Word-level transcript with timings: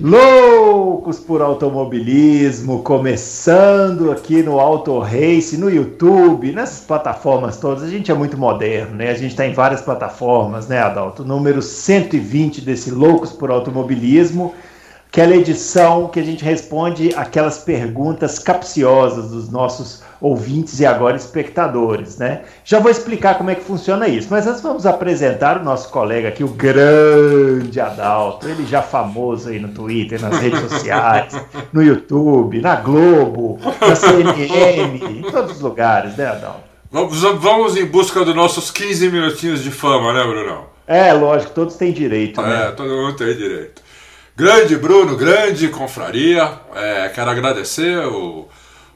Loucos 0.00 1.20
por 1.20 1.40
automobilismo, 1.40 2.82
começando 2.82 4.10
aqui 4.10 4.42
no 4.42 4.58
Auto 4.58 4.98
Race, 4.98 5.56
no 5.56 5.70
YouTube, 5.70 6.50
nessas 6.50 6.84
plataformas 6.84 7.58
todas. 7.58 7.84
A 7.84 7.88
gente 7.88 8.10
é 8.10 8.14
muito 8.14 8.36
moderno, 8.36 8.96
né? 8.96 9.10
A 9.10 9.14
gente 9.14 9.30
está 9.30 9.46
em 9.46 9.52
várias 9.52 9.82
plataformas, 9.82 10.66
né, 10.66 10.80
Adalto? 10.80 11.24
Número 11.24 11.62
120 11.62 12.60
desse 12.62 12.90
Loucos 12.90 13.30
por 13.30 13.52
Automobilismo 13.52 14.52
aquela 15.14 15.36
edição 15.36 16.08
que 16.08 16.18
a 16.18 16.24
gente 16.24 16.44
responde 16.44 17.14
aquelas 17.14 17.58
perguntas 17.58 18.40
capciosas 18.40 19.30
dos 19.30 19.48
nossos 19.48 20.02
ouvintes 20.20 20.80
e 20.80 20.86
agora 20.86 21.16
espectadores, 21.16 22.18
né? 22.18 22.42
Já 22.64 22.80
vou 22.80 22.90
explicar 22.90 23.38
como 23.38 23.48
é 23.48 23.54
que 23.54 23.62
funciona 23.62 24.08
isso, 24.08 24.26
mas 24.28 24.44
antes 24.44 24.60
vamos 24.60 24.84
apresentar 24.84 25.60
o 25.60 25.64
nosso 25.64 25.88
colega 25.90 26.30
aqui, 26.30 26.42
o 26.42 26.48
grande 26.48 27.80
Adalto, 27.80 28.48
ele 28.48 28.66
já 28.66 28.82
famoso 28.82 29.50
aí 29.50 29.60
no 29.60 29.68
Twitter, 29.68 30.20
nas 30.20 30.36
redes 30.36 30.58
sociais, 30.58 31.32
no 31.72 31.80
YouTube, 31.80 32.60
na 32.60 32.74
Globo, 32.74 33.60
na 33.80 33.94
CNN, 33.94 34.96
em 34.96 35.22
todos 35.30 35.52
os 35.52 35.60
lugares, 35.60 36.16
né, 36.16 36.26
Adalto? 36.26 36.64
Vamos, 36.90 37.20
vamos 37.22 37.76
em 37.76 37.86
busca 37.86 38.24
dos 38.24 38.34
nossos 38.34 38.68
15 38.68 39.10
minutinhos 39.10 39.62
de 39.62 39.70
fama, 39.70 40.12
né, 40.12 40.24
Brunão? 40.24 40.74
É, 40.88 41.12
lógico, 41.12 41.52
todos 41.52 41.76
têm 41.76 41.92
direito, 41.92 42.42
né? 42.42 42.66
É, 42.66 42.70
todo 42.72 42.88
mundo 42.88 43.16
tem 43.16 43.34
direito. 43.36 43.83
Grande 44.36 44.76
Bruno, 44.76 45.16
grande 45.16 45.68
confraria. 45.68 46.60
É, 46.74 47.08
quero 47.08 47.30
agradecer 47.30 48.04
o, 48.04 48.48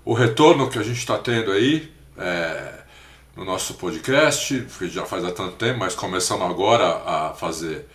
o 0.04 0.12
retorno 0.12 0.68
que 0.68 0.76
a 0.76 0.82
gente 0.82 0.98
está 0.98 1.16
tendo 1.16 1.52
aí 1.52 1.92
é, 2.18 2.72
no 3.36 3.44
nosso 3.44 3.74
podcast, 3.74 4.66
que 4.76 4.88
já 4.88 5.04
faz 5.04 5.24
há 5.24 5.30
tanto 5.30 5.52
tempo, 5.52 5.78
mas 5.78 5.94
começamos 5.94 6.44
agora 6.44 7.02
a 7.06 7.34
fazer 7.34 7.86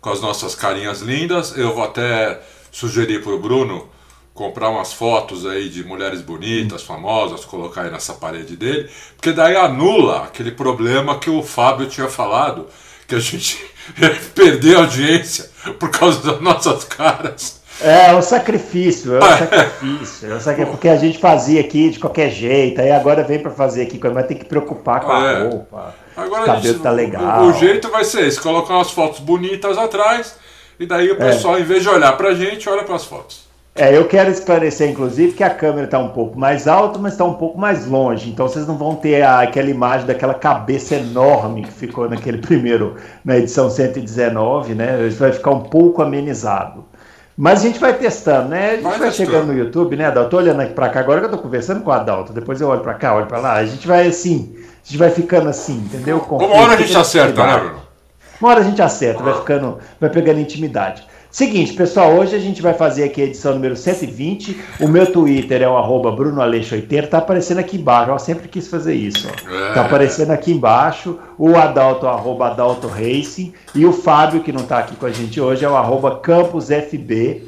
com 0.00 0.10
as 0.10 0.20
nossas 0.20 0.54
carinhas 0.54 1.00
lindas. 1.00 1.58
Eu 1.58 1.74
vou 1.74 1.82
até 1.82 2.40
sugerir 2.70 3.20
para 3.20 3.32
o 3.32 3.40
Bruno 3.40 3.88
comprar 4.32 4.68
umas 4.68 4.92
fotos 4.92 5.44
aí 5.44 5.68
de 5.68 5.82
mulheres 5.82 6.22
bonitas, 6.22 6.84
famosas, 6.84 7.44
colocar 7.44 7.82
aí 7.82 7.90
nessa 7.90 8.14
parede 8.14 8.54
dele, 8.54 8.88
porque 9.16 9.32
daí 9.32 9.56
anula 9.56 10.22
aquele 10.22 10.52
problema 10.52 11.18
que 11.18 11.30
o 11.30 11.42
Fábio 11.42 11.88
tinha 11.88 12.06
falado, 12.06 12.68
que 13.08 13.16
a 13.16 13.18
gente 13.18 13.58
perder 14.34 14.76
a 14.76 14.80
audiência 14.80 15.50
por 15.78 15.90
causa 15.90 16.32
das 16.32 16.40
nossas 16.40 16.84
caras. 16.84 17.60
É, 17.80 18.10
é 18.10 18.14
o 18.14 18.22
sacrifício, 18.22 19.16
é 19.16 19.18
o 19.18 19.22
sacrifício. 19.22 20.32
É 20.32 20.34
o 20.34 20.40
sacrifício 20.40 20.72
porque 20.72 20.88
a 20.88 20.96
gente 20.96 21.18
fazia 21.18 21.60
aqui 21.60 21.90
de 21.90 21.98
qualquer 21.98 22.30
jeito, 22.30 22.80
aí 22.80 22.90
agora 22.90 23.22
vem 23.22 23.38
para 23.38 23.50
fazer 23.50 23.82
aqui, 23.82 24.00
mas 24.02 24.26
tem 24.26 24.36
que 24.36 24.46
preocupar 24.46 25.00
com 25.00 25.12
a 25.12 25.30
é. 25.30 25.42
roupa. 25.42 25.94
Agora 26.16 26.42
o 26.42 26.46
cabelo 26.46 26.72
gente, 26.72 26.82
tá 26.82 26.90
legal. 26.90 27.44
O, 27.44 27.50
o, 27.50 27.52
jeito 27.52 27.90
vai 27.90 28.04
ser 28.04 28.26
esse: 28.26 28.40
colocar 28.40 28.74
umas 28.74 28.90
fotos 28.90 29.20
bonitas 29.20 29.76
atrás, 29.76 30.36
e 30.80 30.86
daí 30.86 31.10
o 31.10 31.16
pessoal, 31.16 31.58
é. 31.58 31.60
em 31.60 31.64
vez 31.64 31.82
de 31.82 31.88
olhar 31.90 32.16
pra 32.16 32.32
gente, 32.32 32.66
olha 32.68 32.82
para 32.82 32.96
as 32.96 33.04
fotos. 33.04 33.45
É, 33.78 33.94
eu 33.94 34.08
quero 34.08 34.30
esclarecer, 34.30 34.88
inclusive, 34.88 35.34
que 35.34 35.44
a 35.44 35.50
câmera 35.50 35.84
está 35.84 35.98
um 35.98 36.08
pouco 36.08 36.38
mais 36.38 36.66
alta, 36.66 36.98
mas 36.98 37.12
está 37.12 37.24
um 37.24 37.34
pouco 37.34 37.58
mais 37.58 37.86
longe. 37.86 38.30
Então 38.30 38.48
vocês 38.48 38.66
não 38.66 38.78
vão 38.78 38.94
ter 38.94 39.20
a, 39.20 39.40
aquela 39.40 39.68
imagem 39.68 40.06
daquela 40.06 40.32
cabeça 40.32 40.94
enorme 40.94 41.62
que 41.62 41.70
ficou 41.70 42.08
naquele 42.08 42.38
primeiro, 42.46 42.96
na 43.22 43.36
edição 43.36 43.68
119, 43.68 44.74
né? 44.74 45.08
Vai 45.18 45.30
ficar 45.30 45.50
um 45.50 45.60
pouco 45.60 46.00
amenizado. 46.00 46.86
Mas 47.36 47.60
a 47.60 47.62
gente 47.64 47.78
vai 47.78 47.92
testando, 47.92 48.48
né? 48.48 48.70
A 48.70 48.74
gente 48.76 48.82
vai, 48.82 48.98
vai 48.98 49.12
chegando 49.12 49.48
no 49.48 49.58
YouTube, 49.58 49.94
né, 49.94 50.06
Adalto? 50.06 50.30
Tô 50.30 50.38
olhando 50.38 50.60
aqui 50.62 50.72
para 50.72 50.88
cá 50.88 51.00
agora 51.00 51.20
que 51.20 51.26
eu 51.26 51.30
tô 51.30 51.38
conversando 51.38 51.82
com 51.82 51.90
o 51.90 51.92
Adalto. 51.92 52.32
Depois 52.32 52.58
eu 52.62 52.68
olho 52.68 52.80
para 52.80 52.94
cá, 52.94 53.14
olho 53.14 53.26
para 53.26 53.38
lá. 53.38 53.52
A 53.52 53.66
gente 53.66 53.86
vai 53.86 54.06
assim, 54.06 54.56
a 54.56 54.86
gente 54.86 54.96
vai 54.96 55.10
ficando 55.10 55.50
assim, 55.50 55.76
entendeu? 55.76 56.24
Uma 56.30 56.46
hora 56.46 56.72
a 56.72 56.76
gente 56.78 56.96
acerta, 56.96 57.46
né, 57.46 57.58
Bruno? 57.58 57.82
Uma 58.40 58.50
hora 58.50 58.60
a 58.60 58.64
gente 58.64 58.80
acerta, 58.80 59.22
vai 59.22 59.34
ficando, 59.34 59.78
vai 60.00 60.08
pegando 60.08 60.40
intimidade. 60.40 61.06
Seguinte, 61.30 61.74
pessoal, 61.74 62.14
hoje 62.14 62.34
a 62.34 62.38
gente 62.38 62.62
vai 62.62 62.72
fazer 62.72 63.04
aqui 63.04 63.20
a 63.20 63.24
edição 63.24 63.54
número 63.54 63.76
120. 63.76 64.58
O 64.80 64.88
meu 64.88 65.10
Twitter 65.10 65.60
é 65.60 65.68
o 65.68 65.76
arroba 65.76 66.10
BrunoAleixo80. 66.10 67.08
Tá 67.08 67.18
aparecendo 67.18 67.58
aqui 67.58 67.76
embaixo. 67.76 68.10
Eu 68.10 68.18
sempre 68.18 68.48
quis 68.48 68.68
fazer 68.68 68.94
isso. 68.94 69.28
Ó. 69.28 69.74
Tá 69.74 69.82
aparecendo 69.82 70.30
aqui 70.30 70.52
embaixo. 70.52 71.18
O 71.36 71.56
Adalto, 71.56 72.06
arroba 72.06 72.46
Adalto 72.46 72.86
Racing. 72.86 73.52
E 73.74 73.84
o 73.84 73.92
Fábio, 73.92 74.42
que 74.42 74.52
não 74.52 74.62
está 74.62 74.78
aqui 74.78 74.96
com 74.96 75.06
a 75.06 75.10
gente 75.10 75.40
hoje, 75.40 75.64
é 75.64 75.68
o 75.68 75.76
arroba 75.76 76.16
CampusFB. 76.20 77.42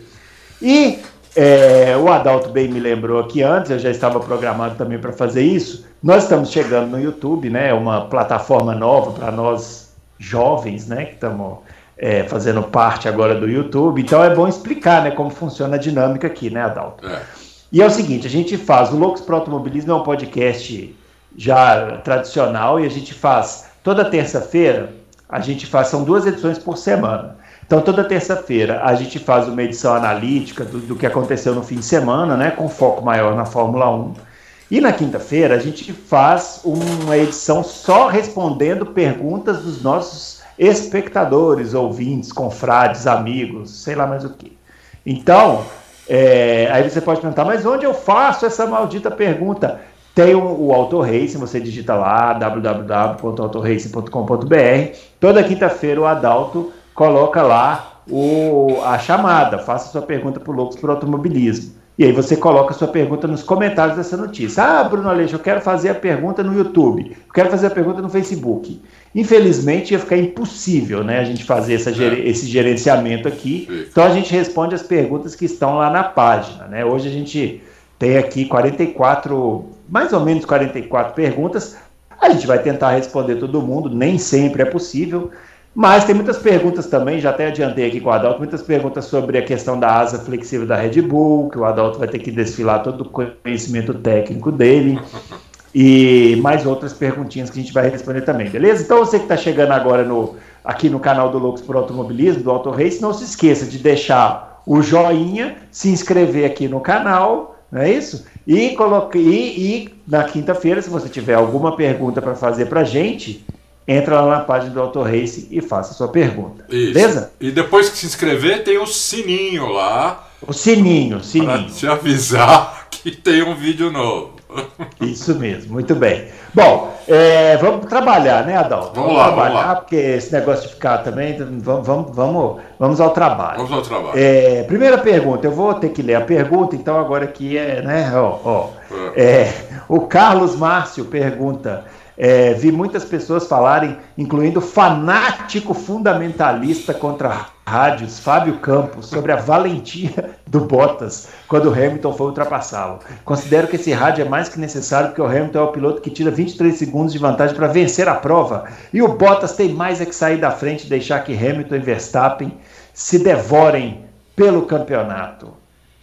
E 0.60 0.98
é, 1.36 1.96
o 1.96 2.08
Adalto 2.08 2.50
bem 2.50 2.68
me 2.68 2.80
lembrou 2.80 3.20
aqui 3.20 3.42
antes, 3.42 3.70
eu 3.70 3.78
já 3.78 3.90
estava 3.90 4.18
programado 4.18 4.74
também 4.74 4.98
para 4.98 5.12
fazer 5.12 5.42
isso. 5.42 5.86
Nós 6.02 6.24
estamos 6.24 6.50
chegando 6.50 6.90
no 6.90 7.00
YouTube, 7.00 7.48
né? 7.48 7.70
É 7.70 7.74
uma 7.74 8.06
plataforma 8.06 8.74
nova 8.74 9.12
para 9.12 9.30
nós 9.30 9.92
jovens, 10.18 10.88
né? 10.88 11.04
Que 11.04 11.14
estamos 11.14 11.58
é, 11.98 12.22
fazendo 12.22 12.62
parte 12.62 13.08
agora 13.08 13.34
do 13.34 13.48
YouTube. 13.48 14.00
Então 14.00 14.22
é 14.22 14.34
bom 14.34 14.46
explicar 14.46 15.02
né, 15.02 15.10
como 15.10 15.30
funciona 15.30 15.74
a 15.74 15.78
dinâmica 15.78 16.28
aqui, 16.28 16.48
né, 16.48 16.62
Adalto? 16.62 17.04
É. 17.06 17.20
E 17.70 17.82
é 17.82 17.86
o 17.86 17.90
seguinte, 17.90 18.26
a 18.26 18.30
gente 18.30 18.56
faz, 18.56 18.90
o 18.90 18.96
Loucos 18.96 19.20
para 19.20 19.36
Automobilismo 19.36 19.92
é 19.92 19.94
um 19.94 20.02
podcast 20.02 20.96
já 21.36 21.98
tradicional 21.98 22.80
e 22.80 22.86
a 22.86 22.88
gente 22.88 23.12
faz 23.12 23.66
toda 23.82 24.04
terça-feira, 24.04 24.94
a 25.28 25.40
gente 25.40 25.66
faz, 25.66 25.88
são 25.88 26.02
duas 26.02 26.24
edições 26.24 26.58
por 26.58 26.78
semana. 26.78 27.36
Então 27.66 27.82
toda 27.82 28.02
terça-feira 28.02 28.80
a 28.82 28.94
gente 28.94 29.18
faz 29.18 29.46
uma 29.46 29.62
edição 29.62 29.94
analítica 29.94 30.64
do, 30.64 30.78
do 30.78 30.96
que 30.96 31.04
aconteceu 31.04 31.54
no 31.54 31.62
fim 31.62 31.76
de 31.76 31.84
semana, 31.84 32.36
né, 32.36 32.50
com 32.52 32.68
foco 32.68 33.04
maior 33.04 33.36
na 33.36 33.44
Fórmula 33.44 33.94
1. 33.94 34.14
E 34.70 34.80
na 34.80 34.92
quinta-feira 34.92 35.54
a 35.54 35.58
gente 35.58 35.92
faz 35.92 36.62
uma 36.64 37.18
edição 37.18 37.62
só 37.62 38.08
respondendo 38.08 38.86
perguntas 38.86 39.62
dos 39.62 39.82
nossos 39.82 40.37
espectadores, 40.58 41.74
ouvintes, 41.74 42.32
confrades, 42.32 43.06
amigos, 43.06 43.82
sei 43.82 43.94
lá 43.94 44.06
mais 44.06 44.24
o 44.24 44.30
que. 44.30 44.56
Então, 45.06 45.64
é, 46.08 46.68
aí 46.72 46.88
você 46.88 47.00
pode 47.00 47.20
perguntar, 47.20 47.44
mas 47.44 47.64
onde 47.64 47.84
eu 47.84 47.94
faço 47.94 48.44
essa 48.46 48.66
maldita 48.66 49.08
pergunta? 49.10 49.80
Tem 50.14 50.34
o, 50.34 50.66
o 50.66 50.72
Autoracing, 50.72 51.38
você 51.38 51.60
digita 51.60 51.94
lá 51.94 52.32
www.autoracing.com.br. 52.32 54.96
Toda 55.20 55.44
quinta-feira 55.44 56.00
o 56.00 56.06
Adalto 56.06 56.72
coloca 56.92 57.40
lá 57.42 58.00
o, 58.10 58.80
a 58.84 58.98
chamada, 58.98 59.58
faça 59.58 59.92
sua 59.92 60.02
pergunta 60.02 60.40
para 60.40 60.50
o 60.50 60.56
Loucos 60.56 60.76
por 60.76 60.90
Automobilismo. 60.90 61.77
E 61.98 62.04
aí 62.04 62.12
você 62.12 62.36
coloca 62.36 62.72
a 62.72 62.78
sua 62.78 62.86
pergunta 62.86 63.26
nos 63.26 63.42
comentários 63.42 63.96
dessa 63.96 64.16
notícia. 64.16 64.62
Ah, 64.62 64.84
Bruno 64.84 65.08
Aleixo, 65.08 65.34
eu 65.34 65.40
quero 65.40 65.60
fazer 65.60 65.88
a 65.88 65.94
pergunta 65.94 66.44
no 66.44 66.56
YouTube, 66.56 67.10
eu 67.26 67.32
quero 67.34 67.50
fazer 67.50 67.66
a 67.66 67.70
pergunta 67.70 68.00
no 68.00 68.08
Facebook. 68.08 68.80
Infelizmente 69.12 69.92
ia 69.92 69.98
ficar 69.98 70.16
impossível 70.16 71.02
né, 71.02 71.18
a 71.18 71.24
gente 71.24 71.42
fazer 71.42 71.74
essa, 71.74 71.90
é. 71.90 72.20
esse 72.20 72.46
gerenciamento 72.46 73.26
aqui. 73.26 73.86
Então 73.90 74.04
a 74.04 74.10
gente 74.10 74.32
responde 74.32 74.76
as 74.76 74.82
perguntas 74.82 75.34
que 75.34 75.46
estão 75.46 75.76
lá 75.76 75.90
na 75.90 76.04
página. 76.04 76.68
Né? 76.68 76.84
Hoje 76.84 77.08
a 77.08 77.12
gente 77.12 77.60
tem 77.98 78.16
aqui 78.16 78.44
44, 78.44 79.64
mais 79.88 80.12
ou 80.12 80.20
menos 80.20 80.44
44 80.44 81.14
perguntas. 81.14 81.76
A 82.20 82.30
gente 82.30 82.46
vai 82.46 82.60
tentar 82.60 82.90
responder 82.90 83.36
todo 83.36 83.60
mundo, 83.60 83.90
nem 83.90 84.18
sempre 84.18 84.62
é 84.62 84.64
possível. 84.64 85.32
Mas 85.78 86.02
tem 86.02 86.12
muitas 86.12 86.38
perguntas 86.38 86.86
também, 86.86 87.20
já 87.20 87.30
até 87.30 87.46
adiantei 87.46 87.86
aqui 87.86 88.00
com 88.00 88.08
o 88.08 88.12
Adalto, 88.12 88.40
muitas 88.40 88.60
perguntas 88.60 89.04
sobre 89.04 89.38
a 89.38 89.42
questão 89.42 89.78
da 89.78 90.00
asa 90.00 90.18
flexível 90.18 90.66
da 90.66 90.74
Red 90.74 91.00
Bull, 91.02 91.48
que 91.48 91.56
o 91.56 91.64
Adalto 91.64 92.00
vai 92.00 92.08
ter 92.08 92.18
que 92.18 92.32
desfilar 92.32 92.82
todo 92.82 93.02
o 93.02 93.08
conhecimento 93.08 93.94
técnico 93.94 94.50
dele. 94.50 94.98
E 95.72 96.36
mais 96.42 96.66
outras 96.66 96.92
perguntinhas 96.92 97.48
que 97.48 97.60
a 97.60 97.62
gente 97.62 97.72
vai 97.72 97.88
responder 97.88 98.22
também, 98.22 98.50
beleza? 98.50 98.82
Então 98.82 98.98
você 98.98 99.18
que 99.18 99.26
está 99.26 99.36
chegando 99.36 99.70
agora 99.70 100.02
no, 100.02 100.34
aqui 100.64 100.90
no 100.90 100.98
canal 100.98 101.30
do 101.30 101.38
Loucos 101.38 101.62
por 101.62 101.76
Automobilismo, 101.76 102.42
do 102.42 102.50
Auto 102.50 102.70
Race, 102.70 103.00
não 103.00 103.14
se 103.14 103.22
esqueça 103.22 103.64
de 103.64 103.78
deixar 103.78 104.60
o 104.66 104.82
joinha, 104.82 105.58
se 105.70 105.90
inscrever 105.90 106.44
aqui 106.44 106.66
no 106.66 106.80
canal, 106.80 107.56
não 107.70 107.82
é 107.82 107.88
isso? 107.92 108.26
E, 108.44 108.70
coloque, 108.70 109.16
e, 109.16 109.84
e 109.84 109.94
na 110.08 110.24
quinta-feira, 110.24 110.82
se 110.82 110.90
você 110.90 111.08
tiver 111.08 111.34
alguma 111.34 111.76
pergunta 111.76 112.20
para 112.20 112.34
fazer 112.34 112.66
para 112.66 112.80
a 112.80 112.84
gente, 112.84 113.46
entra 113.88 114.20
lá 114.20 114.38
na 114.38 114.44
página 114.44 114.70
do 114.70 114.80
Auto 114.80 115.02
Race 115.02 115.48
e 115.50 115.62
faça 115.62 115.92
a 115.92 115.94
sua 115.94 116.08
pergunta. 116.08 116.66
Isso. 116.68 116.92
Beleza? 116.92 117.32
E 117.40 117.50
depois 117.50 117.88
que 117.88 117.96
se 117.96 118.04
inscrever, 118.04 118.62
tem 118.62 118.76
o 118.76 118.86
sininho 118.86 119.66
lá. 119.72 120.28
O 120.46 120.52
sininho, 120.52 121.24
sininho. 121.24 121.64
Para 121.64 121.64
te 121.64 121.86
avisar 121.86 122.86
que 122.92 123.10
tem 123.10 123.42
um 123.42 123.54
vídeo 123.54 123.90
novo. 123.90 124.36
Isso 125.00 125.34
mesmo, 125.34 125.72
muito 125.72 125.94
bem. 125.94 126.28
Bom, 126.54 126.94
é, 127.06 127.56
vamos 127.58 127.86
trabalhar, 127.86 128.46
né, 128.46 128.56
Adalto? 128.56 128.94
Vamos, 128.94 129.12
vamos 129.12 129.16
lá, 129.16 129.26
trabalhar, 129.26 129.54
vamos 129.54 129.68
lá. 129.68 129.76
porque 129.76 129.96
esse 129.96 130.32
negócio 130.32 130.68
de 130.68 130.74
ficar 130.74 130.98
também, 130.98 131.36
vamos, 131.36 131.86
vamos, 131.86 132.16
vamos, 132.16 132.60
vamos 132.78 133.00
ao 133.00 133.10
trabalho. 133.10 133.58
Vamos 133.58 133.72
ao 133.72 133.82
trabalho. 133.82 134.18
É, 134.18 134.62
primeira 134.62 134.96
pergunta, 134.98 135.46
eu 135.46 135.52
vou 135.52 135.74
ter 135.74 135.90
que 135.90 136.00
ler 136.00 136.14
a 136.14 136.22
pergunta, 136.22 136.74
então 136.74 136.98
agora 136.98 137.24
aqui 137.24 137.58
é, 137.58 137.82
né, 137.82 138.10
ó, 138.14 138.38
ó 138.42 138.70
é, 139.14 139.52
o 139.86 140.00
Carlos 140.02 140.56
Márcio 140.56 141.04
pergunta, 141.04 141.84
É, 142.20 142.52
vi 142.52 142.72
muitas 142.72 143.04
pessoas 143.04 143.46
falarem, 143.46 143.96
incluindo 144.16 144.60
fanático 144.60 145.72
fundamentalista 145.72 146.92
contra 146.92 147.46
rádios, 147.64 148.18
Fábio 148.18 148.58
Campos, 148.58 149.06
sobre 149.06 149.30
a 149.30 149.36
valentia 149.36 150.36
do 150.44 150.60
Bottas 150.60 151.28
quando 151.46 151.66
o 151.66 151.72
Hamilton 151.72 152.12
foi 152.14 152.26
ultrapassá-lo. 152.26 152.98
Considero 153.24 153.68
que 153.68 153.76
esse 153.76 153.92
rádio 153.92 154.22
é 154.22 154.28
mais 154.28 154.48
que 154.48 154.58
necessário 154.58 155.10
porque 155.10 155.22
o 155.22 155.26
Hamilton 155.26 155.58
é 155.60 155.62
o 155.62 155.72
piloto 155.72 156.00
que 156.00 156.10
tira 156.10 156.32
23 156.32 156.76
segundos 156.76 157.12
de 157.12 157.20
vantagem 157.20 157.54
para 157.54 157.68
vencer 157.68 158.08
a 158.08 158.14
prova. 158.14 158.64
E 158.92 159.00
o 159.00 159.06
Bottas 159.06 159.52
tem 159.52 159.72
mais 159.72 160.00
é 160.00 160.04
que 160.04 160.14
sair 160.14 160.38
da 160.38 160.50
frente 160.50 160.86
e 160.86 160.90
deixar 160.90 161.22
que 161.22 161.32
Hamilton 161.32 161.76
e 161.76 161.78
Verstappen 161.78 162.58
se 162.92 163.20
devorem 163.20 164.04
pelo 164.34 164.62
campeonato. 164.62 165.52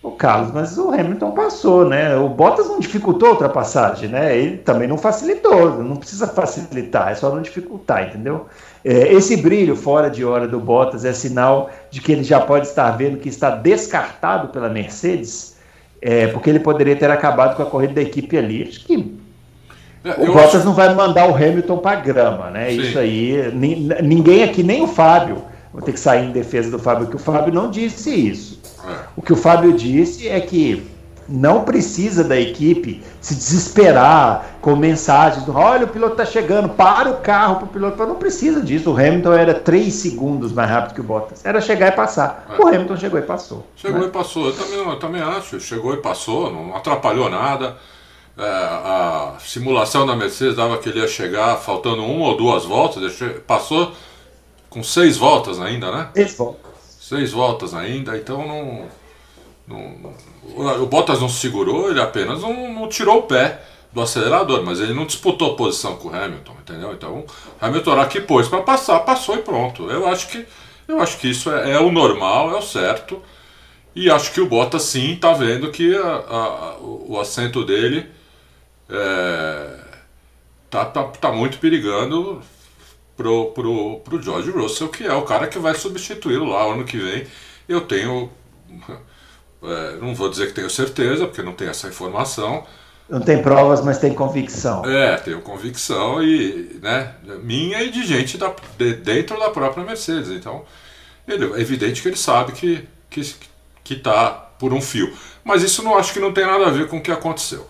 O 0.06 0.12
Carlos, 0.12 0.52
mas 0.54 0.78
o 0.78 0.92
Hamilton 0.92 1.32
passou, 1.32 1.90
né? 1.90 2.16
O 2.16 2.30
Bottas 2.30 2.68
não 2.68 2.80
dificultou 2.80 3.30
a 3.30 3.32
ultrapassagem, 3.32 4.08
né? 4.08 4.38
Ele 4.38 4.58
também 4.58 4.88
não 4.88 5.00
facilitou, 5.00 5.82
não 5.84 5.96
precisa 5.96 6.28
facilitar, 6.28 7.12
é 7.12 7.16
só 7.16 7.34
não 7.34 7.42
dificultar, 7.42 8.10
entendeu? 8.10 8.46
É, 8.84 9.12
esse 9.12 9.36
brilho 9.36 9.76
fora 9.76 10.08
de 10.08 10.24
hora 10.24 10.48
do 10.48 10.60
Bottas 10.60 11.06
é 11.06 11.12
sinal 11.12 11.72
de 11.90 12.02
que 12.02 12.12
ele 12.12 12.24
já 12.24 12.40
pode 12.40 12.68
estar 12.68 12.92
vendo 12.92 13.18
que 13.18 13.30
está 13.30 13.50
descartado 13.50 14.50
pela 14.50 14.70
Mercedes, 14.70 15.56
é, 16.00 16.28
porque 16.28 16.52
ele 16.52 16.60
poderia 16.60 16.96
ter 16.96 17.10
acabado 17.10 17.56
com 17.56 17.64
a 17.64 17.66
corrida 17.66 17.96
da 17.96 18.02
equipe 18.04 18.38
ali. 18.38 18.62
Acho 18.62 18.86
que 18.86 19.18
é, 20.04 20.12
o 20.22 20.34
Bottas 20.34 20.58
acho... 20.58 20.66
não 20.66 20.76
vai 20.76 20.94
mandar 20.94 21.28
o 21.28 21.34
Hamilton 21.34 21.80
para 21.80 22.00
grama, 22.00 22.52
né? 22.52 22.70
Sim. 22.70 22.82
Isso 22.82 23.00
aí, 23.00 23.52
ninguém 24.04 24.44
aqui, 24.44 24.62
nem 24.62 24.84
o 24.84 24.88
Fábio, 24.88 25.42
vou 25.74 25.82
ter 25.82 25.94
que 25.94 26.00
sair 26.00 26.28
em 26.28 26.32
defesa 26.32 26.70
do 26.70 26.78
Fábio, 26.78 27.08
que 27.08 27.16
o 27.16 27.20
Fábio 27.20 27.52
não 27.52 27.72
disse 27.72 28.14
isso. 28.14 28.55
O 29.16 29.22
que 29.22 29.34
o 29.34 29.36
Fábio 29.36 29.74
disse 29.74 30.28
é 30.28 30.40
que 30.40 30.96
não 31.28 31.64
precisa 31.64 32.24
da 32.24 32.40
equipe 32.40 33.02
se 33.20 33.36
desesperar 33.36 34.58
com 34.62 34.76
mensagens 34.76 35.44
do 35.44 35.56
olha, 35.56 35.86
o 35.86 35.88
piloto 35.88 36.14
está 36.14 36.26
chegando, 36.26 36.70
para 36.70 37.10
o 37.10 37.18
carro 37.18 37.56
para 37.56 37.66
o 37.66 37.68
piloto. 37.68 38.06
Não 38.06 38.16
precisa 38.16 38.62
disso. 38.62 38.92
O 38.92 38.94
Hamilton 38.94 39.34
era 39.34 39.54
3 39.54 39.94
segundos 39.94 40.52
mais 40.52 40.70
rápido 40.70 40.94
que 40.94 41.02
o 41.02 41.04
Bottas. 41.04 41.44
Era 41.44 41.60
chegar 41.62 41.88
e 41.88 41.92
passar. 41.92 42.46
É. 42.50 42.62
O 42.62 42.68
Hamilton 42.68 42.98
chegou 42.98 43.20
e 43.20 43.24
passou. 43.24 43.66
Chegou 43.76 44.02
né? 44.02 44.08
e 44.08 44.10
passou. 44.10 44.48
Eu 44.48 44.54
também, 44.54 44.80
eu 44.80 45.00
também 45.00 45.22
acho. 45.22 45.60
Chegou 45.60 45.94
e 45.94 45.98
passou, 45.98 46.52
não 46.52 46.76
atrapalhou 46.76 47.30
nada. 47.30 47.76
É, 48.38 48.44
a 48.44 49.36
simulação 49.40 50.06
da 50.06 50.16
Mercedes 50.16 50.56
dava 50.56 50.78
que 50.78 50.90
ele 50.90 51.00
ia 51.00 51.08
chegar 51.08 51.56
faltando 51.56 52.04
uma 52.04 52.28
ou 52.28 52.38
duas 52.38 52.66
voltas. 52.66 53.18
Passou 53.48 53.94
com 54.70 54.84
seis 54.84 55.18
voltas 55.18 55.60
ainda, 55.60 55.90
né? 55.92 56.10
Seis 56.14 56.36
voltas. 56.36 56.65
Seis 57.08 57.32
voltas 57.32 57.76
ainda, 57.76 58.18
então 58.18 58.48
não 58.48 58.90
o 60.80 60.86
Bottas 60.88 61.22
não 61.22 61.30
se 61.30 61.40
segurou, 61.40 61.92
ele 61.92 62.02
apenas 62.02 62.42
não, 62.42 62.74
não, 62.74 62.90
tirou 62.90 63.20
o 63.20 63.24
pé 63.24 63.62
do 63.94 64.02
acelerador, 64.02 64.64
mas 64.64 64.80
ele 64.80 64.92
não 64.92 65.06
disputou 65.06 65.56
posição 65.56 65.98
com 65.98 66.08
o 66.08 66.16
Hamilton, 66.16 66.56
entendeu? 66.62 66.94
Então, 66.94 67.24
Hamilton 67.62 67.94
lá 67.94 68.08
que 68.08 68.20
pôs 68.20 68.48
para 68.48 68.64
passar, 68.64 69.02
passou 69.02 69.36
e 69.36 69.44
pronto. 69.44 69.88
Eu 69.88 70.08
acho 70.08 70.30
que, 70.30 70.48
eu 70.88 71.00
acho 71.00 71.20
que 71.20 71.30
isso 71.30 71.52
é, 71.52 71.74
é, 71.74 71.80
o 71.80 71.92
normal, 71.92 72.50
é 72.50 72.58
o 72.58 72.62
certo. 72.64 73.22
E 73.96 74.10
acho 74.10 74.32
que 74.32 74.42
o 74.42 74.48
Bottas 74.48 74.82
sim 74.82 75.14
está 75.14 75.32
vendo 75.32 75.72
que 75.72 75.96
a, 75.96 76.02
a, 76.02 76.78
o 76.80 77.20
assento 77.20 77.64
dele 77.64 78.10
é, 78.90 79.80
tá, 80.72 80.86
tá, 80.86 81.04
tá 81.04 81.32
muito 81.32 81.60
perigando 81.60 82.42
pro, 83.16 83.52
pro, 83.52 84.00
pro 84.00 84.22
George 84.22 84.50
Russell, 84.50 84.90
que 84.90 85.06
é 85.06 85.14
o 85.14 85.24
cara 85.24 85.48
que 85.48 85.60
vai 85.60 85.74
substituí-lo 85.76 86.46
lá 86.46 86.64
ano 86.64 86.84
que 86.84 86.98
vem. 86.98 87.26
Eu 87.68 87.82
tenho 87.82 88.30
é, 89.64 89.98
não 90.02 90.14
vou 90.14 90.30
dizer 90.30 90.48
que 90.48 90.54
tenho 90.54 90.70
certeza, 90.70 91.26
porque 91.26 91.42
não 91.42 91.54
tenho 91.54 91.72
essa 91.72 91.88
informação. 91.88 92.66
Não 93.10 93.22
tem 93.22 93.42
provas, 93.42 93.84
mas 93.84 94.00
tem 94.00 94.14
convicção. 94.14 94.84
É, 94.86 95.16
tenho 95.18 95.42
convicção 95.42 96.24
e, 96.24 96.80
né, 96.82 97.14
minha 97.44 97.84
e 97.84 97.92
de 97.92 98.06
gente 98.06 98.38
da, 98.38 98.54
de, 98.78 98.94
dentro 98.96 99.40
da 99.40 99.50
própria 99.50 99.84
Mercedes. 99.84 100.30
Então, 100.30 100.64
ele, 101.28 101.54
é 101.54 101.62
evidente 101.62 102.02
que 102.02 102.08
ele 102.08 102.18
sabe 102.18 102.52
que 102.54 102.88
que 103.10 103.36
que 103.84 103.96
tá 103.96 104.32
por 104.58 104.74
um 104.74 104.82
fio. 104.82 105.14
Mas 105.44 105.62
isso 105.62 105.84
não 105.84 105.96
acho 105.96 106.12
que 106.12 106.20
não 106.20 106.34
tem 106.34 106.46
nada 106.46 106.66
a 106.66 106.72
ver 106.72 106.88
com 106.88 106.98
o 106.98 107.02
que 107.02 107.12
aconteceu. 107.12 107.68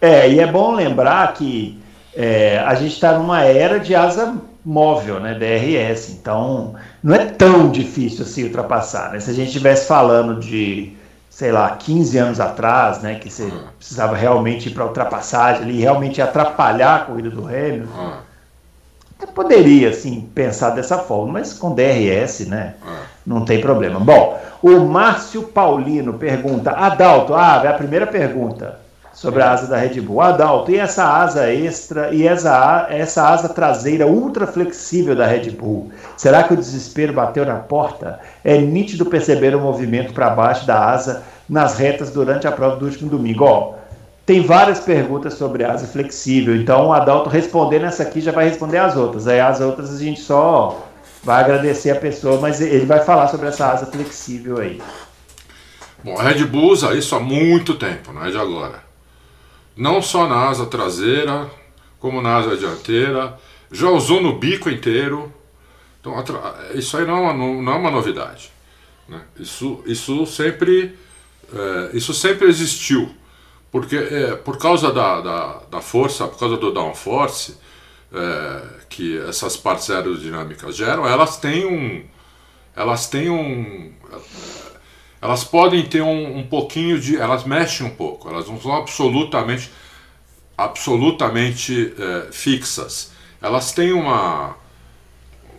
É, 0.00 0.30
e 0.30 0.38
é 0.38 0.46
bom 0.46 0.74
lembrar 0.74 1.32
que 1.32 1.80
é, 2.14 2.58
a 2.58 2.74
gente 2.74 2.92
está 2.92 3.18
numa 3.18 3.42
era 3.42 3.80
de 3.80 3.94
asa 3.94 4.36
móvel, 4.66 5.20
né, 5.20 5.34
DRS. 5.34 6.10
Então, 6.10 6.74
não 7.00 7.14
é 7.14 7.24
tão 7.24 7.70
difícil 7.70 8.24
assim 8.24 8.44
ultrapassar. 8.44 9.12
Né? 9.12 9.20
Se 9.20 9.30
a 9.30 9.32
gente 9.32 9.46
estivesse 9.48 9.86
falando 9.86 10.40
de 10.40 10.92
sei 11.30 11.52
lá, 11.52 11.76
15 11.76 12.16
anos 12.16 12.40
atrás, 12.40 13.02
né, 13.02 13.16
que 13.16 13.28
você 13.28 13.42
uhum. 13.42 13.64
precisava 13.76 14.16
realmente 14.16 14.70
ir 14.70 14.72
para 14.72 14.86
ultrapassagem 14.86 15.64
ali, 15.64 15.80
realmente 15.80 16.22
atrapalhar 16.22 16.96
a 16.96 16.98
corrida 17.00 17.28
do 17.28 17.46
Hamilton. 17.46 17.92
Uhum. 17.94 18.12
Até 19.18 19.30
poderia, 19.30 19.90
assim, 19.90 20.30
pensar 20.34 20.70
dessa 20.70 20.96
forma, 20.96 21.34
mas 21.34 21.52
com 21.52 21.74
DRS, 21.74 22.46
né, 22.46 22.76
uhum. 22.82 22.94
não 23.26 23.44
tem 23.44 23.60
problema. 23.60 24.00
Bom, 24.00 24.40
o 24.62 24.80
Márcio 24.86 25.42
Paulino 25.42 26.14
pergunta, 26.14 26.70
Adalto, 26.70 27.34
ah, 27.34 27.60
é 27.62 27.68
a 27.68 27.74
primeira 27.74 28.06
pergunta 28.06 28.85
sobre 29.16 29.42
a 29.42 29.52
asa 29.52 29.66
da 29.66 29.78
Red 29.78 29.98
Bull. 30.02 30.20
Adalto, 30.20 30.70
e 30.70 30.76
essa 30.76 31.02
asa 31.02 31.50
extra 31.50 32.14
e 32.14 32.28
essa, 32.28 32.86
essa 32.90 33.26
asa 33.26 33.48
traseira 33.48 34.06
ultra 34.06 34.46
flexível 34.46 35.16
da 35.16 35.26
Red 35.26 35.50
Bull? 35.52 35.90
Será 36.18 36.42
que 36.42 36.52
o 36.52 36.56
desespero 36.56 37.14
bateu 37.14 37.46
na 37.46 37.56
porta? 37.56 38.20
É 38.44 38.58
nítido 38.58 39.06
perceber 39.06 39.56
o 39.56 39.60
movimento 39.60 40.12
para 40.12 40.28
baixo 40.28 40.66
da 40.66 40.90
asa 40.90 41.22
nas 41.48 41.78
retas 41.78 42.10
durante 42.10 42.46
a 42.46 42.52
prova 42.52 42.76
do 42.76 42.84
último 42.84 43.08
domingo. 43.08 43.44
Ó, 43.44 43.74
tem 44.26 44.42
várias 44.42 44.80
perguntas 44.80 45.32
sobre 45.32 45.64
asa 45.64 45.86
flexível, 45.86 46.54
então 46.54 46.88
o 46.88 46.92
Adalto 46.92 47.30
respondendo 47.30 47.86
essa 47.86 48.02
aqui 48.02 48.20
já 48.20 48.32
vai 48.32 48.46
responder 48.46 48.78
as 48.78 48.96
outras. 48.98 49.26
Aí 49.26 49.40
as 49.40 49.62
outras 49.62 49.94
a 49.94 49.98
gente 49.98 50.20
só 50.20 50.86
vai 51.24 51.42
agradecer 51.42 51.90
a 51.90 51.96
pessoa, 51.96 52.38
mas 52.38 52.60
ele 52.60 52.84
vai 52.84 53.00
falar 53.00 53.28
sobre 53.28 53.48
essa 53.48 53.66
asa 53.72 53.86
flexível 53.86 54.58
aí. 54.58 54.82
Bom, 56.04 56.18
a 56.18 56.22
Red 56.22 56.44
Bull 56.44 56.72
usa 56.72 56.94
isso 56.94 57.16
há 57.16 57.20
muito 57.20 57.76
tempo, 57.76 58.12
não 58.12 58.22
é 58.22 58.30
de 58.30 58.36
agora 58.36 58.85
não 59.76 60.00
só 60.00 60.26
na 60.26 60.48
asa 60.48 60.66
traseira, 60.66 61.50
como 62.00 62.22
na 62.22 62.36
asa 62.36 62.56
dianteira, 62.56 63.38
já 63.70 63.90
usou 63.90 64.22
no 64.22 64.38
bico 64.38 64.70
inteiro. 64.70 65.32
Então, 66.00 66.14
isso 66.74 66.96
aí 66.96 67.04
não 67.04 67.16
é 67.16 67.20
uma, 67.20 67.62
não 67.62 67.72
é 67.72 67.76
uma 67.76 67.90
novidade. 67.90 68.50
Né? 69.08 69.20
Isso, 69.38 69.82
isso, 69.86 70.26
sempre, 70.26 70.96
é, 71.52 71.90
isso 71.96 72.14
sempre 72.14 72.48
existiu. 72.48 73.14
Porque 73.70 73.96
é, 73.96 74.36
por 74.36 74.56
causa 74.56 74.92
da, 74.92 75.20
da, 75.20 75.62
da, 75.70 75.80
força, 75.80 76.26
por 76.26 76.38
causa 76.38 76.56
do 76.56 76.72
downforce, 76.72 77.56
é, 78.12 78.62
que 78.88 79.18
essas 79.18 79.56
partes 79.56 79.90
aerodinâmicas 79.90 80.76
geram, 80.76 81.06
elas 81.06 81.36
têm 81.36 81.66
um. 81.66 82.04
Elas 82.74 83.08
têm 83.08 83.30
um 83.30 83.92
elas 85.26 85.42
podem 85.42 85.84
ter 85.84 86.02
um, 86.02 86.38
um 86.38 86.46
pouquinho 86.46 87.00
de. 87.00 87.16
Elas 87.16 87.42
mexem 87.42 87.84
um 87.84 87.90
pouco, 87.90 88.28
elas 88.28 88.46
não 88.46 88.60
são 88.60 88.72
absolutamente, 88.72 89.72
absolutamente 90.56 91.92
é, 91.98 92.30
fixas. 92.30 93.10
Elas 93.42 93.72
têm 93.72 93.92
uma, 93.92 94.56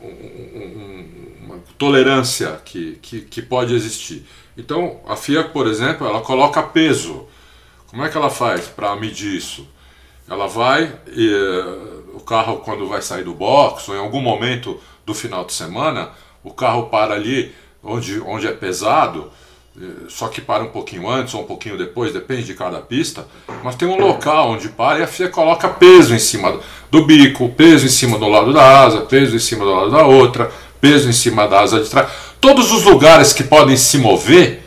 um, 0.01 1.05
uma 1.43 1.59
tolerância 1.77 2.61
que, 2.63 2.97
que, 3.01 3.19
que 3.19 3.41
pode 3.41 3.75
existir. 3.75 4.25
Então, 4.57 5.01
a 5.05 5.17
FIA, 5.17 5.43
por 5.43 5.67
exemplo, 5.67 6.07
ela 6.07 6.21
coloca 6.21 6.63
peso. 6.63 7.27
Como 7.87 8.05
é 8.05 8.09
que 8.09 8.15
ela 8.15 8.29
faz 8.29 8.67
para 8.67 8.95
medir 8.95 9.35
isso? 9.35 9.67
Ela 10.29 10.47
vai, 10.47 10.97
e, 11.07 11.29
o 12.13 12.21
carro, 12.21 12.59
quando 12.59 12.87
vai 12.87 13.01
sair 13.01 13.25
do 13.25 13.33
box, 13.33 13.89
ou 13.89 13.95
em 13.97 13.99
algum 13.99 14.21
momento 14.21 14.79
do 15.05 15.13
final 15.13 15.43
de 15.43 15.51
semana, 15.51 16.11
o 16.41 16.53
carro 16.53 16.87
para 16.87 17.15
ali 17.15 17.53
onde, 17.83 18.21
onde 18.21 18.47
é 18.47 18.53
pesado 18.53 19.29
só 20.09 20.27
que 20.27 20.41
para 20.41 20.63
um 20.63 20.69
pouquinho 20.69 21.07
antes 21.07 21.33
ou 21.33 21.41
um 21.41 21.45
pouquinho 21.45 21.77
depois, 21.77 22.11
depende 22.11 22.43
de 22.43 22.55
cada 22.55 22.79
pista, 22.79 23.27
mas 23.63 23.75
tem 23.75 23.87
um 23.87 23.99
local 23.99 24.51
onde 24.51 24.69
para 24.69 24.99
e 24.99 25.03
a 25.03 25.07
FIA 25.07 25.29
coloca 25.29 25.69
peso 25.69 26.15
em 26.15 26.19
cima 26.19 26.59
do 26.89 27.05
bico, 27.05 27.49
peso 27.49 27.85
em 27.85 27.89
cima 27.89 28.17
do 28.17 28.27
lado 28.27 28.51
da 28.51 28.83
asa, 28.83 29.01
peso 29.01 29.35
em 29.35 29.39
cima 29.39 29.63
do 29.63 29.71
lado 29.71 29.91
da 29.91 30.05
outra, 30.05 30.51
peso 30.81 31.07
em 31.07 31.13
cima 31.13 31.47
da 31.47 31.61
asa 31.61 31.79
de 31.79 31.89
trás. 31.89 32.09
Todos 32.41 32.71
os 32.71 32.83
lugares 32.83 33.33
que 33.33 33.43
podem 33.43 33.77
se 33.77 33.99
mover, 33.99 34.63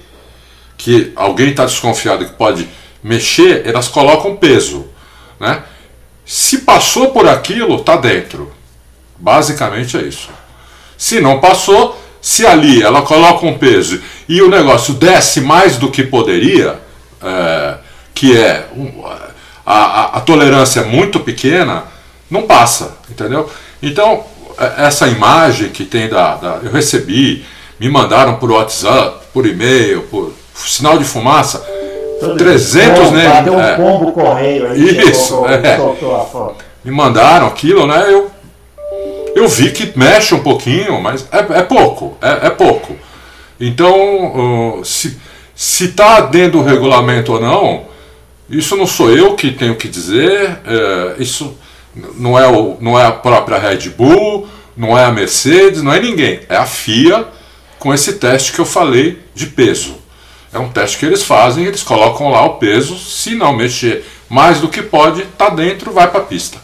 que 0.76 1.12
alguém 1.16 1.50
está 1.50 1.64
desconfiado 1.64 2.24
que 2.24 2.32
pode 2.32 2.68
mexer, 3.02 3.66
elas 3.66 3.88
colocam 3.88 4.36
peso. 4.36 4.86
Né? 5.40 5.62
Se 6.24 6.58
passou 6.58 7.10
por 7.10 7.26
aquilo, 7.28 7.76
está 7.76 7.96
dentro. 7.96 8.52
Basicamente 9.18 9.96
é 9.96 10.02
isso. 10.02 10.28
Se 10.96 11.20
não 11.20 11.40
passou, 11.40 11.99
se 12.20 12.46
ali 12.46 12.82
ela 12.82 13.02
coloca 13.02 13.46
um 13.46 13.56
peso 13.56 14.00
e 14.28 14.42
o 14.42 14.48
negócio 14.48 14.94
desce 14.94 15.40
mais 15.40 15.76
do 15.76 15.90
que 15.90 16.02
poderia, 16.02 16.78
é, 17.22 17.74
que 18.14 18.36
é 18.36 18.66
a, 19.64 19.74
a, 19.74 20.04
a, 20.18 20.20
tolerância 20.20 20.80
é 20.80 20.84
muito 20.84 21.20
pequena, 21.20 21.84
não 22.30 22.42
passa, 22.42 22.98
entendeu? 23.08 23.48
Então, 23.82 24.24
é, 24.58 24.86
essa 24.86 25.08
imagem 25.08 25.70
que 25.70 25.84
tem 25.84 26.08
da, 26.08 26.36
da 26.36 26.58
eu 26.62 26.70
recebi, 26.70 27.44
me 27.78 27.88
mandaram 27.88 28.36
por 28.36 28.50
WhatsApp, 28.50 29.26
por 29.32 29.46
e-mail, 29.46 30.02
por 30.02 30.32
sinal 30.54 30.98
de 30.98 31.04
fumaça, 31.04 31.64
Tudo 32.20 32.36
300 32.36 33.10
né? 33.12 33.42
Deu 33.42 33.54
um 33.54 33.60
é, 33.60 33.76
pombo 33.76 34.12
correio 34.12 34.66
aí, 34.70 34.98
Isso, 34.98 35.42
chegou, 35.42 35.48
é. 35.48 35.78
me 36.84 36.90
mandaram 36.90 37.46
aquilo, 37.46 37.86
né? 37.86 38.04
Eu, 38.08 38.29
eu 39.40 39.48
vi 39.48 39.70
que 39.70 39.98
mexe 39.98 40.34
um 40.34 40.42
pouquinho, 40.42 41.00
mas 41.00 41.26
é, 41.32 41.58
é 41.58 41.62
pouco, 41.62 42.16
é, 42.20 42.46
é, 42.46 42.50
pouco. 42.50 42.96
Então, 43.58 44.78
uh, 44.78 44.84
se, 44.84 45.18
se 45.54 45.88
tá 45.88 46.20
dentro 46.20 46.58
do 46.58 46.64
regulamento 46.64 47.32
ou 47.32 47.40
não, 47.40 47.84
isso 48.48 48.76
não 48.76 48.86
sou 48.86 49.10
eu 49.10 49.34
que 49.34 49.52
tenho 49.52 49.76
que 49.76 49.88
dizer, 49.88 50.58
é, 50.66 51.14
isso 51.18 51.56
não 52.16 52.38
é, 52.38 52.48
o, 52.48 52.76
não 52.80 52.98
é 52.98 53.06
a 53.06 53.12
própria 53.12 53.58
Red 53.58 53.90
Bull, 53.90 54.48
não 54.76 54.98
é 54.98 55.04
a 55.04 55.12
Mercedes, 55.12 55.82
não 55.82 55.92
é 55.92 56.00
ninguém, 56.00 56.40
é 56.48 56.56
a 56.56 56.66
FIA 56.66 57.28
com 57.78 57.94
esse 57.94 58.14
teste 58.14 58.52
que 58.52 58.58
eu 58.58 58.66
falei 58.66 59.20
de 59.34 59.46
peso. 59.46 59.94
É 60.52 60.58
um 60.58 60.68
teste 60.68 60.98
que 60.98 61.06
eles 61.06 61.22
fazem, 61.22 61.64
eles 61.64 61.82
colocam 61.82 62.30
lá 62.30 62.44
o 62.44 62.54
peso, 62.54 62.98
se 62.98 63.34
não 63.34 63.54
mexer 63.54 64.04
mais 64.28 64.60
do 64.60 64.68
que 64.68 64.82
pode, 64.82 65.22
tá 65.38 65.48
dentro, 65.48 65.92
vai 65.92 66.10
para 66.10 66.20
a 66.20 66.24
pista. 66.24 66.58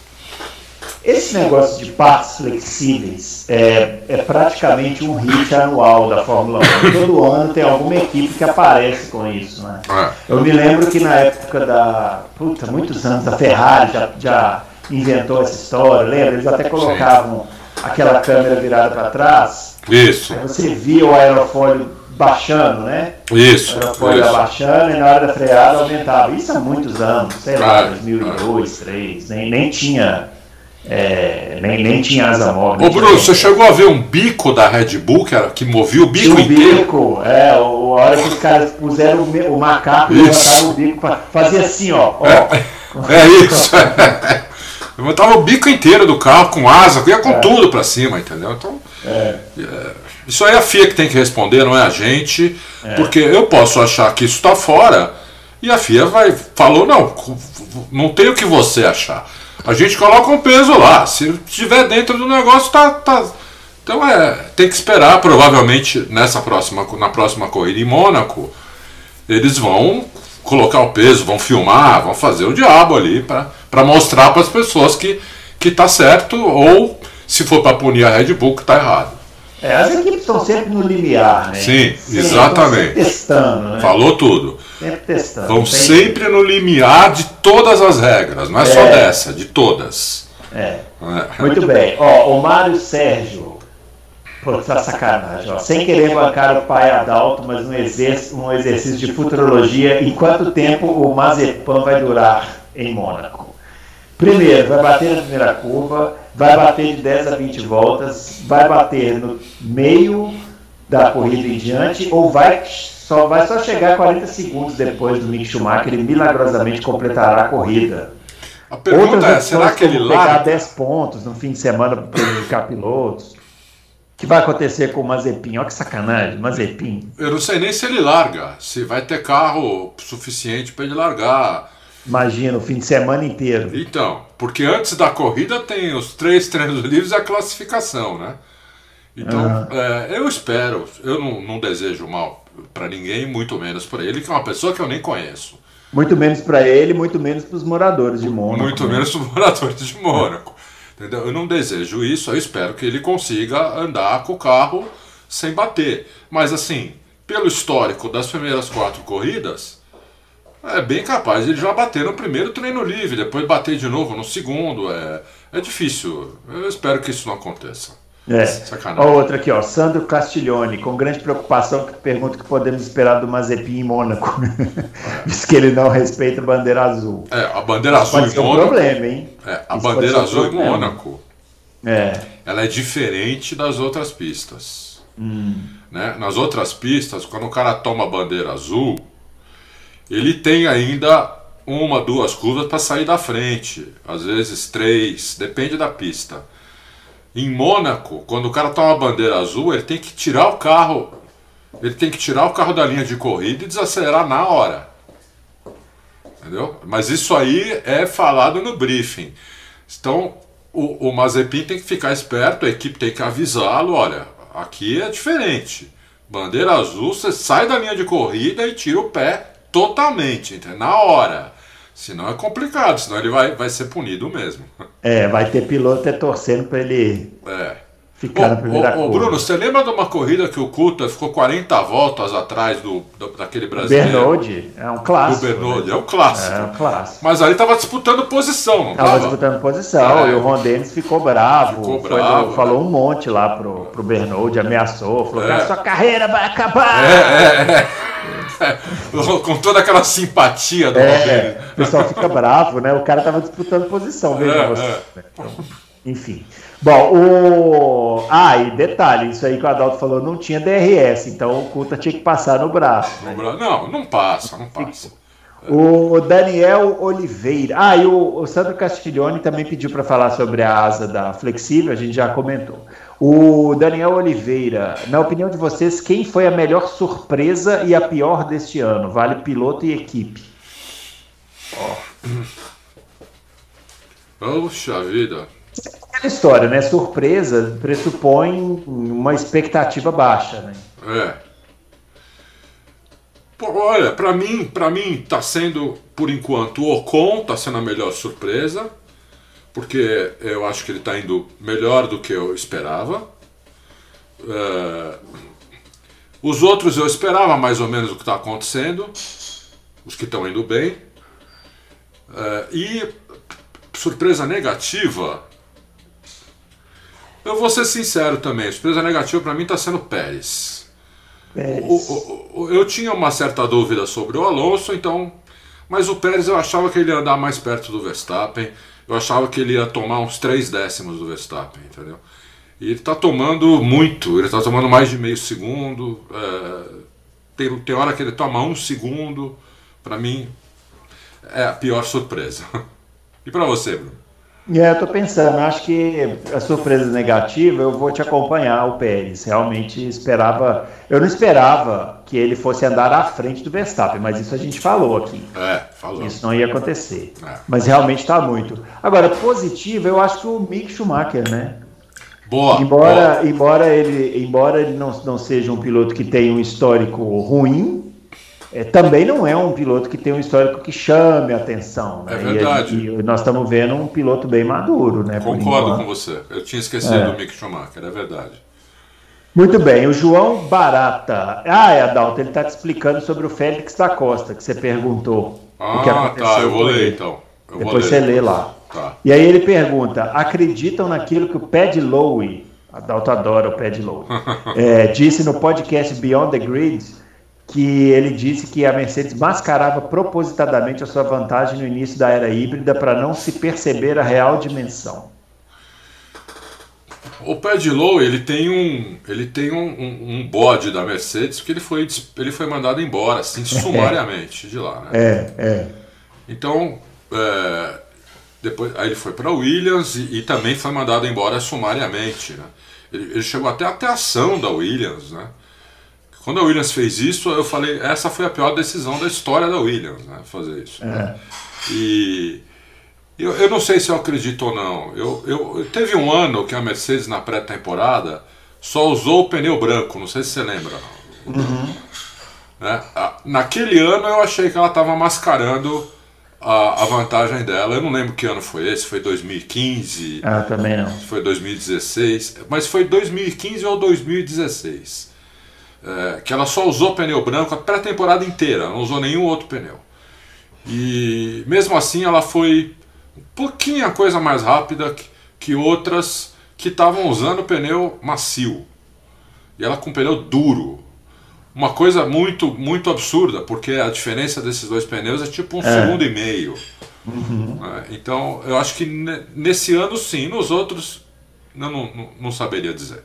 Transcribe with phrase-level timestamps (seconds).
[1.06, 6.90] Esse negócio de partes flexíveis é, é praticamente um hit anual da Fórmula 1.
[6.90, 9.62] Todo ano tem alguma equipe que aparece com isso.
[9.62, 9.82] Né?
[9.88, 10.10] É.
[10.28, 12.22] Eu me lembro que na época da.
[12.36, 16.34] Puta, muitos anos, da Ferrari já, já inventou essa história, lembra?
[16.34, 17.46] Eles até colocavam
[17.84, 19.76] aquela câmera virada para trás.
[19.88, 20.32] Isso.
[20.32, 23.12] Aí você via o aerofólio baixando, né?
[23.30, 23.76] Isso.
[23.76, 24.32] O aerofólio isso.
[24.32, 26.32] baixando e na hora da freada aumentava.
[26.32, 30.34] Isso há muitos anos, sei lá, 2002, 2003, nem, nem tinha
[30.88, 32.86] é, nem, nem tinha asa móvel.
[32.86, 36.02] Ô Bruno, você chegou a ver um bico da Red Bull que, era, que movia
[36.02, 36.76] o bico tinha inteiro?
[36.78, 41.00] bico, é, a hora que os caras puseram o, o macaco e levantaram o bico,
[41.00, 42.14] pra, fazia assim, ó.
[42.20, 42.26] ó.
[42.26, 42.48] É,
[43.10, 43.72] é isso.
[44.96, 47.38] Levantava o bico inteiro do carro com asa, ia com é.
[47.40, 48.52] tudo para cima, entendeu?
[48.52, 49.34] Então, é.
[49.58, 49.90] é.
[50.26, 52.94] isso aí é a FIA que tem que responder, não é a gente, é.
[52.94, 55.12] porque eu posso achar que isso está fora
[55.60, 57.14] e a FIA vai falou não,
[57.92, 59.28] não tem o que você achar.
[59.66, 61.04] A gente coloca um peso lá.
[61.06, 63.24] Se estiver dentro do negócio, tá, tá.
[63.82, 65.20] Então é, tem que esperar.
[65.20, 68.50] Provavelmente nessa próxima, na próxima corrida em Mônaco,
[69.28, 70.04] eles vão
[70.42, 74.94] colocar o peso, vão filmar, vão fazer o diabo ali para mostrar para as pessoas
[74.94, 75.20] que
[75.58, 79.16] que tá certo ou se for para punir a Red Bull que tá errado.
[79.60, 81.58] É, as equipes estão sempre no limiar, né?
[81.58, 82.94] Sim, Sim exatamente.
[82.94, 83.80] Testando, né?
[83.80, 84.58] Falou tudo.
[84.78, 85.48] Sempre testando.
[85.48, 88.66] Vão sempre no limiar de todas as regras, não é, é.
[88.66, 90.28] só dessa, de todas.
[90.54, 90.80] É.
[91.00, 91.42] é.
[91.42, 91.96] Muito bem.
[91.98, 93.56] Ó, o Mário Sérgio.
[94.42, 95.50] Pô, tá sacanagem.
[95.50, 95.58] Ó.
[95.58, 100.02] Sem querer bancar o pai Adalto, mas um exercício, um exercício de futurologia.
[100.02, 103.56] Em quanto tempo o Mazepan vai durar em Mônaco?
[104.16, 109.18] Primeiro, vai bater na primeira curva, vai bater de 10 a 20 voltas, vai bater
[109.18, 110.32] no meio
[110.88, 115.44] da corrida em diante, ou vai só vai só chegar 40 segundos depois do Mick
[115.44, 118.12] Schumacher e milagrosamente completará a corrida.
[118.68, 120.24] A pergunta Outras é, será que ele larga?
[120.24, 123.32] pegar 10 pontos no fim de semana para prejudicar pilotos.
[123.32, 123.36] O
[124.16, 125.58] que vai acontecer com o Mazepin?
[125.58, 127.12] Olha que sacanagem, Mazepin.
[127.16, 131.70] Eu não sei nem se ele larga, se vai ter carro suficiente para ele largar.
[132.04, 133.70] Imagina, o fim de semana inteiro.
[133.72, 138.34] Então, porque antes da corrida tem os três treinos livres e a classificação, né?
[139.16, 142.44] Então, é, eu espero, eu não, não desejo mal
[142.74, 145.58] para ninguém, muito menos para ele, que é uma pessoa que eu nem conheço.
[145.92, 148.64] Muito menos para ele, muito menos para os moradores de Mônaco.
[148.64, 148.92] Muito né?
[148.92, 150.54] menos para os moradores de Mônaco.
[150.94, 151.26] Entendeu?
[151.26, 154.86] Eu não desejo isso, eu espero que ele consiga andar com o carro
[155.28, 156.10] sem bater.
[156.30, 156.92] Mas assim,
[157.26, 159.80] pelo histórico das primeiras quatro corridas,
[160.62, 164.16] é bem capaz de ele já bater no primeiro treino livre, depois bater de novo
[164.16, 164.90] no segundo.
[164.92, 166.38] É, é difícil.
[166.48, 167.92] Eu espero que isso não aconteça.
[168.28, 168.44] É.
[168.44, 169.10] Sacanagem.
[169.10, 169.62] outra aqui, ó.
[169.62, 174.40] Sandro Castiglione, com grande preocupação, que pergunta o que podemos esperar do Mazepin em Mônaco.
[175.24, 177.24] Diz que ele não respeita a bandeira azul.
[177.30, 179.28] É, a bandeira azul pode em ser um problema, hein?
[179.46, 181.20] É, a Isso bandeira azul em Mônaco.
[181.84, 182.20] É.
[182.44, 185.02] Ela é diferente das outras pistas.
[185.16, 185.54] Hum.
[185.90, 186.16] Né?
[186.18, 188.96] Nas outras pistas, quando o cara toma a bandeira azul,
[190.10, 191.32] ele tem ainda
[191.64, 193.86] uma, duas curvas para sair da frente.
[194.06, 196.44] Às vezes três, depende da pista.
[197.36, 201.12] Em Mônaco, quando o cara toma a bandeira azul, ele tem que tirar o carro.
[201.82, 204.88] Ele tem que tirar o carro da linha de corrida e desacelerar na hora.
[206.24, 206.80] Entendeu?
[206.82, 209.34] Mas isso aí é falado no briefing.
[210.00, 210.38] Então,
[210.72, 215.10] o, o Mazepin tem que ficar esperto, a equipe tem que avisá-lo, olha, aqui é
[215.10, 215.92] diferente.
[216.30, 221.52] Bandeira azul, você sai da linha de corrida e tira o pé totalmente, na hora.
[221.96, 224.66] Senão é complicado, senão ele vai, vai ser punido mesmo.
[225.02, 227.76] É, vai ter piloto até torcendo para ele é.
[228.12, 231.08] ficar ô, na primeira ô, ô, Bruno, você lembra de uma corrida que o Coulter
[231.08, 234.10] ficou 40 voltas atrás do, do daquele brasileiro?
[234.10, 235.46] Bernoldi, é um clássico.
[235.46, 235.94] O Bernoldi, né?
[235.94, 236.54] é um clássico.
[236.54, 237.24] É um clássico.
[237.24, 239.18] Mas ali estava disputando posição, não estava?
[239.18, 240.30] disputando posição, é.
[240.32, 241.76] e o Ron Dennis ficou bravo.
[241.76, 242.48] Ficou bravo.
[242.48, 245.46] Foi, falou um monte lá pro, pro Bernoldi, ameaçou, falou é.
[245.46, 247.04] que a sua carreira vai acabar.
[247.04, 248.35] É, é, é.
[249.44, 252.92] com toda aquela simpatia do é, O pessoal fica bravo, né?
[252.92, 254.76] O cara tava disputando posição, mesmo.
[254.76, 255.24] É, é.
[255.32, 255.46] Então,
[256.04, 256.44] enfim.
[256.80, 258.26] Bom, o.
[258.30, 261.96] Ah, e detalhe, isso aí que o Adalto falou, não tinha DRS, então o Culta
[261.96, 263.24] tinha que passar no braço.
[263.24, 263.34] Né?
[263.36, 265.10] Não, não passa, não passa.
[265.68, 267.74] O Daniel Oliveira.
[267.76, 271.92] Ah, e o, o Sandro Castiglione também pediu para falar sobre a asa da flexível,
[271.92, 272.86] a gente já comentou.
[273.18, 278.44] O Daniel Oliveira, na opinião de vocês, quem foi a melhor surpresa e a pior
[278.44, 279.10] deste ano?
[279.10, 280.42] Vale piloto e equipe.
[284.38, 285.48] Puxa vida.
[286.10, 286.82] Aquela história, né?
[286.82, 290.72] Surpresa pressupõe uma expectativa baixa, né?
[291.06, 291.46] É.
[293.56, 297.82] Pô, olha, para mim, para mim tá sendo por enquanto o Ocon tá sendo a
[297.82, 298.90] melhor surpresa,
[299.76, 303.28] porque eu acho que ele tá indo melhor do que eu esperava.
[304.48, 305.18] É,
[306.40, 309.06] os outros eu esperava mais ou menos o que está acontecendo,
[310.06, 310.96] os que estão indo bem.
[312.34, 313.14] É, e
[313.92, 315.46] surpresa negativa,
[317.44, 320.90] eu vou ser sincero também, surpresa negativa para mim está sendo Pérez.
[321.54, 325.34] O, o, o, eu tinha uma certa dúvida sobre o Alonso, então.
[325.86, 328.72] Mas o Pérez eu achava que ele ia andar mais perto do Verstappen.
[329.08, 332.18] Eu achava que ele ia tomar uns 3 décimos do Verstappen, entendeu?
[332.80, 336.20] E ele está tomando muito, ele está tomando mais de meio segundo.
[336.30, 336.94] É,
[337.56, 339.56] tem, tem hora que ele toma um segundo.
[340.02, 340.48] Para mim,
[341.52, 342.64] é a pior surpresa.
[343.46, 344.25] E para você, Bruno?
[344.74, 349.44] É, eu tô pensando, acho que a surpresa negativa, eu vou te acompanhar, o Pérez.
[349.44, 350.88] Realmente esperava.
[351.08, 354.80] Eu não esperava que ele fosse andar à frente do Verstappen, mas isso a gente
[354.80, 355.40] falou aqui.
[355.56, 356.26] É, falou.
[356.26, 357.32] Isso não ia acontecer.
[357.46, 357.54] É.
[357.68, 358.84] Mas realmente está muito.
[359.00, 361.76] Agora, positivo, eu acho que o Mick Schumacher, né?
[362.48, 362.80] Boa.
[362.80, 363.48] Embora, boa.
[363.48, 368.05] embora ele, embora ele não, não seja um piloto que tenha um histórico ruim,
[368.72, 372.24] é, também não é um piloto que tem um histórico que chame a atenção.
[372.24, 372.34] Né?
[372.34, 372.96] É verdade.
[372.96, 375.40] E, e, nós estamos vendo um piloto bem maduro, né?
[375.40, 376.40] Concordo com você.
[376.50, 377.24] Eu tinha esquecido é.
[377.26, 378.62] do Mick Schumacher, é verdade.
[379.54, 381.62] Muito bem, o João Barata.
[381.64, 385.60] Ah, é, Adalto, ele está te explicando sobre o Félix da Costa, que você perguntou.
[385.78, 387.38] Ah, o que ah, tá, eu vou ler então.
[387.70, 388.74] Eu Depois você lê lá.
[388.92, 389.16] Tá.
[389.24, 394.26] E aí ele pergunta: acreditam naquilo que o Pad Lowe, Adalto adora o Pad Lowe,
[394.76, 397.02] é, disse no podcast Beyond the Grid
[397.66, 402.48] que ele disse que a Mercedes mascarava propositadamente a sua vantagem no início da era
[402.48, 405.34] híbrida para não se perceber a real dimensão.
[407.40, 411.72] O Pad Low, ele tem um, ele tem um, um, um, bode da Mercedes porque
[411.72, 415.10] ele foi, ele foi mandado embora, assim, sumariamente de lá, né?
[415.12, 415.88] É, é.
[416.48, 416.98] Então,
[417.30, 418.00] é,
[418.62, 422.64] depois, aí ele foi para Williams e, e, também foi mandado embora sumariamente, né?
[423.12, 425.48] Ele, ele chegou até até a ação da Williams, né?
[426.46, 429.80] Quando a Williams fez isso, eu falei, essa foi a pior decisão da história da
[429.80, 430.38] Williams, né?
[430.44, 431.02] Fazer isso.
[431.02, 431.34] É.
[431.90, 432.60] E
[433.36, 435.12] eu, eu não sei se eu acredito ou não.
[435.16, 438.44] Eu, eu, teve um ano que a Mercedes na pré-temporada
[438.80, 440.94] só usou o pneu branco, não sei se você lembra.
[441.46, 441.94] Uhum.
[442.78, 443.02] Né?
[443.44, 446.08] Naquele ano eu achei que ela estava mascarando
[446.60, 447.96] a, a, vantagem dela.
[447.96, 450.42] Eu não lembro que ano foi esse, foi 2015.
[450.44, 451.10] Ah, também não.
[451.10, 455.34] Foi 2016, mas foi 2015 ou 2016
[456.06, 459.98] é, que ela só usou pneu branco a pré-temporada inteira, não usou nenhum outro pneu.
[460.86, 462.94] E mesmo assim ela foi
[463.36, 465.24] um pouquinho a coisa mais rápida que,
[465.58, 468.86] que outras que estavam usando pneu macio.
[469.78, 471.04] E ela com pneu duro.
[471.74, 475.82] Uma coisa muito, muito absurda, porque a diferença desses dois pneus é tipo um é.
[475.82, 476.74] segundo e meio.
[477.26, 477.80] Uhum.
[477.84, 481.22] É, então eu acho que nesse ano sim, nos outros
[481.74, 483.22] eu não, não, não saberia dizer.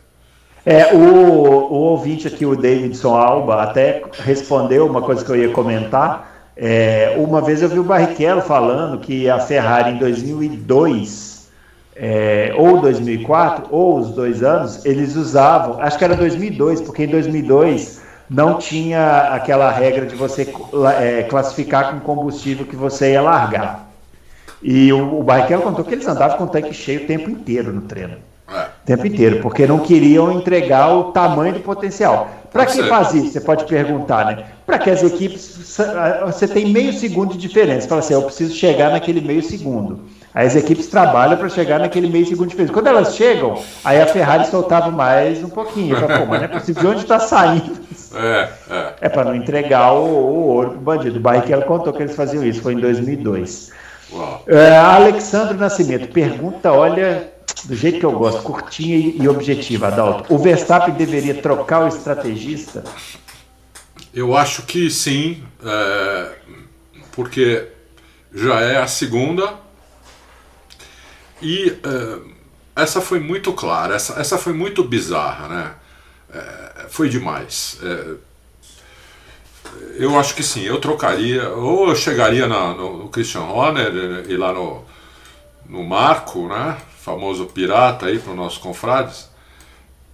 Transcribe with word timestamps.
É, 0.66 0.94
o, 0.94 1.00
o 1.00 1.74
ouvinte 1.74 2.28
aqui, 2.28 2.46
o 2.46 2.56
Davidson 2.56 3.16
Alba, 3.16 3.64
até 3.64 4.04
respondeu 4.20 4.86
uma 4.86 5.02
coisa 5.02 5.26
que 5.26 5.32
eu 5.32 5.36
ia 5.36 5.50
comentar. 5.50 6.52
É, 6.56 7.16
uma 7.18 7.42
vez 7.42 7.64
eu 7.64 7.70
vi 7.70 7.80
o 7.80 7.84
Barrichello 7.84 8.42
falando 8.42 9.00
que 9.00 9.28
a 9.28 9.40
Ferrari 9.40 9.92
em 9.92 9.98
2002, 9.98 11.50
é, 11.96 12.54
ou 12.56 12.80
2004, 12.80 13.68
ou 13.72 13.98
os 13.98 14.12
dois 14.12 14.44
anos, 14.44 14.86
eles 14.86 15.16
usavam, 15.16 15.82
acho 15.82 15.98
que 15.98 16.04
era 16.04 16.16
2002, 16.16 16.82
porque 16.82 17.06
em 17.06 17.08
2002 17.08 18.02
não 18.30 18.60
tinha 18.60 19.34
aquela 19.34 19.72
regra 19.72 20.06
de 20.06 20.16
você 20.16 20.54
é, 21.00 21.24
classificar 21.24 21.92
com 21.92 22.00
combustível 22.02 22.68
que 22.68 22.76
você 22.76 23.14
ia 23.14 23.22
largar. 23.22 23.90
E 24.62 24.94
o, 24.94 25.20
o 25.20 25.24
Barrichello 25.24 25.64
contou 25.64 25.84
que 25.84 25.96
eles 25.96 26.08
andavam 26.08 26.38
com 26.38 26.44
o 26.44 26.48
tanque 26.48 26.72
cheio 26.72 27.04
o 27.04 27.08
tempo 27.08 27.32
inteiro 27.32 27.74
no 27.74 27.82
treino. 27.82 28.18
O 28.84 28.86
tempo 28.86 29.06
inteiro, 29.06 29.42
porque 29.42 29.68
não 29.68 29.80
queriam 29.80 30.32
entregar 30.32 30.92
o 30.92 31.12
tamanho 31.12 31.54
do 31.54 31.60
potencial. 31.60 32.30
Para 32.52 32.66
que 32.66 32.84
faz 32.84 33.14
isso? 33.14 33.32
Você 33.32 33.40
pode 33.40 33.66
perguntar, 33.66 34.26
né? 34.26 34.46
Para 34.66 34.78
que 34.78 34.90
as 34.90 35.04
equipes. 35.04 35.78
Você 36.26 36.48
tem 36.48 36.66
meio 36.68 36.92
segundo 36.92 37.34
de 37.34 37.38
diferença. 37.38 37.82
Você 37.82 37.88
fala 37.88 38.00
assim, 38.00 38.14
eu 38.14 38.24
preciso 38.24 38.54
chegar 38.56 38.92
naquele 38.92 39.22
meio 39.22 39.42
segundo. 39.42 40.02
Aí 40.34 40.48
as 40.48 40.56
equipes 40.56 40.88
trabalham 40.88 41.38
para 41.38 41.48
chegar 41.48 41.80
naquele 41.80 42.10
meio 42.10 42.26
segundo 42.26 42.46
de 42.46 42.52
diferença. 42.52 42.74
Quando 42.74 42.88
elas 42.88 43.16
chegam, 43.16 43.58
aí 43.84 44.02
a 44.02 44.08
Ferrari 44.08 44.48
soltava 44.48 44.90
mais 44.90 45.44
um 45.44 45.50
pouquinho. 45.50 45.96
Falo, 45.96 46.20
Pô, 46.20 46.26
mas 46.26 46.40
não 46.40 46.46
é 46.46 46.48
possível. 46.48 46.82
De 46.82 46.88
onde 46.88 47.02
está 47.02 47.20
saindo? 47.20 47.80
É, 48.14 48.50
é. 48.70 48.94
é 49.02 49.10
para 49.10 49.26
não 49.26 49.36
entregar 49.36 49.94
o, 49.94 50.04
o 50.04 50.48
ouro 50.48 50.72
para 50.72 50.78
o 50.78 50.82
bandido. 50.82 51.20
O 51.20 51.22
Barrichello 51.22 51.64
contou 51.64 51.94
que 51.94 52.02
eles 52.02 52.16
faziam 52.16 52.44
isso, 52.44 52.62
foi 52.62 52.74
em 52.74 52.80
2002. 52.80 53.72
É, 54.48 54.78
Alexandre 54.78 55.58
Nascimento 55.58 56.12
pergunta: 56.12 56.72
olha, 56.72 57.31
do 57.66 57.76
jeito 57.76 58.00
que 58.00 58.06
eu 58.06 58.12
gosto, 58.12 58.42
curtinha 58.42 58.98
e 58.98 59.28
objetiva, 59.28 59.88
Adalto. 59.88 60.34
O 60.34 60.38
Verstappen 60.38 60.94
deveria 60.94 61.42
trocar 61.42 61.84
o 61.84 61.88
estrategista? 61.88 62.84
Eu 64.14 64.36
acho 64.36 64.64
que 64.64 64.90
sim, 64.90 65.44
é, 65.64 66.36
porque 67.14 67.68
já 68.34 68.60
é 68.62 68.78
a 68.78 68.88
segunda 68.88 69.54
e 71.42 71.78
é, 71.84 72.20
essa 72.76 73.02
foi 73.02 73.20
muito 73.20 73.54
clara, 73.54 73.96
essa, 73.96 74.20
essa 74.20 74.38
foi 74.38 74.54
muito 74.54 74.84
bizarra, 74.84 75.48
né? 75.48 75.74
É, 76.34 76.88
foi 76.90 77.10
demais. 77.10 77.80
É, 77.84 78.16
eu 79.98 80.20
acho 80.20 80.36
que 80.36 80.44
sim, 80.44 80.62
eu 80.62 80.80
trocaria, 80.80 81.50
ou 81.50 81.90
eu 81.90 81.96
chegaria 81.96 82.48
na, 82.48 82.74
no, 82.74 82.98
no, 82.98 83.10
Christian 83.10 83.44
Horner 83.44 84.26
e 84.28 84.36
lá 84.36 84.52
no, 84.54 84.84
no 85.68 85.84
Marco, 85.84 86.48
né? 86.48 86.78
Famoso 87.02 87.48
pirata 87.48 88.06
aí 88.06 88.20
para 88.20 88.32
os 88.32 88.38
nossos 88.38 88.60
confrades, 88.60 89.28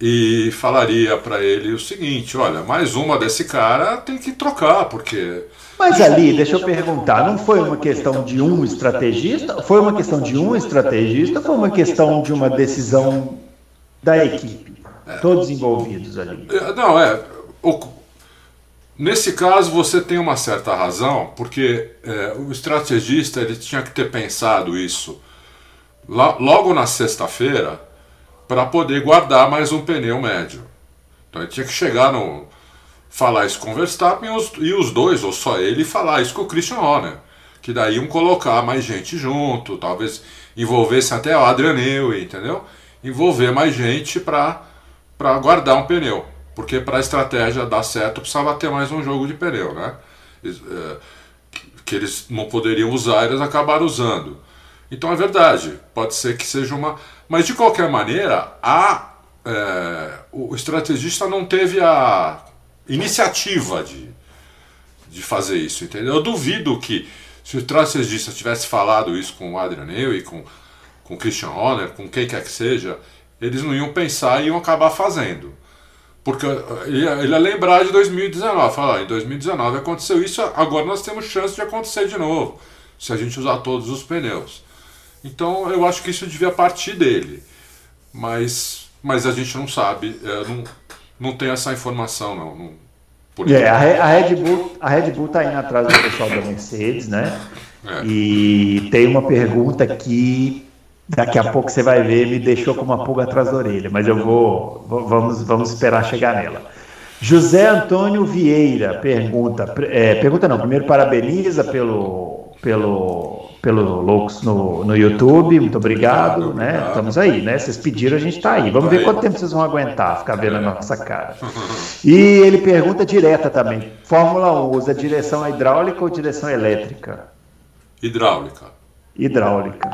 e 0.00 0.50
falaria 0.52 1.16
para 1.18 1.42
ele 1.42 1.72
o 1.72 1.78
seguinte: 1.78 2.36
olha, 2.36 2.62
mais 2.62 2.94
uma 2.94 3.18
desse 3.18 3.44
cara 3.44 3.96
tem 3.98 4.16
que 4.16 4.32
trocar, 4.32 4.86
porque. 4.86 5.44
Mas 5.78 6.00
ali, 6.00 6.34
deixa 6.34 6.52
eu 6.52 6.60
perguntar, 6.64 7.26
não 7.26 7.38
foi 7.38 7.60
uma 7.60 7.76
questão 7.76 8.24
de 8.24 8.40
um 8.40 8.64
estrategista? 8.64 9.62
Foi 9.62 9.80
uma 9.80 9.94
questão 9.94 10.20
de 10.20 10.36
um 10.38 10.56
estrategista 10.56 11.40
ou 11.40 11.44
foi 11.44 11.54
uma 11.56 11.70
questão 11.70 12.22
de 12.22 12.32
uma 12.32 12.48
decisão 12.48 13.38
da 14.02 14.24
equipe? 14.24 14.82
Todos 15.20 15.50
envolvidos 15.50 16.18
ali. 16.18 16.46
É, 16.50 16.72
não, 16.74 16.98
é. 16.98 17.20
O, 17.62 17.80
nesse 18.98 19.32
caso 19.32 19.70
você 19.70 20.00
tem 20.00 20.18
uma 20.18 20.36
certa 20.36 20.74
razão, 20.74 21.32
porque 21.36 21.90
é, 22.02 22.34
o 22.38 22.50
estrategista 22.50 23.40
ele 23.40 23.56
tinha 23.56 23.82
que 23.82 23.90
ter 23.90 24.10
pensado 24.10 24.76
isso 24.76 25.20
logo 26.08 26.72
na 26.72 26.86
sexta-feira 26.86 27.80
para 28.46 28.64
poder 28.64 29.02
guardar 29.02 29.50
mais 29.50 29.70
um 29.72 29.84
pneu 29.84 30.20
médio. 30.20 30.64
Então 31.28 31.42
ele 31.42 31.50
tinha 31.50 31.66
que 31.66 31.72
chegar 31.72 32.12
no. 32.12 32.46
falar 33.10 33.44
isso 33.44 33.60
com 33.60 33.72
o 33.72 33.74
Verstappen 33.74 34.30
e 34.30 34.36
os, 34.36 34.52
e 34.58 34.72
os 34.72 34.90
dois, 34.90 35.22
ou 35.22 35.32
só 35.32 35.58
ele, 35.58 35.84
falar 35.84 36.22
isso 36.22 36.32
com 36.32 36.42
o 36.42 36.46
Christian 36.46 36.78
Horner. 36.78 37.18
Que 37.60 37.72
daí 37.72 37.96
iam 37.96 38.06
colocar 38.06 38.62
mais 38.62 38.84
gente 38.84 39.18
junto, 39.18 39.76
talvez 39.76 40.22
envolvesse 40.56 41.12
até 41.12 41.36
o 41.36 41.44
Adrian 41.44 41.74
Newey, 41.74 42.24
entendeu? 42.24 42.64
Envolver 43.04 43.52
mais 43.52 43.74
gente 43.74 44.18
para 44.18 44.62
guardar 45.42 45.76
um 45.76 45.86
pneu. 45.86 46.24
Porque 46.54 46.80
para 46.80 46.96
a 46.96 47.00
estratégia 47.00 47.66
dar 47.66 47.82
certo 47.82 48.20
precisava 48.20 48.54
ter 48.54 48.70
mais 48.70 48.90
um 48.90 49.02
jogo 49.02 49.26
de 49.26 49.34
pneu, 49.34 49.74
né? 49.74 49.94
É, 50.44 50.96
que 51.84 51.94
eles 51.94 52.26
não 52.30 52.46
poderiam 52.46 52.90
usar, 52.90 53.26
eles 53.26 53.40
acabaram 53.40 53.84
usando. 53.84 54.38
Então 54.90 55.12
é 55.12 55.16
verdade, 55.16 55.78
pode 55.94 56.14
ser 56.14 56.36
que 56.36 56.46
seja 56.46 56.74
uma. 56.74 56.98
Mas 57.28 57.46
de 57.46 57.54
qualquer 57.54 57.90
maneira, 57.90 58.56
a, 58.62 59.14
é, 59.44 60.18
o 60.32 60.54
estrategista 60.54 61.26
não 61.26 61.44
teve 61.44 61.80
a 61.80 62.42
iniciativa 62.88 63.84
de, 63.84 64.08
de 65.10 65.22
fazer 65.22 65.58
isso, 65.58 65.84
entendeu? 65.84 66.14
Eu 66.14 66.22
duvido 66.22 66.78
que 66.78 67.08
se 67.44 67.56
o 67.56 67.60
estrategista 67.60 68.32
tivesse 68.32 68.66
falado 68.66 69.16
isso 69.16 69.34
com 69.34 69.54
o 69.54 69.58
Adrian 69.58 69.84
Newey, 69.84 70.22
com, 70.22 70.44
com 71.04 71.14
o 71.14 71.16
Christian 71.16 71.50
Horner, 71.50 71.90
com 71.90 72.08
quem 72.08 72.26
quer 72.26 72.42
que 72.42 72.50
seja, 72.50 72.98
eles 73.40 73.62
não 73.62 73.74
iam 73.74 73.92
pensar 73.92 74.42
e 74.42 74.46
iam 74.46 74.56
acabar 74.56 74.90
fazendo. 74.90 75.54
Porque 76.24 76.44
ele 76.86 77.04
ia, 77.04 77.12
ele 77.12 77.32
ia 77.32 77.38
lembrar 77.38 77.84
de 77.84 77.92
2019, 77.92 78.74
falar, 78.74 79.02
em 79.02 79.06
2019 79.06 79.78
aconteceu 79.78 80.22
isso, 80.22 80.42
agora 80.42 80.84
nós 80.84 81.00
temos 81.02 81.24
chance 81.24 81.54
de 81.54 81.62
acontecer 81.62 82.06
de 82.06 82.18
novo, 82.18 82.60
se 82.98 83.12
a 83.12 83.16
gente 83.16 83.38
usar 83.38 83.58
todos 83.58 83.88
os 83.88 84.02
pneus. 84.02 84.62
Então 85.24 85.70
eu 85.70 85.86
acho 85.86 86.02
que 86.02 86.10
isso 86.10 86.26
devia 86.26 86.50
partir 86.50 86.94
dele. 86.94 87.42
Mas, 88.12 88.88
mas 89.02 89.26
a 89.26 89.32
gente 89.32 89.56
não 89.56 89.68
sabe, 89.68 90.18
é, 90.24 90.48
não, 90.48 90.64
não 91.18 91.36
tem 91.36 91.50
essa 91.50 91.72
informação, 91.72 92.34
não. 92.34 92.56
não 92.56 92.88
é, 93.54 93.68
a, 93.68 94.06
Red 94.06 94.34
Bull 94.34 94.76
a 94.80 94.88
Red 94.88 95.12
Bull 95.12 95.26
está 95.26 95.44
indo 95.44 95.56
atrás 95.56 95.86
do 95.86 96.02
pessoal 96.02 96.28
da 96.28 96.36
Mercedes, 96.36 97.06
né? 97.06 97.40
É. 97.86 98.04
E 98.04 98.88
tem 98.90 99.06
uma 99.06 99.22
pergunta 99.22 99.86
que 99.86 100.66
daqui 101.08 101.38
a 101.38 101.44
pouco 101.52 101.70
você 101.70 101.82
vai 101.82 102.02
ver, 102.02 102.26
me 102.26 102.38
deixou 102.38 102.74
com 102.74 102.82
uma 102.82 103.04
pulga 103.04 103.22
atrás 103.22 103.50
da 103.50 103.56
orelha, 103.56 103.88
mas 103.90 104.08
eu 104.08 104.16
vou, 104.16 104.84
vamos, 104.88 105.42
vamos 105.42 105.70
esperar 105.70 106.04
chegar 106.04 106.34
nela. 106.34 106.62
José 107.20 107.66
Antônio 107.68 108.24
Vieira 108.24 108.98
pergunta, 108.98 109.74
é, 109.90 110.16
pergunta 110.16 110.46
não, 110.46 110.58
primeiro 110.58 110.84
parabeniza 110.84 111.64
pelo, 111.64 112.52
pelo 112.60 113.37
pelo 113.60 114.00
Loucos 114.00 114.42
no, 114.42 114.84
no 114.84 114.96
YouTube, 114.96 115.58
muito 115.58 115.78
obrigado, 115.78 116.54
né? 116.54 116.84
Estamos 116.88 117.18
aí, 117.18 117.42
né? 117.42 117.58
Vocês 117.58 117.76
pediram, 117.76 118.16
a 118.16 118.20
gente 118.20 118.36
está 118.36 118.52
aí. 118.52 118.70
Vamos 118.70 118.90
ver 118.90 119.02
quanto 119.04 119.20
tempo 119.20 119.38
vocês 119.38 119.52
vão 119.52 119.62
aguentar 119.62 120.20
ficar 120.20 120.36
vendo 120.36 120.56
a 120.56 120.60
nossa 120.60 120.96
cara. 120.96 121.36
E 122.04 122.14
ele 122.14 122.58
pergunta 122.58 123.04
direta 123.04 123.50
também: 123.50 123.92
Fórmula 124.04 124.52
1 124.62 124.70
usa 124.70 124.94
direção 124.94 125.48
hidráulica 125.48 126.00
ou 126.00 126.08
direção 126.08 126.48
elétrica? 126.48 127.26
Hidráulica. 128.02 128.66
Hidráulica. 129.16 129.90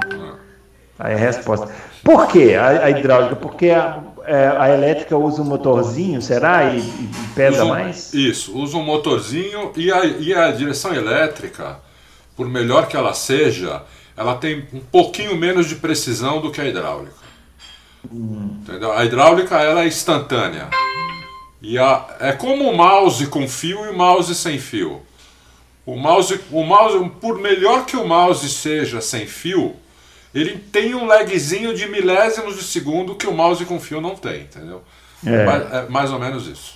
Aí 0.99 1.15
a 1.15 1.19
resposta. 1.19 1.69
Por 2.03 2.27
que 2.29 2.55
a, 2.55 2.85
a 2.85 2.91
hidráulica? 2.91 3.37
Porque 3.37 3.71
a, 3.71 3.99
é, 4.27 4.55
a 4.59 4.71
elétrica 4.71 5.17
usa 5.17 5.41
um 5.41 5.45
motorzinho, 5.45 6.21
será? 6.21 6.65
E, 6.65 6.79
e 6.79 7.11
pesa 7.35 7.65
mais? 7.65 8.13
Isso, 8.13 8.57
usa 8.57 8.77
um 8.77 8.85
motorzinho 8.85 9.73
e 9.75 9.91
a, 9.91 10.05
e 10.05 10.35
a 10.35 10.53
direção 10.53 10.95
elétrica 10.95 11.79
por 12.37 12.49
melhor 12.49 12.87
que 12.87 12.97
ela 12.97 13.15
seja, 13.15 13.83
ela 14.17 14.37
tem 14.37 14.67
um 14.73 14.81
pouquinho 14.81 15.37
menos 15.37 15.69
de 15.69 15.77
precisão 15.77 16.41
do 16.41 16.51
que 16.51 16.61
a 16.61 16.67
hidráulica. 16.67 17.25
Hum. 18.13 18.59
Entendeu? 18.63 18.93
A 18.93 19.05
hidráulica 19.05 19.61
ela 19.61 19.83
é 19.83 19.87
instantânea. 19.87 20.69
E 21.61 21.79
a, 21.79 22.07
é 22.21 22.33
como 22.33 22.71
o 22.71 22.77
mouse 22.77 23.27
com 23.27 23.49
fio 23.49 23.85
e 23.87 23.89
o 23.89 23.97
mouse 23.97 24.35
sem 24.35 24.59
fio. 24.59 25.03
O 25.87 25.97
mouse, 25.97 26.41
o 26.51 26.63
mouse, 26.63 27.11
por 27.21 27.39
melhor 27.39 27.85
que 27.85 27.97
o 27.97 28.07
mouse 28.07 28.49
seja 28.49 29.01
sem 29.01 29.27
fio, 29.27 29.77
ele 30.35 30.59
tem 30.59 30.95
um 30.95 31.07
lagzinho 31.07 31.75
de 31.75 31.87
milésimos 31.87 32.57
de 32.57 32.65
segundo 32.65 33.15
que 33.15 33.27
o 33.27 33.33
mouse 33.33 33.65
com 33.65 33.79
fio 33.79 34.01
não 34.01 34.17
tem, 34.17 34.43
entendeu? 34.43 34.83
É, 35.27 35.79
é 35.79 35.89
mais 35.89 36.11
ou 36.11 36.19
menos 36.19 36.47
isso. 36.47 36.74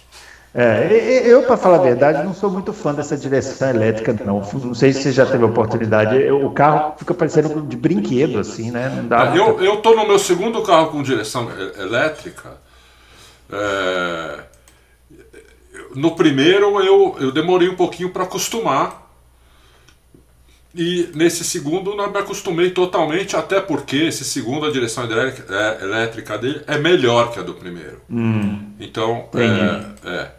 É, 0.60 1.22
eu, 1.24 1.44
para 1.44 1.56
falar 1.56 1.76
a 1.76 1.82
verdade, 1.82 2.24
não 2.24 2.34
sou 2.34 2.50
muito 2.50 2.72
fã 2.72 2.92
dessa 2.92 3.16
direção 3.16 3.70
elétrica, 3.70 4.12
não. 4.24 4.40
Não 4.40 4.74
sei 4.74 4.92
se 4.92 5.02
você 5.02 5.12
já 5.12 5.24
teve 5.24 5.44
oportunidade. 5.44 6.18
O 6.32 6.50
carro 6.50 6.94
fica 6.98 7.14
parecendo 7.14 7.62
de 7.62 7.76
brinquedo, 7.76 8.40
assim, 8.40 8.72
né? 8.72 8.88
Não 8.88 9.06
dá 9.06 9.36
eu, 9.36 9.44
muita... 9.50 9.62
eu 9.62 9.76
tô 9.76 9.94
no 9.94 10.04
meu 10.04 10.18
segundo 10.18 10.60
carro 10.62 10.88
com 10.90 11.00
direção 11.00 11.48
elétrica. 11.78 12.56
É... 13.52 14.40
No 15.94 16.16
primeiro 16.16 16.82
eu, 16.82 17.16
eu 17.20 17.30
demorei 17.30 17.68
um 17.68 17.76
pouquinho 17.76 18.10
para 18.10 18.24
acostumar. 18.24 19.06
E 20.74 21.08
nesse 21.14 21.44
segundo 21.44 21.94
não 21.94 22.10
me 22.10 22.18
acostumei 22.18 22.70
totalmente, 22.70 23.36
até 23.36 23.60
porque 23.60 23.96
esse 23.96 24.24
segundo, 24.24 24.66
a 24.66 24.72
direção 24.72 25.04
é, 25.04 25.84
elétrica 25.84 26.36
dele 26.36 26.62
é 26.66 26.78
melhor 26.78 27.30
que 27.32 27.38
a 27.38 27.42
do 27.42 27.54
primeiro. 27.54 28.00
Hum, 28.10 28.72
então, 28.78 29.28
é, 29.34 30.08
é, 30.08 30.37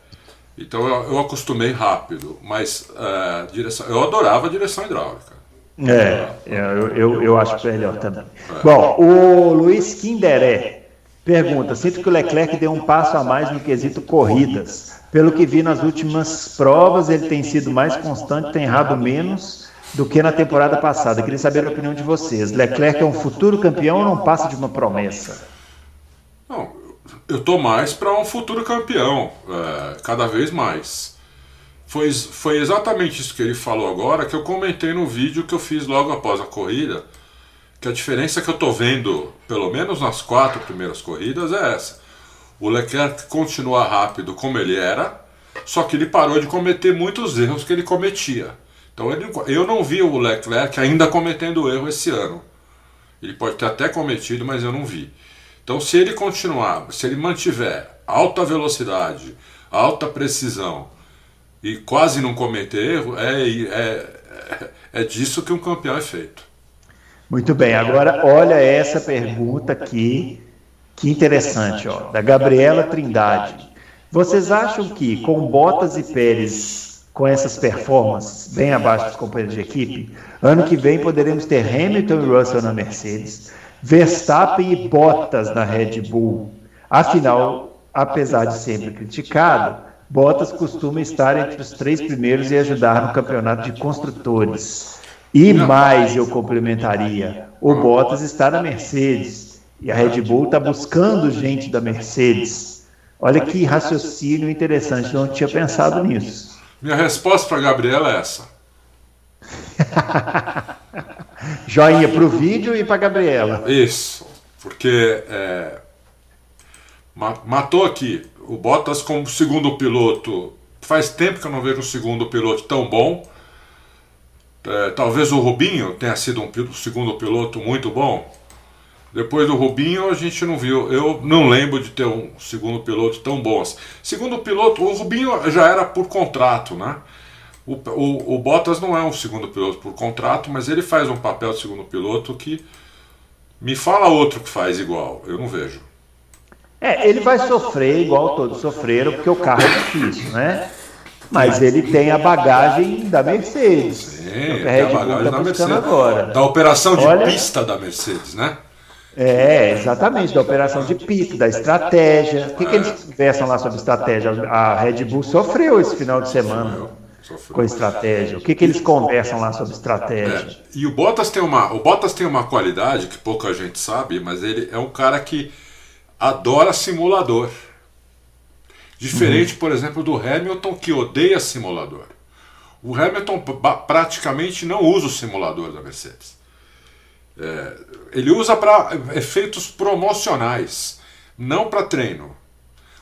então 0.60 0.88
eu, 0.88 1.14
eu 1.14 1.20
acostumei 1.20 1.72
rápido, 1.72 2.38
mas 2.44 2.90
uh, 2.92 3.52
direção, 3.52 3.86
eu 3.88 4.04
adorava 4.04 4.48
a 4.48 4.50
direção 4.50 4.86
hidráulica. 4.86 5.40
É, 5.88 6.30
eu, 6.46 6.88
eu, 6.90 7.24
eu 7.24 7.38
acho 7.38 7.66
melhor 7.66 7.96
também. 7.98 8.26
É. 8.50 8.64
Bom, 8.64 8.98
o 9.00 9.54
Luiz 9.54 9.94
Kinderé 9.96 10.84
pergunta: 11.24 11.74
sinto 11.76 12.02
que 12.02 12.10
o 12.10 12.12
Leclerc 12.12 12.58
deu 12.58 12.74
um 12.74 12.82
passo 12.82 13.16
a 13.16 13.24
mais 13.24 13.52
no 13.52 13.60
quesito 13.60 14.02
corridas. 14.02 15.00
Pelo 15.12 15.32
que 15.32 15.46
vi 15.46 15.64
nas 15.64 15.82
últimas 15.82 16.56
provas, 16.56 17.10
ele 17.10 17.28
tem 17.28 17.42
sido 17.42 17.72
mais 17.72 17.96
constante, 17.96 18.52
tem 18.52 18.64
errado 18.64 18.96
menos 18.96 19.70
do 19.94 20.06
que 20.06 20.22
na 20.22 20.32
temporada 20.32 20.78
passada. 20.78 21.24
Queria 21.24 21.40
saber 21.40 21.66
a 21.66 21.70
opinião 21.70 21.94
de 21.94 22.04
vocês. 22.04 22.52
Leclerc 22.52 23.02
é 23.02 23.06
um 23.06 23.14
futuro 23.14 23.58
campeão 23.58 23.98
ou 23.98 24.06
não 24.06 24.18
passa 24.18 24.48
de 24.48 24.56
uma 24.56 24.70
promessa? 24.70 25.48
Não, 26.48 26.70
eu 27.30 27.40
tô 27.40 27.60
mais 27.60 27.94
para 27.94 28.12
um 28.20 28.26
futuro 28.26 28.64
campeão, 28.64 29.32
é, 29.48 30.02
cada 30.02 30.28
vez 30.28 30.50
mais. 30.50 31.16
Foi, 31.86 32.12
foi 32.12 32.58
exatamente 32.58 33.22
isso 33.22 33.36
que 33.36 33.42
ele 33.42 33.54
falou 33.54 33.90
agora 33.90 34.26
que 34.26 34.36
eu 34.36 34.44
comentei 34.44 34.94
no 34.94 35.06
vídeo 35.06 35.44
que 35.44 35.54
eu 35.54 35.60
fiz 35.60 35.86
logo 35.86 36.12
após 36.12 36.42
a 36.42 36.46
corrida. 36.46 37.06
Que 37.80 37.88
a 37.88 37.92
diferença 37.92 38.42
que 38.42 38.50
eu 38.50 38.58
tô 38.58 38.72
vendo, 38.72 39.32
pelo 39.48 39.72
menos 39.72 40.02
nas 40.02 40.22
quatro 40.22 40.60
primeiras 40.62 41.02
corridas, 41.02 41.54
é 41.54 41.76
essa. 41.76 42.02
O 42.60 42.68
Leclerc 42.68 43.28
continua 43.28 43.88
rápido 43.88 44.34
como 44.34 44.58
ele 44.58 44.76
era, 44.76 45.24
só 45.66 45.84
que 45.84 45.96
ele 45.96 46.08
parou 46.08 46.40
de 46.40 46.48
cometer 46.48 46.94
muitos 46.94 47.38
erros 47.38 47.64
que 47.64 47.72
ele 47.72 47.84
cometia. 47.84 48.58
Então 48.94 49.12
ele, 49.12 49.32
eu 49.48 49.66
não 49.66 49.84
vi 49.84 50.02
o 50.02 50.18
Leclerc 50.18 50.80
ainda 50.80 51.08
cometendo 51.08 51.72
erro 51.72 51.88
esse 51.88 52.10
ano. 52.10 52.44
Ele 53.22 53.34
pode 53.34 53.56
ter 53.56 53.66
até 53.66 53.88
cometido, 53.88 54.44
mas 54.44 54.64
eu 54.64 54.72
não 54.72 54.86
vi. 54.86 55.12
Então, 55.70 55.80
se 55.80 56.00
ele 56.00 56.14
continuar, 56.14 56.88
se 56.90 57.06
ele 57.06 57.16
mantiver 57.16 57.88
alta 58.08 58.44
velocidade, 58.44 59.38
alta 59.70 60.08
precisão 60.08 60.88
e 61.62 61.76
quase 61.76 62.22
não 62.22 62.34
cometer 62.34 62.96
erro, 62.96 63.16
é, 63.16 63.48
é, 63.48 64.70
é 64.92 65.04
disso 65.04 65.44
que 65.44 65.54
um 65.54 65.60
campeão 65.60 65.96
é 65.96 66.02
feito. 66.02 66.44
Muito 67.30 67.54
bem, 67.54 67.76
agora 67.76 68.26
olha 68.26 68.56
essa 68.56 69.00
pergunta 69.00 69.74
aqui, 69.74 70.42
que 70.96 71.08
interessante, 71.08 71.88
ó, 71.88 72.10
da 72.10 72.20
Gabriela 72.20 72.86
Trindade. 72.86 73.70
Vocês 74.12 74.52
acham 74.52 74.90
que 74.90 75.22
com 75.22 75.46
Bottas 75.50 75.96
e 75.98 76.02
Pérez, 76.02 77.06
com 77.14 77.28
essas 77.28 77.60
performances 77.60 78.52
bem 78.56 78.74
abaixo 78.74 79.06
dos 79.06 79.18
companheiros 79.18 79.54
de 79.54 79.62
equipe, 79.62 80.18
ano 80.42 80.64
que 80.64 80.76
vem 80.76 80.98
poderemos 80.98 81.46
ter 81.46 81.64
Hamilton 81.64 82.22
e 82.24 82.26
Russell 82.26 82.64
na 82.64 82.74
Mercedes, 82.74 83.52
Verstappen 83.82 84.72
e 84.72 84.88
Bottas 84.88 85.54
na 85.54 85.64
Red 85.64 86.02
Bull. 86.02 86.52
Afinal, 86.90 87.82
apesar 87.94 88.46
de 88.46 88.58
sempre 88.58 88.92
criticado, 88.92 89.82
Bottas 90.10 90.52
costuma 90.52 91.02
estar 91.02 91.38
entre 91.38 91.62
os 91.62 91.72
três 91.72 92.02
primeiros 92.02 92.52
e 92.52 92.58
ajudar 92.58 93.08
no 93.08 93.14
campeonato 93.14 93.72
de 93.72 93.80
construtores. 93.80 95.00
E 95.34 95.54
mais 95.54 96.16
eu 96.16 96.26
complementaria: 96.28 97.48
o 97.62 97.76
Bottas 97.76 98.22
está 98.22 98.50
na 98.50 98.62
Mercedes 98.62 99.62
e 99.82 99.92
a 99.92 99.96
Red 99.96 100.22
Bull 100.22 100.46
está 100.46 100.60
buscando 100.60 101.30
gente 101.32 101.70
da 101.70 101.80
Mercedes. 101.80 102.88
Olha 103.20 103.42
que 103.42 103.66
raciocínio 103.66 104.50
interessante, 104.50 105.14
não 105.14 105.28
tinha 105.28 105.48
pensado 105.48 106.04
nisso. 106.04 106.58
Minha 106.82 106.96
resposta 106.96 107.50
para 107.50 107.58
a 107.58 107.62
Gabriela 107.62 108.12
é 108.12 108.20
essa. 108.20 108.48
Joinha 111.68 112.08
para 112.08 112.24
o 112.24 112.30
vídeo 112.30 112.76
e 112.76 112.84
para 112.84 112.98
Gabriela. 112.98 113.64
Isso, 113.72 114.26
porque 114.62 115.24
é, 115.30 115.80
matou 117.46 117.86
aqui 117.86 118.26
o 118.48 118.58
Bottas 118.58 119.02
como 119.02 119.28
segundo 119.28 119.78
piloto. 119.78 120.54
Faz 120.82 121.10
tempo 121.10 121.40
que 121.40 121.46
eu 121.46 121.52
não 121.52 121.62
vejo 121.62 121.80
um 121.80 121.84
segundo 121.84 122.26
piloto 122.28 122.64
tão 122.64 122.90
bom. 122.90 123.28
É, 124.64 124.90
talvez 124.92 125.32
o 125.32 125.40
Rubinho 125.40 125.94
tenha 125.94 126.16
sido 126.16 126.42
um 126.42 126.74
segundo 126.74 127.16
piloto 127.16 127.60
muito 127.60 127.90
bom. 127.90 128.30
Depois 129.14 129.48
do 129.48 129.56
Rubinho 129.56 130.10
a 130.10 130.14
gente 130.14 130.46
não 130.46 130.58
viu. 130.58 130.92
Eu 130.92 131.22
não 131.24 131.50
lembro 131.50 131.82
de 131.82 131.90
ter 131.90 132.06
um 132.06 132.30
segundo 132.38 132.80
piloto 132.80 133.20
tão 133.20 133.42
bom. 133.42 133.62
Assim. 133.62 133.78
Segundo 134.04 134.40
piloto, 134.40 134.84
o 134.84 134.94
Rubinho 134.94 135.50
já 135.52 135.68
era 135.68 135.86
por 135.86 136.08
contrato, 136.08 136.76
né? 136.76 136.98
O, 137.70 137.74
o, 137.92 138.36
o, 138.36 138.40
Bottas 138.40 138.82
não 138.82 138.98
é 138.98 139.04
um 139.04 139.14
segundo 139.14 139.48
piloto 139.50 139.78
por 139.78 139.94
contrato, 139.94 140.50
mas 140.50 140.68
ele 140.68 140.82
faz 140.82 141.08
um 141.08 141.16
papel 141.16 141.52
de 141.52 141.62
segundo 141.62 141.84
piloto 141.84 142.34
que 142.34 142.66
me 143.62 143.76
fala 143.76 144.08
outro 144.08 144.40
que 144.40 144.50
faz 144.50 144.80
igual. 144.80 145.22
Eu 145.28 145.38
não 145.38 145.48
vejo. 145.48 145.80
É, 146.82 147.08
ele 147.08 147.20
vai 147.20 147.38
sofrer 147.38 148.00
igual 148.00 148.36
todos 148.36 148.60
sofreram, 148.60 149.14
porque 149.14 149.30
o 149.30 149.36
carro 149.36 149.62
é 149.62 149.68
difícil, 149.68 150.32
né? 150.32 150.68
Mas 151.30 151.62
ele 151.62 151.84
tem 151.84 152.10
a 152.10 152.18
bagagem 152.18 153.08
da 153.08 153.22
Mercedes. 153.22 153.98
Sim, 153.98 154.32
tem 154.64 154.82
a 154.82 154.86
bagagem 154.86 155.24
tá 155.26 155.30
da 155.30 155.44
Mercedes. 155.44 155.72
Agora. 155.72 156.24
Da 156.24 156.42
operação 156.42 156.96
de 156.96 157.06
Olha... 157.06 157.28
pista 157.28 157.64
da 157.64 157.78
Mercedes, 157.78 158.34
né? 158.34 158.58
É, 159.16 159.74
exatamente, 159.74 160.34
da 160.34 160.42
operação 160.42 160.84
de 160.84 160.96
pista, 160.96 161.38
da 161.38 161.48
estratégia. 161.48 162.48
O 162.48 162.56
que, 162.56 162.66
que 162.66 162.76
eles 162.76 163.04
conversam 163.04 163.48
lá 163.48 163.60
sobre 163.60 163.78
estratégia? 163.78 164.32
A 164.50 164.74
Red 164.80 165.04
Bull 165.06 165.22
sofreu 165.22 165.80
esse 165.80 165.96
final 165.96 166.20
de 166.20 166.30
semana 166.30 166.98
com 167.52 167.64
estratégia. 167.64 168.38
O 168.38 168.42
que, 168.42 168.56
que 168.56 168.64
eles 168.64 168.82
conversam 168.82 169.40
lá 169.40 169.52
sobre 169.54 169.74
estratégia? 169.74 170.52
É. 170.52 170.58
E 170.74 170.86
o 170.86 170.92
Bottas 170.92 171.30
tem 171.30 171.42
uma, 171.42 171.72
o 171.74 171.82
Bottas 171.82 172.14
tem 172.14 172.26
uma 172.26 172.48
qualidade 172.48 173.08
que 173.08 173.18
pouca 173.18 173.54
gente 173.54 173.80
sabe, 173.80 174.20
mas 174.20 174.44
ele 174.44 174.70
é 174.72 174.78
um 174.78 174.90
cara 174.90 175.20
que 175.20 175.52
adora 176.20 176.74
simulador. 176.74 177.50
Diferente, 178.98 179.54
uhum. 179.54 179.60
por 179.60 179.72
exemplo, 179.72 180.04
do 180.04 180.18
Hamilton, 180.18 180.76
que 180.76 180.92
odeia 180.92 181.40
simulador. 181.40 182.06
O 182.84 182.96
Hamilton 182.96 183.40
praticamente 183.88 184.66
não 184.66 184.84
usa 184.84 185.08
o 185.08 185.10
simulador 185.10 185.72
da 185.72 185.82
Mercedes. 185.82 186.38
É, 187.38 187.78
ele 188.12 188.32
usa 188.32 188.56
para 188.56 188.92
efeitos 189.16 189.68
promocionais, 189.68 191.00
não 191.38 191.70
para 191.70 191.84
treino. 191.84 192.36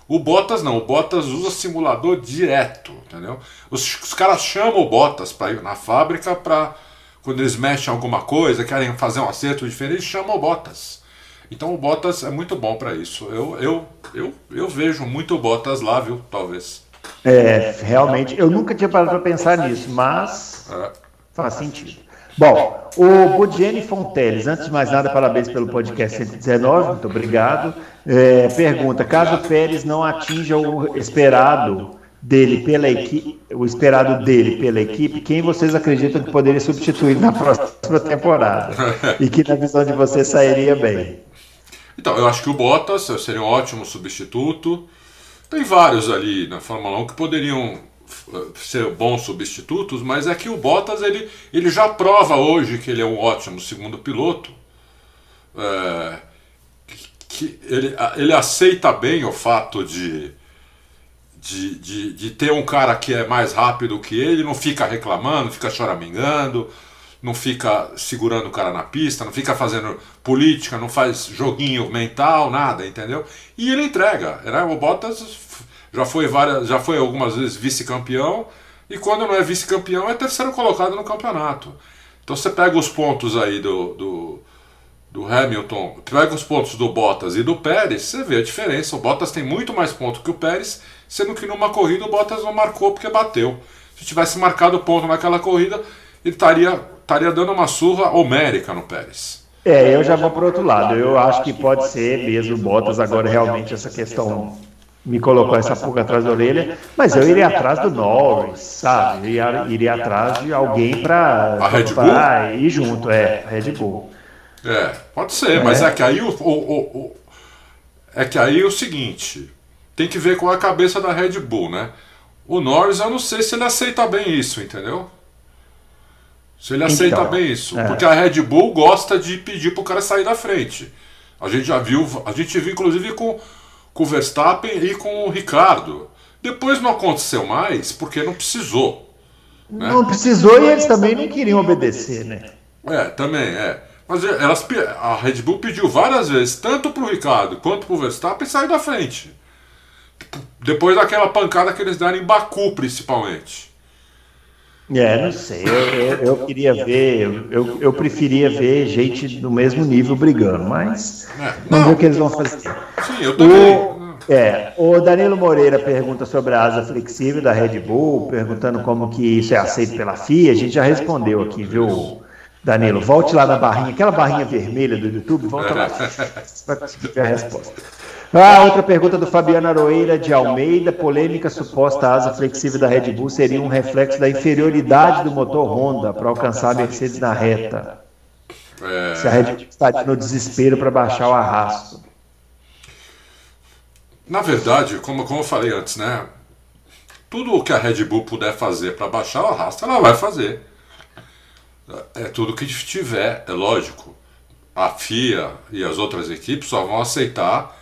O 0.08 0.20
Bottas 0.20 0.64
não, 0.64 0.78
o 0.78 0.86
Bottas 0.86 1.26
usa 1.26 1.52
simulador 1.52 2.22
direto, 2.22 2.94
entendeu? 3.06 3.40
Os, 3.70 4.02
os 4.02 4.14
caras 4.14 4.42
chamam 4.42 4.80
o 4.80 4.90
Bottas 4.90 5.34
para 5.34 5.52
ir 5.52 5.62
na 5.62 5.76
fábrica 5.76 6.34
para 6.34 6.76
quando 7.22 7.42
eles 7.42 7.58
mexem 7.58 7.94
alguma 7.94 8.22
coisa, 8.22 8.64
querem 8.64 8.96
fazer 8.96 9.20
um 9.20 9.28
acerto 9.28 9.68
diferente, 9.68 10.02
chamam 10.02 10.38
o 10.38 10.40
Bottas. 10.40 11.04
Então 11.52 11.74
o 11.74 11.78
Bottas 11.78 12.24
é 12.24 12.30
muito 12.30 12.56
bom 12.56 12.78
para 12.78 12.94
isso. 12.94 13.26
Eu, 13.26 13.58
eu, 13.60 13.86
eu, 14.14 14.34
eu 14.50 14.70
vejo 14.70 15.06
muito 15.06 15.36
o 15.36 15.38
Bottas 15.38 15.82
lá, 15.82 16.00
viu? 16.00 16.22
Talvez. 16.32 16.84
É, 17.24 17.76
realmente, 17.82 18.38
eu 18.38 18.50
nunca 18.50 18.74
tinha 18.74 18.88
parado 18.88 19.10
para 19.12 19.20
pensar 19.20 19.58
nisso, 19.58 19.90
mas 19.90 20.70
é. 20.72 20.92
faz 21.34 21.56
sentido. 21.56 22.07
Bom, 22.38 22.90
o 22.96 23.30
Budiene 23.38 23.82
Fonteles, 23.82 24.46
antes 24.46 24.66
de 24.66 24.72
mais 24.72 24.92
nada, 24.92 25.10
parabéns 25.10 25.48
pelo 25.48 25.68
podcast 25.68 26.18
119, 26.18 26.90
muito 26.90 27.08
obrigado. 27.08 27.74
É, 28.06 28.48
pergunta: 28.50 29.04
caso 29.04 29.36
o 29.36 29.48
Pérez 29.48 29.84
não 29.84 30.04
atinja 30.04 30.56
o 30.56 30.96
esperado 30.96 31.98
dele 32.22 32.64
pela 32.64 32.88
equipe, 32.88 33.40
o 33.52 33.66
esperado 33.66 34.24
dele 34.24 34.58
pela 34.58 34.80
equipe, 34.80 35.22
quem 35.22 35.42
vocês 35.42 35.74
acreditam 35.74 36.22
que 36.22 36.32
poderia 36.32 36.60
substituir 36.60 37.20
na 37.20 37.32
próxima 37.34 38.00
temporada? 38.00 38.76
E 39.20 39.30
que 39.30 39.48
na 39.48 39.56
visão 39.56 39.84
de 39.84 39.94
vocês 39.94 40.28
sairia 40.28 40.76
bem? 40.76 41.20
Então, 41.98 42.16
eu 42.18 42.28
acho 42.28 42.44
que 42.44 42.50
o 42.52 42.54
Bottas 42.54 43.04
seria 43.20 43.42
um 43.42 43.46
ótimo 43.46 43.84
substituto. 43.84 44.88
Tem 45.50 45.64
vários 45.64 46.08
ali 46.12 46.48
na 46.48 46.60
Fórmula 46.60 47.00
1 47.00 47.08
que 47.08 47.14
poderiam 47.16 47.80
ser 48.56 48.92
bons 48.92 49.22
substitutos, 49.22 50.02
mas 50.02 50.28
é 50.28 50.36
que 50.36 50.50
o 50.50 50.58
Bottas 50.58 51.02
ele, 51.02 51.30
ele 51.52 51.70
já 51.70 51.90
prova 51.90 52.36
hoje 52.36 52.78
que 52.78 52.92
ele 52.92 53.02
é 53.02 53.06
um 53.06 53.18
ótimo 53.18 53.60
segundo 53.60 53.98
piloto. 53.98 54.52
É, 55.56 56.20
que 57.28 57.60
ele, 57.64 57.96
ele 58.16 58.34
aceita 58.34 58.92
bem 58.94 59.24
o 59.26 59.32
fato 59.32 59.84
de, 59.84 60.32
de, 61.36 61.76
de, 61.76 62.14
de, 62.14 62.30
ter 62.32 62.52
um 62.52 62.66
cara 62.66 62.96
que 62.96 63.14
é 63.14 63.28
mais 63.28 63.54
rápido 63.54 64.00
que 64.00 64.20
ele, 64.20 64.44
não 64.44 64.56
fica 64.56 64.86
reclamando, 64.86 65.46
não 65.46 65.52
fica 65.52 65.70
choramingando, 65.70 66.70
não 67.22 67.34
fica 67.34 67.92
segurando 67.96 68.48
o 68.48 68.52
cara 68.52 68.72
na 68.72 68.84
pista, 68.84 69.26
não 69.26 69.32
fica 69.32 69.56
fazendo 69.56 70.00
política, 70.24 70.78
não 70.78 70.90
faz 70.90 71.26
joguinho 71.26 71.92
mental, 71.92 72.50
nada, 72.50 72.86
entendeu? 72.86 73.26
E 73.58 73.72
ele 73.72 73.84
entrega. 73.84 74.38
Né? 74.44 74.64
O 74.64 74.78
Bottas 74.78 75.38
já 75.94 76.06
foi, 76.06 76.28
várias, 76.28 76.68
já 76.68 76.80
foi 76.80 76.98
algumas 76.98 77.36
vezes 77.36 77.56
vice-campeão, 77.56 78.48
e 78.90 78.98
quando 78.98 79.28
não 79.28 79.36
é 79.36 79.42
vice-campeão 79.42 80.10
é 80.10 80.14
terceiro 80.14 80.52
colocado 80.52 80.96
no 80.96 81.04
campeonato. 81.04 81.74
Então 82.24 82.36
você 82.36 82.50
pega 82.50 82.78
os 82.78 82.90
pontos 82.90 83.38
aí 83.38 83.60
do, 83.60 83.94
do, 83.94 84.40
do 85.12 85.26
Hamilton, 85.26 86.00
pega 86.04 86.34
os 86.34 86.44
pontos 86.44 86.76
do 86.76 86.90
Bottas 86.90 87.36
e 87.36 87.44
do 87.44 87.56
Pérez, 87.56 88.04
você 88.04 88.24
vê 88.24 88.38
a 88.38 88.44
diferença. 88.44 88.96
O 88.96 89.00
Bottas 89.00 89.32
tem 89.32 89.44
muito 89.44 89.74
mais 89.74 89.94
pontos 89.94 90.22
que 90.22 90.32
o 90.32 90.34
Pérez, 90.34 90.82
sendo 91.08 91.34
que 91.34 91.46
numa 91.46 91.70
corrida 91.70 92.06
o 92.06 92.12
Bottas 92.12 92.44
não 92.44 92.54
marcou 92.54 92.92
porque 92.92 93.10
bateu. 93.10 93.58
Se 93.98 94.06
tivesse 94.06 94.38
marcado 94.38 94.80
ponto 94.80 95.08
naquela 95.08 95.40
corrida, 95.40 95.82
ele 96.24 96.36
estaria 96.36 96.98
estaria 97.02 97.32
dando 97.32 97.54
uma 97.54 97.68
surra 97.68 98.10
homérica 98.10 98.74
no 98.74 98.82
Pérez. 98.82 99.48
É, 99.64 99.96
eu 99.96 100.04
já 100.04 100.18
vou 100.18 100.30
para 100.30 100.46
outro 100.46 100.62
lado. 100.62 100.96
Eu 100.96 101.18
acho 101.18 101.42
que 101.44 101.54
pode 101.54 101.88
ser 101.88 102.18
mesmo 102.18 102.56
o 102.56 102.58
Bottas 102.58 103.00
agora 103.00 103.30
realmente 103.30 103.74
essa 103.74 103.90
questão 103.90 104.58
me 105.08 105.22
colocou 105.22 105.56
essa 105.56 105.74
pulga 105.74 106.02
atrás 106.02 106.26
da 106.26 106.32
orelha, 106.32 106.78
mas 106.98 107.16
eu 107.16 107.28
iria 107.28 107.48
atrás 107.48 107.80
do 107.80 107.90
Norris, 107.90 108.60
sabe? 108.60 109.30
Iria, 109.30 109.66
iria 109.70 109.94
atrás 109.94 110.40
de 110.44 110.52
alguém 110.54 111.02
para 111.02 112.54
ir 112.54 112.70
junto, 112.70 113.10
é, 113.10 113.44
a 113.46 113.50
Red 113.50 113.72
Bull. 113.72 114.12
É, 114.66 114.92
pode 115.16 115.32
ser, 115.34 115.60
é. 115.60 115.64
mas 115.64 115.82
é 115.82 115.90
que 115.92 116.04
aí 116.04 116.20
o, 116.20 116.30
o, 116.30 116.52
o, 116.52 117.16
é 118.14 118.26
que 118.26 118.38
aí 118.38 118.62
o 118.66 118.72
seguinte, 118.72 119.50
tem 119.96 120.10
que 120.10 120.20
ver 120.20 120.36
com 120.36 120.50
a 120.50 120.58
cabeça 120.58 121.00
da 121.00 121.14
Red 121.14 121.40
Bull, 121.40 121.72
né? 121.72 121.92
O 122.46 122.60
Norris, 122.60 123.00
eu 123.00 123.10
não 123.10 123.20
sei 123.20 123.42
se 123.42 123.56
ele 123.56 123.64
aceita 123.64 124.06
bem 124.08 124.38
isso, 124.38 124.62
entendeu? 124.62 125.10
Se 126.60 126.74
ele 126.74 126.84
aceita 126.84 127.22
então, 127.22 127.30
bem 127.30 127.50
isso. 127.50 127.80
É. 127.80 127.88
Porque 127.88 128.04
a 128.04 128.12
Red 128.12 128.42
Bull 128.42 128.74
gosta 128.74 129.18
de 129.18 129.38
pedir 129.38 129.74
pro 129.74 129.84
cara 129.84 130.02
sair 130.02 130.26
da 130.26 130.36
frente. 130.36 130.92
A 131.40 131.48
gente 131.48 131.66
já 131.66 131.80
viu, 131.80 132.06
a 132.26 132.32
gente 132.34 132.60
viu 132.60 132.74
inclusive 132.74 133.14
com, 133.14 133.40
com 133.98 134.04
o 134.04 134.06
Verstappen 134.06 134.78
e 134.78 134.94
com 134.94 135.26
o 135.26 135.30
Ricardo. 135.32 136.08
Depois 136.40 136.80
não 136.80 136.92
aconteceu 136.92 137.48
mais 137.48 137.92
porque 137.92 138.22
não 138.22 138.36
precisou. 138.36 139.12
Né? 139.68 139.90
Não 139.90 140.06
precisou 140.06 140.62
e 140.62 140.68
eles 140.68 140.86
também 140.86 141.16
não 141.16 141.28
queriam 141.28 141.60
obedecer, 141.60 142.24
né? 142.24 142.52
É, 142.86 143.06
também, 143.06 143.42
é. 143.42 143.84
Mas 144.08 144.24
elas, 144.24 144.66
a 145.02 145.16
Red 145.16 145.42
Bull 145.42 145.58
pediu 145.58 145.90
várias 145.90 146.30
vezes, 146.30 146.58
tanto 146.58 146.92
pro 146.92 147.10
Ricardo 147.10 147.58
quanto 147.58 147.88
pro 147.88 147.98
Verstappen, 147.98 148.48
sair 148.48 148.68
da 148.68 148.78
frente. 148.78 149.36
Depois 150.64 150.96
daquela 150.96 151.30
pancada 151.30 151.74
que 151.74 151.82
eles 151.82 151.98
deram 151.98 152.20
em 152.20 152.24
Baku, 152.24 152.74
principalmente. 152.74 153.76
É, 154.94 155.22
não 155.22 155.32
sei. 155.32 155.64
Eu, 155.66 155.74
eu, 155.74 156.24
eu 156.24 156.38
queria 156.46 156.74
ver, 156.86 157.48
eu, 157.52 157.78
eu 157.82 157.92
preferia 157.92 158.50
ver 158.50 158.88
gente 158.88 159.28
do 159.40 159.52
mesmo 159.52 159.84
nível 159.84 160.16
brigando, 160.16 160.64
mas 160.64 161.28
é, 161.40 161.54
vamos 161.70 161.88
ver 161.88 161.94
o 161.94 161.98
que 161.98 162.06
eles 162.06 162.18
vão 162.18 162.30
fazer. 162.30 162.60
Sim, 162.62 163.22
eu 163.22 163.38
também. 163.38 163.76
O, 163.76 163.98
é, 164.30 164.74
o 164.78 165.00
Danilo 165.02 165.36
Moreira 165.36 165.80
pergunta 165.80 166.26
sobre 166.26 166.54
a 166.54 166.64
asa 166.64 166.84
flexível 166.84 167.42
da 167.42 167.52
Red 167.52 167.80
Bull, 167.80 168.28
perguntando 168.28 168.80
como 168.80 169.10
que 169.10 169.40
isso 169.40 169.54
é 169.54 169.58
aceito 169.58 169.98
pela 169.98 170.16
FIA. 170.16 170.54
A 170.54 170.56
gente 170.56 170.74
já 170.74 170.84
respondeu 170.84 171.42
aqui, 171.42 171.64
viu, 171.64 172.22
Danilo? 172.64 173.02
Volte 173.02 173.36
lá 173.36 173.46
na 173.46 173.58
barrinha, 173.58 173.90
aquela 173.90 174.12
barrinha 174.12 174.46
vermelha 174.46 174.98
do 174.98 175.08
YouTube, 175.08 175.48
volta 175.48 175.74
lá. 175.74 175.88
Vai 176.66 176.76
conseguir 176.78 177.08
ver 177.10 177.22
a 177.22 177.26
resposta. 177.26 177.74
Ah, 178.34 178.64
outra 178.64 178.84
pergunta 178.84 179.18
do 179.18 179.26
Fabiano 179.26 179.68
Aroeira 179.68 180.18
de 180.18 180.34
Almeida. 180.34 180.92
Polêmica 180.92 181.50
suposta 181.50 182.10
asa 182.10 182.34
flexível 182.34 182.80
da 182.80 182.88
Red 182.88 183.12
Bull 183.14 183.30
seria 183.30 183.62
um 183.62 183.68
reflexo 183.68 184.20
da 184.20 184.30
inferioridade 184.30 185.24
do 185.24 185.32
motor 185.32 185.66
Honda 185.68 186.14
para 186.14 186.28
alcançar 186.28 186.72
a 186.72 186.74
Mercedes 186.74 187.20
na 187.20 187.34
reta. 187.34 188.00
É... 188.82 189.16
Se 189.16 189.28
a 189.28 189.32
Red 189.32 189.44
Bull 189.44 189.66
estaria 189.70 190.04
no 190.04 190.16
desespero 190.16 190.78
para 190.78 190.92
baixar 190.92 191.30
o 191.30 191.34
arrasto. 191.34 192.04
Na 194.28 194.42
verdade, 194.42 194.98
como, 194.98 195.26
como 195.26 195.40
eu 195.40 195.44
falei 195.44 195.72
antes, 195.72 195.96
né? 195.96 196.26
tudo 197.30 197.54
o 197.54 197.64
que 197.64 197.74
a 197.74 197.78
Red 197.78 198.06
Bull 198.06 198.24
puder 198.24 198.54
fazer 198.54 198.96
para 198.96 199.08
baixar 199.08 199.44
o 199.44 199.48
arrasto, 199.48 199.86
ela 199.86 200.00
vai 200.00 200.16
fazer. 200.16 200.62
É 202.16 202.26
tudo 202.26 202.56
que 202.56 202.66
tiver, 202.66 203.44
é 203.48 203.52
lógico. 203.52 204.16
A 204.76 204.90
FIA 204.90 205.52
e 205.72 205.84
as 205.84 205.98
outras 205.98 206.30
equipes 206.30 206.70
só 206.70 206.86
vão 206.86 207.02
aceitar 207.02 207.77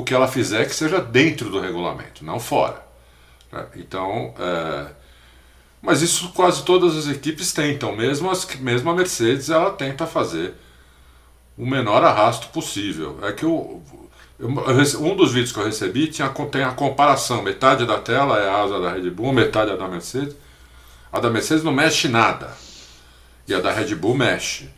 o 0.00 0.04
que 0.04 0.14
ela 0.14 0.26
fizer 0.26 0.64
que 0.66 0.74
seja 0.74 1.00
dentro 1.00 1.50
do 1.50 1.60
regulamento, 1.60 2.24
não 2.24 2.40
fora. 2.40 2.84
Né? 3.52 3.66
Então, 3.76 4.34
é... 4.38 4.86
mas 5.82 6.02
isso 6.02 6.30
quase 6.32 6.64
todas 6.64 6.96
as 6.96 7.08
equipes 7.08 7.52
tentam, 7.52 7.94
mesmo, 7.94 8.30
as, 8.30 8.44
mesmo 8.56 8.90
a 8.90 8.94
Mercedes 8.94 9.50
ela 9.50 9.70
tenta 9.70 10.06
fazer 10.06 10.54
o 11.56 11.66
menor 11.66 12.02
arrasto 12.02 12.48
possível. 12.48 13.18
É 13.22 13.32
que 13.32 13.44
o, 13.44 13.82
um 14.40 15.14
dos 15.14 15.32
vídeos 15.32 15.52
que 15.52 15.58
eu 15.58 15.64
recebi 15.64 16.06
tinha, 16.08 16.28
tem 16.50 16.62
a 16.62 16.72
comparação: 16.72 17.42
metade 17.42 17.84
da 17.84 17.98
tela 17.98 18.38
é 18.38 18.48
a 18.48 18.62
asa 18.62 18.80
da 18.80 18.92
Red 18.92 19.10
Bull, 19.10 19.32
metade 19.32 19.70
é 19.70 19.76
da 19.76 19.86
Mercedes. 19.86 20.34
A 21.12 21.20
da 21.20 21.28
Mercedes 21.28 21.62
não 21.62 21.72
mexe 21.72 22.08
nada 22.08 22.56
e 23.46 23.52
a 23.52 23.60
da 23.60 23.72
Red 23.72 23.94
Bull 23.96 24.16
mexe. 24.16 24.70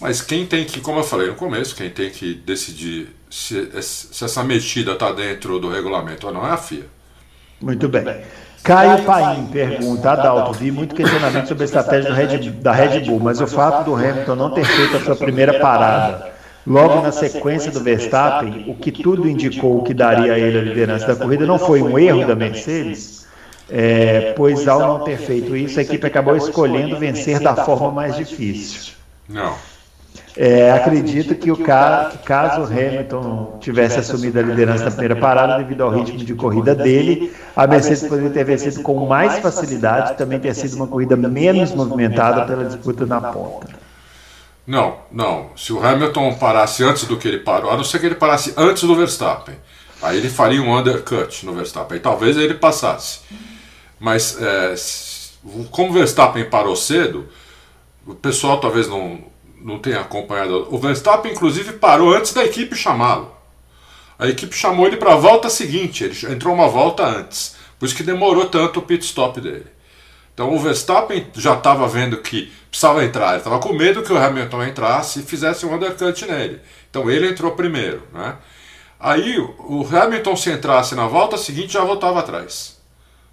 Mas 0.00 0.20
quem 0.20 0.44
tem 0.44 0.64
que, 0.64 0.80
como 0.80 0.98
eu 0.98 1.04
falei 1.04 1.28
no 1.28 1.36
começo, 1.36 1.74
quem 1.74 1.88
tem 1.88 2.10
que 2.10 2.34
decidir 2.34 3.15
se, 3.30 3.70
se 3.82 4.24
essa 4.24 4.42
mexida 4.42 4.92
está 4.92 5.12
dentro 5.12 5.58
do 5.58 5.70
regulamento 5.70 6.26
ou 6.26 6.32
não 6.32 6.46
é 6.46 6.50
a 6.50 6.56
FIA. 6.56 6.86
Muito 7.60 7.88
bem. 7.88 8.04
Caio 8.62 9.04
Paim 9.04 9.46
pergunta, 9.46 10.10
Adalto, 10.10 10.52
vi 10.52 10.72
muito 10.72 10.94
questionamento 10.94 11.46
sobre 11.46 11.62
a 11.62 11.66
estratégia 11.66 12.12
Red, 12.12 12.50
da 12.50 12.72
Red 12.72 13.00
Bull, 13.00 13.20
mas 13.20 13.40
o 13.40 13.46
fato 13.46 13.84
do 13.84 13.94
Hamilton 13.94 14.34
não 14.34 14.50
ter 14.50 14.64
feito 14.64 14.96
a 14.96 15.00
sua 15.00 15.14
primeira 15.14 15.60
parada 15.60 16.34
logo 16.66 17.00
na 17.00 17.12
sequência 17.12 17.70
do 17.70 17.80
Verstappen, 17.80 18.64
o 18.66 18.74
que 18.74 18.90
tudo 18.90 19.28
indicou 19.28 19.84
que 19.84 19.94
daria 19.94 20.32
a 20.32 20.38
ele 20.38 20.58
a 20.58 20.62
liderança 20.62 21.06
da 21.06 21.16
corrida, 21.16 21.46
não 21.46 21.58
foi 21.58 21.80
um 21.80 21.96
erro 21.96 22.26
da 22.26 22.34
Mercedes? 22.34 23.24
É, 23.68 24.32
pois 24.36 24.66
ao 24.66 24.80
não 24.80 25.04
ter 25.04 25.16
feito 25.16 25.56
isso, 25.56 25.78
a 25.78 25.82
equipe 25.82 26.06
acabou 26.06 26.36
escolhendo 26.36 26.98
vencer 26.98 27.40
da 27.40 27.54
forma 27.54 27.90
mais 27.90 28.16
difícil. 28.16 28.94
Não. 29.28 29.54
É, 30.36 30.70
acredito 30.70 31.34
que 31.34 31.50
o 31.50 31.56
cara, 31.56 32.10
que 32.10 32.18
caso 32.18 32.64
Hamilton 32.64 33.58
tivesse 33.58 33.98
assumido 33.98 34.38
a 34.38 34.42
liderança 34.42 34.84
na 34.84 34.90
primeira 34.90 35.16
parada, 35.16 35.56
devido 35.56 35.82
ao 35.82 35.90
ritmo 35.90 36.18
de 36.18 36.34
corrida 36.34 36.74
dele, 36.74 37.32
a 37.56 37.66
Mercedes 37.66 38.02
poderia 38.02 38.28
ter 38.28 38.44
vencido 38.44 38.82
com 38.82 39.06
mais 39.06 39.38
facilidade, 39.38 40.18
também 40.18 40.38
ter 40.38 40.54
sido 40.54 40.76
uma 40.76 40.86
corrida 40.86 41.16
menos 41.16 41.74
movimentada 41.74 42.44
pela 42.44 42.66
disputa 42.66 43.06
na 43.06 43.18
ponta. 43.20 43.68
Não, 44.66 44.96
não. 45.10 45.50
Se 45.56 45.72
o 45.72 45.82
Hamilton 45.82 46.34
parasse 46.34 46.84
antes 46.84 47.04
do 47.04 47.16
que 47.16 47.28
ele 47.28 47.38
parou, 47.38 47.70
a 47.70 47.76
não 47.76 47.84
ser 47.84 47.98
que 47.98 48.06
ele 48.06 48.16
parasse 48.16 48.52
antes 48.58 48.82
do 48.82 48.94
Verstappen, 48.94 49.54
aí 50.02 50.18
ele 50.18 50.28
faria 50.28 50.60
um 50.60 50.76
undercut 50.76 51.46
no 51.46 51.54
Verstappen, 51.54 51.96
e 51.96 52.00
talvez 52.00 52.36
ele 52.36 52.54
passasse. 52.54 53.20
Mas 53.98 54.36
é, 54.38 54.74
como 55.70 55.90
o 55.90 55.92
Verstappen 55.94 56.44
parou 56.50 56.76
cedo, 56.76 57.26
o 58.06 58.14
pessoal 58.14 58.60
talvez 58.60 58.86
não, 58.86 59.20
não 59.66 59.80
tenha 59.80 60.00
acompanhado. 60.00 60.68
O 60.70 60.78
Verstappen, 60.78 61.32
inclusive, 61.32 61.72
parou 61.72 62.14
antes 62.14 62.32
da 62.32 62.44
equipe 62.44 62.76
chamá-lo. 62.76 63.34
A 64.16 64.28
equipe 64.28 64.54
chamou 64.54 64.86
ele 64.86 64.96
para 64.96 65.14
a 65.14 65.16
volta 65.16 65.50
seguinte, 65.50 66.04
ele 66.04 66.32
entrou 66.32 66.54
uma 66.54 66.68
volta 66.68 67.04
antes. 67.04 67.56
Por 67.76 67.84
isso 67.84 67.96
que 67.96 68.04
demorou 68.04 68.46
tanto 68.46 68.78
o 68.78 68.82
pit 68.82 69.04
stop 69.04 69.40
dele. 69.40 69.66
Então 70.32 70.54
o 70.54 70.58
Verstappen 70.58 71.26
já 71.34 71.54
estava 71.54 71.88
vendo 71.88 72.18
que 72.18 72.52
precisava 72.70 73.04
entrar, 73.04 73.30
ele 73.30 73.38
estava 73.38 73.58
com 73.58 73.72
medo 73.72 74.02
que 74.02 74.12
o 74.12 74.16
Hamilton 74.16 74.64
entrasse 74.64 75.20
e 75.20 75.22
fizesse 75.22 75.66
um 75.66 75.74
undercut 75.74 76.24
nele. 76.26 76.60
Então 76.88 77.10
ele 77.10 77.28
entrou 77.28 77.50
primeiro. 77.52 78.02
Né? 78.12 78.36
Aí 79.00 79.38
o 79.38 79.86
Hamilton, 79.90 80.36
se 80.36 80.50
entrasse 80.50 80.94
na 80.94 81.08
volta 81.08 81.36
seguinte, 81.36 81.72
já 81.72 81.82
voltava 81.82 82.20
atrás. 82.20 82.78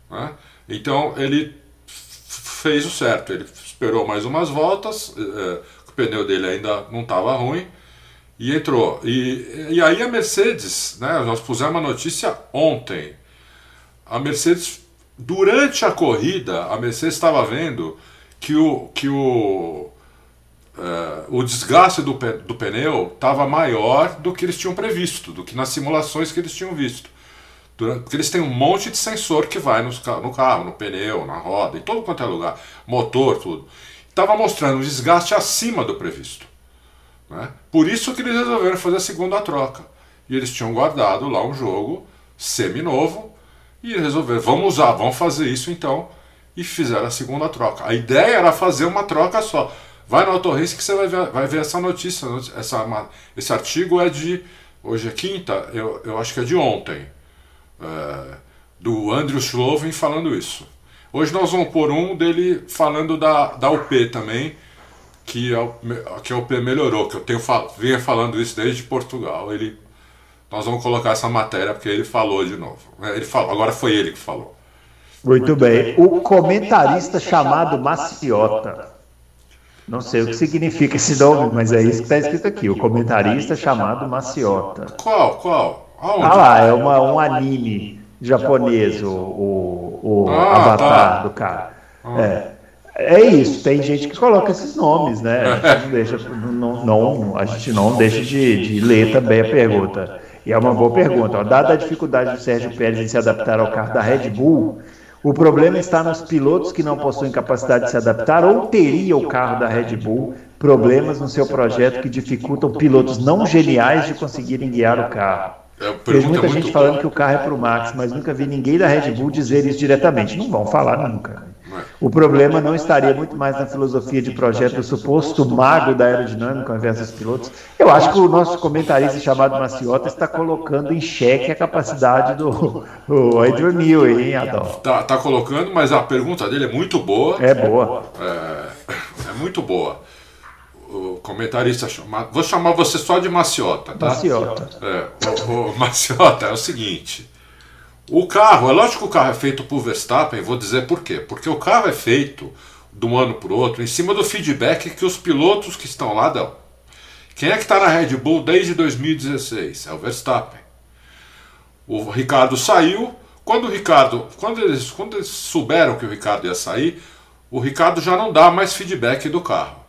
Né? 0.10 0.32
Então 0.68 1.14
ele 1.16 1.56
fez 1.86 2.86
o 2.86 2.90
certo, 2.90 3.34
ele 3.34 3.46
esperou 3.66 4.08
mais 4.08 4.26
umas 4.26 4.50
voltas, 4.50 5.14
eh, 5.18 5.60
o 5.94 5.96
pneu 5.96 6.26
dele 6.26 6.48
ainda 6.48 6.86
não 6.92 7.02
estava 7.02 7.36
ruim 7.36 7.68
e 8.38 8.56
entrou. 8.56 9.00
E, 9.04 9.70
e 9.70 9.82
aí 9.82 10.02
a 10.02 10.08
Mercedes, 10.08 10.98
né, 11.00 11.20
nós 11.20 11.40
pusemos 11.40 11.72
uma 11.72 11.82
notícia 11.82 12.38
ontem. 12.52 13.16
A 14.06 14.20
Mercedes, 14.20 14.82
durante 15.18 15.86
a 15.86 15.92
corrida, 15.92 16.66
a 16.66 16.78
Mercedes 16.78 17.16
estava 17.16 17.46
vendo 17.46 17.98
que 18.40 18.56
o, 18.56 18.90
que 18.94 19.08
o, 19.08 19.90
uh, 20.78 21.38
o 21.38 21.44
desgaste 21.44 22.02
do, 22.02 22.14
do 22.14 22.56
pneu 22.56 23.12
estava 23.14 23.48
maior 23.48 24.20
do 24.20 24.34
que 24.34 24.46
eles 24.46 24.58
tinham 24.58 24.76
previsto, 24.76 25.32
do 25.32 25.44
que 25.44 25.56
nas 25.56 25.70
simulações 25.70 26.32
que 26.32 26.40
eles 26.40 26.54
tinham 26.54 26.76
visto. 26.76 27.10
Porque 27.76 28.16
eles 28.16 28.30
têm 28.30 28.42
um 28.42 28.54
monte 28.54 28.92
de 28.92 28.98
sensor 28.98 29.48
que 29.48 29.58
vai 29.58 29.82
nos, 29.82 30.04
no 30.06 30.34
carro, 30.34 30.66
no 30.66 30.74
pneu, 30.74 31.26
na 31.26 31.38
roda, 31.38 31.78
em 31.78 31.82
todo 31.82 32.04
quanto 32.04 32.22
é 32.22 32.26
lugar, 32.26 32.60
motor, 32.86 33.40
tudo. 33.40 33.68
Estava 34.14 34.38
mostrando 34.38 34.78
um 34.78 34.82
desgaste 34.82 35.34
acima 35.34 35.84
do 35.84 35.96
previsto. 35.96 36.46
Né? 37.28 37.50
Por 37.72 37.90
isso 37.90 38.14
que 38.14 38.22
eles 38.22 38.36
resolveram 38.36 38.78
fazer 38.78 38.98
a 38.98 39.00
segunda 39.00 39.42
troca. 39.42 39.84
E 40.30 40.38
eles 40.38 40.54
tinham 40.54 40.72
guardado 40.72 41.28
lá 41.28 41.44
um 41.44 41.54
jogo 41.54 42.06
semi-novo 42.38 43.34
e 43.82 43.98
resolveram, 43.98 44.42
vamos 44.42 44.76
usar, 44.76 44.92
vamos 44.92 45.16
fazer 45.16 45.48
isso 45.48 45.72
então. 45.72 46.10
E 46.56 46.64
fizeram 46.64 47.08
a 47.08 47.12
segunda 47.12 47.50
troca. 47.50 47.88
A 47.88 47.96
ideia 47.96 48.36
era 48.36 48.52
fazer 48.52 48.86
uma 48.86 49.04
troca 49.04 49.42
só. 49.42 49.76
Vai 50.08 50.26
no 50.26 50.34
Autorrace 50.34 50.76
que 50.76 50.84
você 50.84 50.94
vai 50.94 51.08
ver, 51.08 51.32
vai 51.32 51.48
ver 51.48 51.62
essa 51.62 51.80
notícia. 51.80 52.28
Essa, 52.56 53.10
esse 53.36 53.52
artigo 53.52 54.00
é 54.00 54.10
de. 54.10 54.44
Hoje 54.84 55.08
é 55.08 55.12
quinta, 55.12 55.70
eu, 55.74 56.02
eu 56.04 56.20
acho 56.20 56.34
que 56.34 56.42
é 56.42 56.44
de 56.44 56.56
ontem 56.56 57.08
é, 57.82 58.38
do 58.80 59.12
Andrew 59.12 59.40
Schloven 59.40 59.92
falando 59.92 60.36
isso. 60.36 60.68
Hoje 61.16 61.32
nós 61.32 61.52
vamos 61.52 61.68
pôr 61.68 61.92
um 61.92 62.16
dele 62.16 62.64
falando 62.68 63.16
da, 63.16 63.50
da 63.54 63.70
UP 63.70 64.10
também, 64.10 64.56
que 65.24 65.54
a, 65.54 65.68
que 66.24 66.34
a 66.34 66.38
UP 66.38 66.52
melhorou, 66.60 67.08
que 67.08 67.16
eu 67.16 67.22
tenho 67.22 67.40
vinha 67.78 68.00
falando 68.00 68.42
isso 68.42 68.56
desde 68.56 68.82
Portugal. 68.82 69.54
Ele, 69.54 69.78
nós 70.52 70.66
vamos 70.66 70.82
colocar 70.82 71.12
essa 71.12 71.30
matéria 71.30 71.72
porque 71.72 71.88
ele 71.88 72.04
falou 72.04 72.44
de 72.44 72.58
novo. 72.58 72.80
É, 73.00 73.12
ele 73.16 73.26
falou, 73.26 73.52
agora 73.52 73.72
foi 73.72 73.94
ele 73.94 74.12
que 74.12 74.18
falou. 74.18 74.56
Muito, 75.24 75.46
Muito 75.46 75.56
bem. 75.56 75.84
bem. 75.84 75.96
O 76.00 76.22
comentarista 76.22 77.20
chamado 77.20 77.78
Maciota. 77.78 78.92
Não 79.88 80.02
sei 80.02 80.24
o 80.24 80.26
que 80.26 80.34
significa 80.34 80.96
esse 80.96 81.20
nome, 81.20 81.52
mas 81.54 81.72
é 81.72 81.84
isso 81.84 81.98
que 81.98 82.04
está 82.06 82.18
escrito 82.18 82.48
aqui. 82.48 82.72
O 82.72 82.76
comentarista 82.76 83.56
chamado 83.56 84.08
Maciota. 84.08 84.88
Qual? 85.00 85.36
Qual? 85.36 85.96
Aonde? 86.02 86.26
Ah 86.26 86.34
lá, 86.34 86.60
é 86.60 86.74
uma, 86.74 87.00
um 87.00 87.20
anime 87.20 88.03
japonês, 88.24 89.04
o, 89.04 89.10
o, 89.10 90.00
o 90.02 90.30
ah, 90.30 90.56
avatar 90.56 91.18
tá. 91.18 91.24
do 91.24 91.30
cara. 91.32 91.70
Ah. 92.04 92.22
É. 92.22 92.54
É 92.96 93.20
isso, 93.20 93.64
tem 93.64 93.82
gente 93.82 94.08
que 94.08 94.16
coloca 94.16 94.52
esses 94.52 94.76
nomes, 94.76 95.20
né? 95.20 95.44
A 95.64 95.76
gente 95.76 95.86
não 95.86 95.92
deixa, 95.92 96.18
não, 96.30 96.86
não 96.86 97.38
a 97.38 97.46
gente 97.46 97.74
não 97.74 97.96
deixa 97.96 98.22
de, 98.22 98.68
de 98.68 98.80
ler 98.82 99.12
também 99.12 99.42
a 99.42 99.46
pergunta. 99.46 100.20
E 100.46 100.54
é 100.54 100.58
uma 100.58 100.76
boa 100.76 100.92
pergunta. 100.92 101.44
Dada 101.44 101.74
a 101.74 101.76
dificuldade 101.76 102.34
do 102.34 102.40
Sérgio 102.40 102.72
Pérez 102.76 103.00
em 103.00 103.08
se 103.08 103.18
adaptar 103.18 103.60
ao 103.60 103.72
carro 103.72 103.96
da 103.96 104.02
Red 104.02 104.30
Bull, 104.30 104.78
o 105.24 105.34
problema 105.34 105.80
está 105.80 106.04
nos 106.04 106.22
pilotos 106.22 106.72
que 106.72 106.84
não 106.84 106.98
possuem 106.98 107.32
capacidade 107.32 107.86
de 107.86 107.92
se 107.92 107.98
adaptar 107.98 108.46
ou 108.46 108.68
teria 108.68 109.18
o 109.18 109.28
carro 109.28 109.60
da 109.60 109.68
Red 109.68 109.96
Bull 109.96 110.36
problemas 110.60 111.20
no 111.20 111.28
seu 111.28 111.48
projeto 111.48 112.02
que 112.02 112.10
dificultam 112.10 112.72
pilotos 112.72 113.18
não 113.18 113.46
geniais 113.46 114.06
de 114.06 114.14
conseguirem 114.14 114.70
guiar 114.70 115.00
o 115.00 115.10
carro. 115.10 115.63
É, 115.84 115.94
Vejo 116.06 116.30
muita 116.30 116.48
gente 116.48 116.72
falando 116.72 117.00
que 117.00 117.08
o 117.08 117.12
carro 117.12 117.34
é 117.34 117.38
para 117.38 117.54
o 117.54 117.58
Max, 117.58 117.94
mas 117.94 118.12
nunca 118.12 118.34
vi 118.34 118.48
ninguém 118.48 118.78
da 118.78 118.88
Red 118.88 119.12
Bull 119.12 119.30
dizer 119.30 119.66
isso 119.66 119.80
diretamente. 119.80 120.38
Não 120.38 120.50
vão 120.50 120.66
falar 120.66 121.10
nunca. 121.10 121.54
O 122.00 122.10
problema 122.10 122.62
não 122.62 122.76
estaria 122.76 123.14
muito 123.14 123.36
mais 123.36 123.58
na 123.58 123.66
filosofia 123.66 124.22
de 124.22 124.32
projeto 124.32 124.76
do 124.76 124.84
suposto 124.84 125.44
mago 125.46 125.96
da 125.96 126.06
aerodinâmica 126.06 126.72
ao 126.72 126.78
invés 126.78 127.00
dos 127.00 127.12
pilotos. 127.12 127.52
Eu 127.80 127.90
acho 127.90 128.14
que 128.14 128.20
o 128.20 128.30
nosso 128.30 128.60
comentarista 128.60 129.20
chamado 129.20 129.60
Maciota 129.60 130.08
está 130.08 130.28
colocando 130.28 130.94
em 130.94 131.02
xeque 131.02 131.52
a 131.52 131.56
capacidade 131.56 132.36
do 132.36 132.86
Adrian 133.42 133.74
Newey, 133.74 134.30
hein, 134.30 134.36
Adão? 134.36 134.66
Tá, 134.84 135.04
tá 135.04 135.18
colocando, 135.18 135.74
mas 135.74 135.92
a 135.92 136.04
pergunta 136.04 136.48
dele 136.50 136.66
é 136.66 136.72
muito 136.72 137.00
boa. 137.00 137.38
É 137.44 137.54
boa. 137.54 138.04
É, 138.20 139.30
é 139.30 139.34
muito 139.40 139.62
boa 139.62 140.00
o 140.94 141.20
comentarista 141.22 141.90
chama, 141.90 142.24
vou 142.32 142.44
chamar 142.44 142.74
você 142.74 142.98
só 142.98 143.20
de 143.20 143.28
Maciota, 143.28 143.94
tá? 143.94 144.08
Maciota. 144.08 144.70
É, 144.82 145.28
o, 145.48 145.72
o 145.72 145.76
Maciota 145.80 146.46
é 146.46 146.52
o 146.52 146.58
seguinte. 146.58 147.30
O 148.10 148.28
carro, 148.28 148.70
é 148.70 148.74
lógico 148.74 149.00
que 149.00 149.06
o 149.06 149.10
carro 149.10 149.32
é 149.32 149.34
feito 149.34 149.64
por 149.64 149.80
Verstappen, 149.80 150.42
vou 150.42 150.58
dizer 150.58 150.86
por 150.88 151.02
quê. 151.02 151.20
Porque 151.20 151.50
o 151.50 151.56
carro 151.56 151.88
é 151.88 151.94
feito 151.94 152.52
de 152.92 153.06
um 153.06 153.18
ano 153.18 153.36
para 153.36 153.52
o 153.52 153.58
outro 153.58 153.82
em 153.82 153.88
cima 153.88 154.14
do 154.14 154.24
feedback 154.24 154.90
que 154.90 155.06
os 155.06 155.18
pilotos 155.18 155.76
que 155.76 155.86
estão 155.86 156.14
lá 156.14 156.30
dão. 156.30 156.56
Quem 157.36 157.50
é 157.50 157.56
que 157.56 157.64
está 157.64 157.80
na 157.80 157.88
Red 157.88 158.16
Bull 158.18 158.44
desde 158.44 158.76
2016? 158.76 159.88
É 159.88 159.94
o 159.94 159.98
Verstappen. 159.98 160.60
O 161.88 162.10
Ricardo 162.10 162.56
saiu. 162.56 163.16
Quando 163.44 163.66
o 163.66 163.70
Ricardo, 163.70 164.28
quando 164.38 164.62
eles, 164.62 164.90
quando 164.90 165.18
eles 165.18 165.28
souberam 165.28 165.98
que 165.98 166.06
o 166.06 166.10
Ricardo 166.10 166.48
ia 166.48 166.56
sair, 166.56 167.02
o 167.52 167.60
Ricardo 167.60 168.00
já 168.00 168.16
não 168.16 168.32
dá 168.32 168.50
mais 168.50 168.74
feedback 168.74 169.28
do 169.28 169.42
carro. 169.42 169.83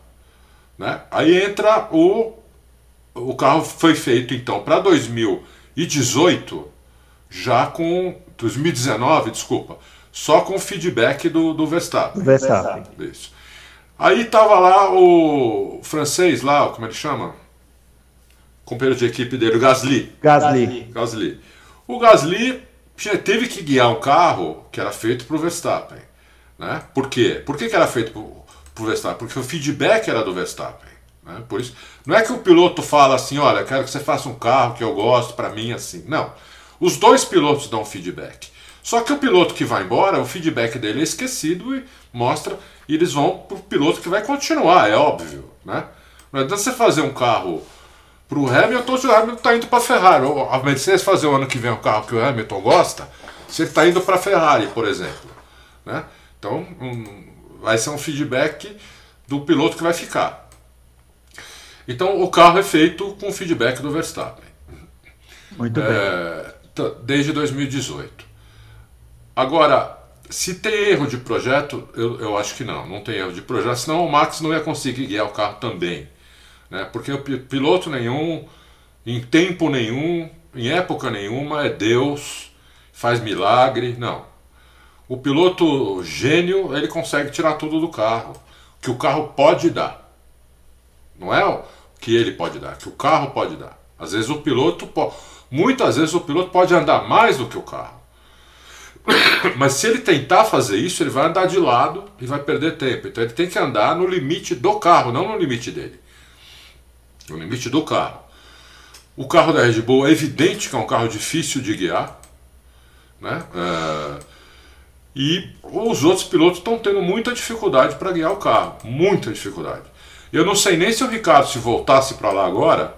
Né? 0.78 1.00
Aí 1.10 1.42
entra 1.42 1.88
o. 1.92 2.32
O 3.14 3.36
carro 3.36 3.62
foi 3.62 3.94
feito 3.94 4.34
então 4.34 4.62
para 4.62 4.80
2018, 4.80 6.68
já 7.30 7.66
com 7.66 8.16
2019, 8.36 9.30
desculpa, 9.30 9.78
só 10.10 10.40
com 10.40 10.56
o 10.56 10.58
feedback 10.58 11.28
do, 11.28 11.54
do 11.54 11.64
Verstappen. 11.64 12.22
Verstappen. 12.22 12.82
Isso. 12.98 13.32
Aí 13.96 14.24
tava 14.24 14.58
lá 14.58 14.92
o 14.92 15.78
francês 15.84 16.42
lá, 16.42 16.68
como 16.70 16.86
ele 16.86 16.94
chama? 16.94 17.36
Companheiro 18.64 18.98
de 18.98 19.06
equipe 19.06 19.36
dele, 19.36 19.56
o 19.56 19.60
Gasly. 19.60 20.12
Gasly. 20.20 20.88
Gasly. 20.90 21.40
O 21.86 21.98
Gasly 22.00 22.62
teve 23.24 23.46
que 23.46 23.62
guiar 23.62 23.92
um 23.92 24.00
carro 24.00 24.64
que 24.72 24.80
era 24.80 24.90
feito 24.90 25.24
para 25.24 25.36
o 25.36 25.38
Verstappen. 25.38 25.98
Né? 26.58 26.82
Por 26.92 27.08
quê? 27.08 27.42
Por 27.44 27.56
que, 27.56 27.68
que 27.68 27.76
era 27.76 27.86
feito 27.86 28.12
para 28.74 28.82
o 28.82 28.86
Verstappen? 28.86 29.26
Porque 29.26 29.38
o 29.38 29.42
feedback 29.42 30.08
era 30.08 30.22
do 30.22 30.34
Verstappen. 30.34 30.92
Né? 31.22 31.42
Por 31.48 31.60
isso, 31.60 31.74
não 32.04 32.16
é 32.16 32.22
que 32.22 32.32
o 32.32 32.38
piloto 32.38 32.82
fala 32.82 33.14
assim, 33.14 33.38
olha, 33.38 33.64
quero 33.64 33.84
que 33.84 33.90
você 33.90 34.00
faça 34.00 34.28
um 34.28 34.34
carro 34.34 34.74
que 34.74 34.84
eu 34.84 34.94
gosto 34.94 35.34
para 35.34 35.50
mim 35.50 35.72
assim. 35.72 36.04
Não. 36.06 36.32
Os 36.80 36.96
dois 36.96 37.24
pilotos 37.24 37.68
dão 37.68 37.84
feedback. 37.84 38.48
Só 38.82 39.00
que 39.00 39.12
o 39.12 39.18
piloto 39.18 39.54
que 39.54 39.64
vai 39.64 39.82
embora, 39.82 40.20
o 40.20 40.26
feedback 40.26 40.78
dele 40.78 41.00
é 41.00 41.04
esquecido 41.04 41.74
e 41.74 41.84
mostra, 42.12 42.58
e 42.86 42.94
eles 42.94 43.14
vão 43.14 43.38
para 43.38 43.56
o 43.56 43.60
piloto 43.60 44.00
que 44.00 44.10
vai 44.10 44.22
continuar, 44.22 44.90
é 44.90 44.94
óbvio. 44.94 45.50
Né? 45.64 45.84
Não 46.30 46.40
adianta 46.40 46.62
você 46.62 46.72
fazer 46.72 47.00
um 47.00 47.14
carro 47.14 47.62
para 48.28 48.38
o 48.38 48.48
Hamilton 48.48 48.98
se 48.98 49.06
o 49.06 49.14
Hamilton 49.14 49.34
está 49.36 49.56
indo 49.56 49.66
para 49.68 49.78
a 49.78 49.82
Ferrari. 49.82 50.26
Ou 50.26 50.50
a 50.50 50.62
Mercedes 50.62 51.02
fazer 51.02 51.26
o 51.26 51.34
ano 51.34 51.46
que 51.46 51.56
vem 51.56 51.70
um 51.70 51.80
carro 51.80 52.06
que 52.06 52.14
o 52.14 52.22
Hamilton 52.22 52.60
gosta, 52.60 53.08
se 53.48 53.62
ele 53.62 53.70
está 53.70 53.86
indo 53.86 54.02
para 54.02 54.16
a 54.16 54.18
Ferrari, 54.18 54.66
por 54.66 54.86
exemplo. 54.86 55.30
Né? 55.86 56.04
Então, 56.38 56.66
um, 56.80 57.23
vai 57.64 57.78
ser 57.78 57.90
um 57.90 57.98
feedback 57.98 58.76
do 59.26 59.40
piloto 59.40 59.76
que 59.76 59.82
vai 59.82 59.94
ficar. 59.94 60.50
Então, 61.88 62.22
o 62.22 62.30
carro 62.30 62.58
é 62.58 62.62
feito 62.62 63.16
com 63.18 63.32
feedback 63.32 63.80
do 63.80 63.90
Verstappen. 63.90 64.44
Muito 65.56 65.80
é, 65.80 66.54
bem. 66.76 66.94
Desde 67.02 67.32
2018. 67.32 68.24
Agora, 69.34 69.98
se 70.28 70.56
tem 70.56 70.90
erro 70.90 71.06
de 71.06 71.16
projeto, 71.16 71.88
eu, 71.94 72.20
eu 72.20 72.38
acho 72.38 72.54
que 72.54 72.64
não, 72.64 72.86
não 72.86 73.00
tem 73.00 73.16
erro 73.16 73.32
de 73.32 73.40
projeto, 73.40 73.76
senão 73.76 74.04
o 74.04 74.12
Max 74.12 74.42
não 74.42 74.52
ia 74.52 74.60
conseguir 74.60 75.06
guiar 75.06 75.26
o 75.26 75.30
carro 75.30 75.56
também. 75.56 76.06
Né? 76.70 76.84
Porque 76.92 77.12
o 77.12 77.22
piloto 77.22 77.88
nenhum, 77.88 78.46
em 79.06 79.20
tempo 79.22 79.70
nenhum, 79.70 80.28
em 80.54 80.68
época 80.68 81.10
nenhuma, 81.10 81.64
é 81.64 81.70
Deus, 81.70 82.52
faz 82.92 83.20
milagre, 83.20 83.96
não. 83.98 84.33
O 85.14 85.16
piloto 85.16 86.02
gênio, 86.02 86.76
ele 86.76 86.88
consegue 86.88 87.30
tirar 87.30 87.52
tudo 87.54 87.78
do 87.78 87.88
carro, 87.88 88.34
que 88.82 88.90
o 88.90 88.96
carro 88.96 89.28
pode 89.28 89.70
dar. 89.70 90.12
Não 91.16 91.32
é 91.32 91.44
o 91.44 91.62
que 92.00 92.16
ele 92.16 92.32
pode 92.32 92.58
dar, 92.58 92.76
que 92.76 92.88
o 92.88 92.92
carro 92.92 93.30
pode 93.30 93.54
dar. 93.54 93.78
Às 93.96 94.10
vezes 94.10 94.28
o 94.28 94.38
piloto, 94.38 94.92
muitas 95.48 95.98
vezes 95.98 96.12
o 96.14 96.20
piloto 96.20 96.50
pode 96.50 96.74
andar 96.74 97.08
mais 97.08 97.36
do 97.36 97.46
que 97.46 97.56
o 97.56 97.62
carro. 97.62 98.02
Mas 99.56 99.74
se 99.74 99.86
ele 99.86 100.00
tentar 100.00 100.46
fazer 100.46 100.78
isso, 100.78 101.00
ele 101.04 101.10
vai 101.10 101.26
andar 101.26 101.46
de 101.46 101.60
lado 101.60 102.06
e 102.20 102.26
vai 102.26 102.40
perder 102.40 102.76
tempo. 102.76 103.06
Então 103.06 103.22
ele 103.22 103.34
tem 103.34 103.48
que 103.48 103.56
andar 103.56 103.94
no 103.94 104.08
limite 104.08 104.52
do 104.56 104.80
carro, 104.80 105.12
não 105.12 105.28
no 105.28 105.38
limite 105.38 105.70
dele. 105.70 106.00
No 107.28 107.38
limite 107.38 107.70
do 107.70 107.84
carro. 107.84 108.18
O 109.16 109.28
carro 109.28 109.52
da 109.52 109.62
Red 109.62 109.80
Bull 109.80 110.08
é 110.08 110.10
evidente 110.10 110.68
que 110.68 110.74
é 110.74 110.78
um 110.80 110.88
carro 110.88 111.06
difícil 111.06 111.62
de 111.62 111.76
guiar. 111.76 112.20
Né? 113.20 113.44
É... 113.54 114.33
E 115.14 115.48
os 115.62 116.02
outros 116.02 116.24
pilotos 116.24 116.58
estão 116.58 116.78
tendo 116.78 117.00
muita 117.00 117.32
dificuldade 117.32 117.96
para 117.96 118.12
guiar 118.12 118.32
o 118.32 118.36
carro. 118.36 118.76
Muita 118.82 119.32
dificuldade. 119.32 119.84
Eu 120.32 120.44
não 120.44 120.56
sei 120.56 120.76
nem 120.76 120.92
se 120.92 121.04
o 121.04 121.08
Ricardo, 121.08 121.48
se 121.48 121.58
voltasse 121.58 122.14
para 122.14 122.32
lá 122.32 122.46
agora, 122.46 122.94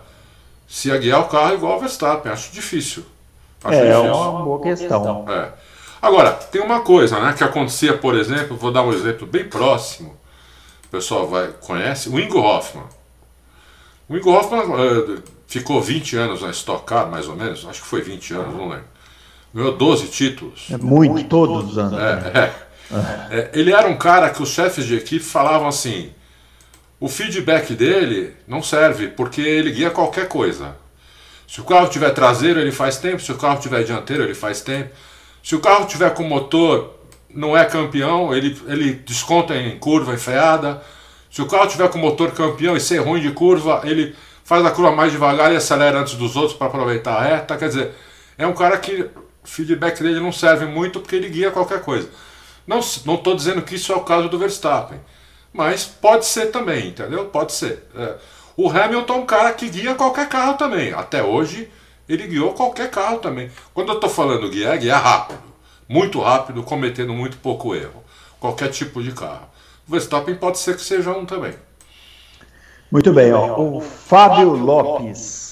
se 0.66 0.88
ia 0.88 0.96
guiar 0.96 1.20
o 1.20 1.28
carro 1.28 1.54
igual 1.54 1.74
ao 1.74 1.80
Verstappen. 1.80 2.32
Acho 2.32 2.52
difícil. 2.52 3.04
Acho 3.62 3.74
é, 3.74 3.80
difícil. 3.82 4.06
é 4.06 4.12
uma 4.12 4.42
boa 4.42 4.62
questão. 4.62 5.26
É. 5.28 5.52
Agora, 6.00 6.32
tem 6.32 6.62
uma 6.62 6.80
coisa 6.80 7.18
né, 7.20 7.34
que 7.36 7.42
acontecia, 7.42 7.96
por 7.96 8.14
exemplo, 8.14 8.56
vou 8.56 8.70
dar 8.70 8.82
um 8.82 8.92
exemplo 8.92 9.26
bem 9.26 9.44
próximo, 9.44 10.16
o 10.84 10.88
pessoal 10.88 11.26
vai, 11.26 11.48
conhece, 11.60 12.08
o 12.08 12.20
Ingo 12.20 12.38
Hoffman. 12.38 12.84
O 14.08 14.16
Ingo 14.16 14.30
Hoffman 14.30 14.60
uh, 14.60 15.22
ficou 15.46 15.80
20 15.82 16.16
anos 16.16 16.42
na 16.42 16.50
Stock 16.50 16.84
Car, 16.84 17.10
mais 17.10 17.28
ou 17.28 17.34
menos, 17.34 17.66
acho 17.66 17.82
que 17.82 17.88
foi 17.88 18.02
20 18.02 18.34
anos, 18.34 18.54
não 18.54 18.68
lembro. 18.68 18.95
Ganhou 19.56 19.72
12 19.72 20.08
títulos. 20.08 20.66
É 20.70 20.76
muito, 20.76 21.26
todos 21.30 21.70
os 21.70 21.78
anos. 21.78 21.98
É, 21.98 22.38
é. 22.38 22.66
É, 23.30 23.50
ele 23.54 23.72
era 23.72 23.88
um 23.88 23.96
cara 23.96 24.28
que 24.28 24.42
os 24.42 24.50
chefes 24.50 24.84
de 24.84 24.94
equipe 24.94 25.24
falavam 25.24 25.66
assim: 25.66 26.12
o 27.00 27.08
feedback 27.08 27.72
dele 27.72 28.34
não 28.46 28.62
serve, 28.62 29.08
porque 29.08 29.40
ele 29.40 29.72
guia 29.72 29.90
qualquer 29.90 30.28
coisa. 30.28 30.76
Se 31.48 31.62
o 31.62 31.64
carro 31.64 31.88
tiver 31.88 32.10
traseiro, 32.10 32.60
ele 32.60 32.70
faz 32.70 32.98
tempo, 32.98 33.22
se 33.22 33.32
o 33.32 33.36
carro 33.36 33.58
tiver 33.58 33.82
dianteiro, 33.82 34.24
ele 34.24 34.34
faz 34.34 34.60
tempo. 34.60 34.90
Se 35.42 35.56
o 35.56 35.60
carro 35.60 35.86
tiver 35.86 36.10
com 36.10 36.22
motor, 36.24 36.94
não 37.30 37.56
é 37.56 37.64
campeão, 37.64 38.34
ele, 38.34 38.60
ele 38.66 38.92
desconta 38.92 39.56
em 39.56 39.78
curva 39.78 40.12
em 40.12 40.18
freada. 40.18 40.82
Se 41.30 41.40
o 41.40 41.46
carro 41.46 41.66
tiver 41.66 41.88
com 41.88 41.98
motor 41.98 42.30
campeão 42.32 42.76
e 42.76 42.80
ser 42.80 42.98
ruim 42.98 43.22
de 43.22 43.30
curva, 43.30 43.80
ele 43.84 44.14
faz 44.44 44.66
a 44.66 44.70
curva 44.70 44.92
mais 44.92 45.12
devagar 45.12 45.50
e 45.50 45.56
acelera 45.56 46.00
antes 46.00 46.14
dos 46.14 46.36
outros 46.36 46.56
para 46.56 46.66
aproveitar 46.66 47.16
a 47.16 47.22
reta. 47.22 47.56
Quer 47.56 47.68
dizer, 47.68 47.92
é 48.36 48.46
um 48.46 48.52
cara 48.52 48.76
que 48.76 49.08
o 49.46 49.48
feedback 49.48 50.02
dele 50.02 50.18
não 50.18 50.32
serve 50.32 50.66
muito 50.66 50.98
porque 51.00 51.14
ele 51.14 51.28
guia 51.28 51.52
qualquer 51.52 51.80
coisa. 51.80 52.10
Não 52.66 52.80
estou 52.80 53.34
dizendo 53.34 53.62
que 53.62 53.76
isso 53.76 53.92
é 53.92 53.96
o 53.96 54.00
caso 54.00 54.28
do 54.28 54.38
Verstappen, 54.38 54.98
mas 55.52 55.84
pode 55.84 56.26
ser 56.26 56.46
também, 56.46 56.88
entendeu? 56.88 57.26
Pode 57.26 57.52
ser. 57.52 57.86
É. 57.94 58.16
O 58.56 58.68
Hamilton 58.68 59.14
é 59.14 59.16
um 59.18 59.26
cara 59.26 59.52
que 59.52 59.68
guia 59.68 59.94
qualquer 59.94 60.28
carro 60.28 60.54
também. 60.56 60.92
Até 60.92 61.22
hoje, 61.22 61.70
ele 62.08 62.26
guiou 62.26 62.54
qualquer 62.54 62.90
carro 62.90 63.18
também. 63.18 63.50
Quando 63.72 63.90
eu 63.90 63.94
estou 63.94 64.10
falando 64.10 64.50
guiar, 64.50 64.76
guiar 64.78 65.00
rápido. 65.00 65.42
Muito 65.88 66.20
rápido, 66.20 66.64
cometendo 66.64 67.12
muito 67.12 67.36
pouco 67.36 67.72
erro. 67.72 68.02
Qualquer 68.40 68.70
tipo 68.70 69.00
de 69.00 69.12
carro. 69.12 69.46
O 69.86 69.92
Verstappen 69.92 70.34
pode 70.34 70.58
ser 70.58 70.74
que 70.74 70.82
seja 70.82 71.12
um 71.12 71.24
também. 71.24 71.54
Muito 72.90 73.12
bem, 73.12 73.32
ó. 73.32 73.60
o 73.60 73.80
Fábio 73.80 74.50
Lopes. 74.50 75.45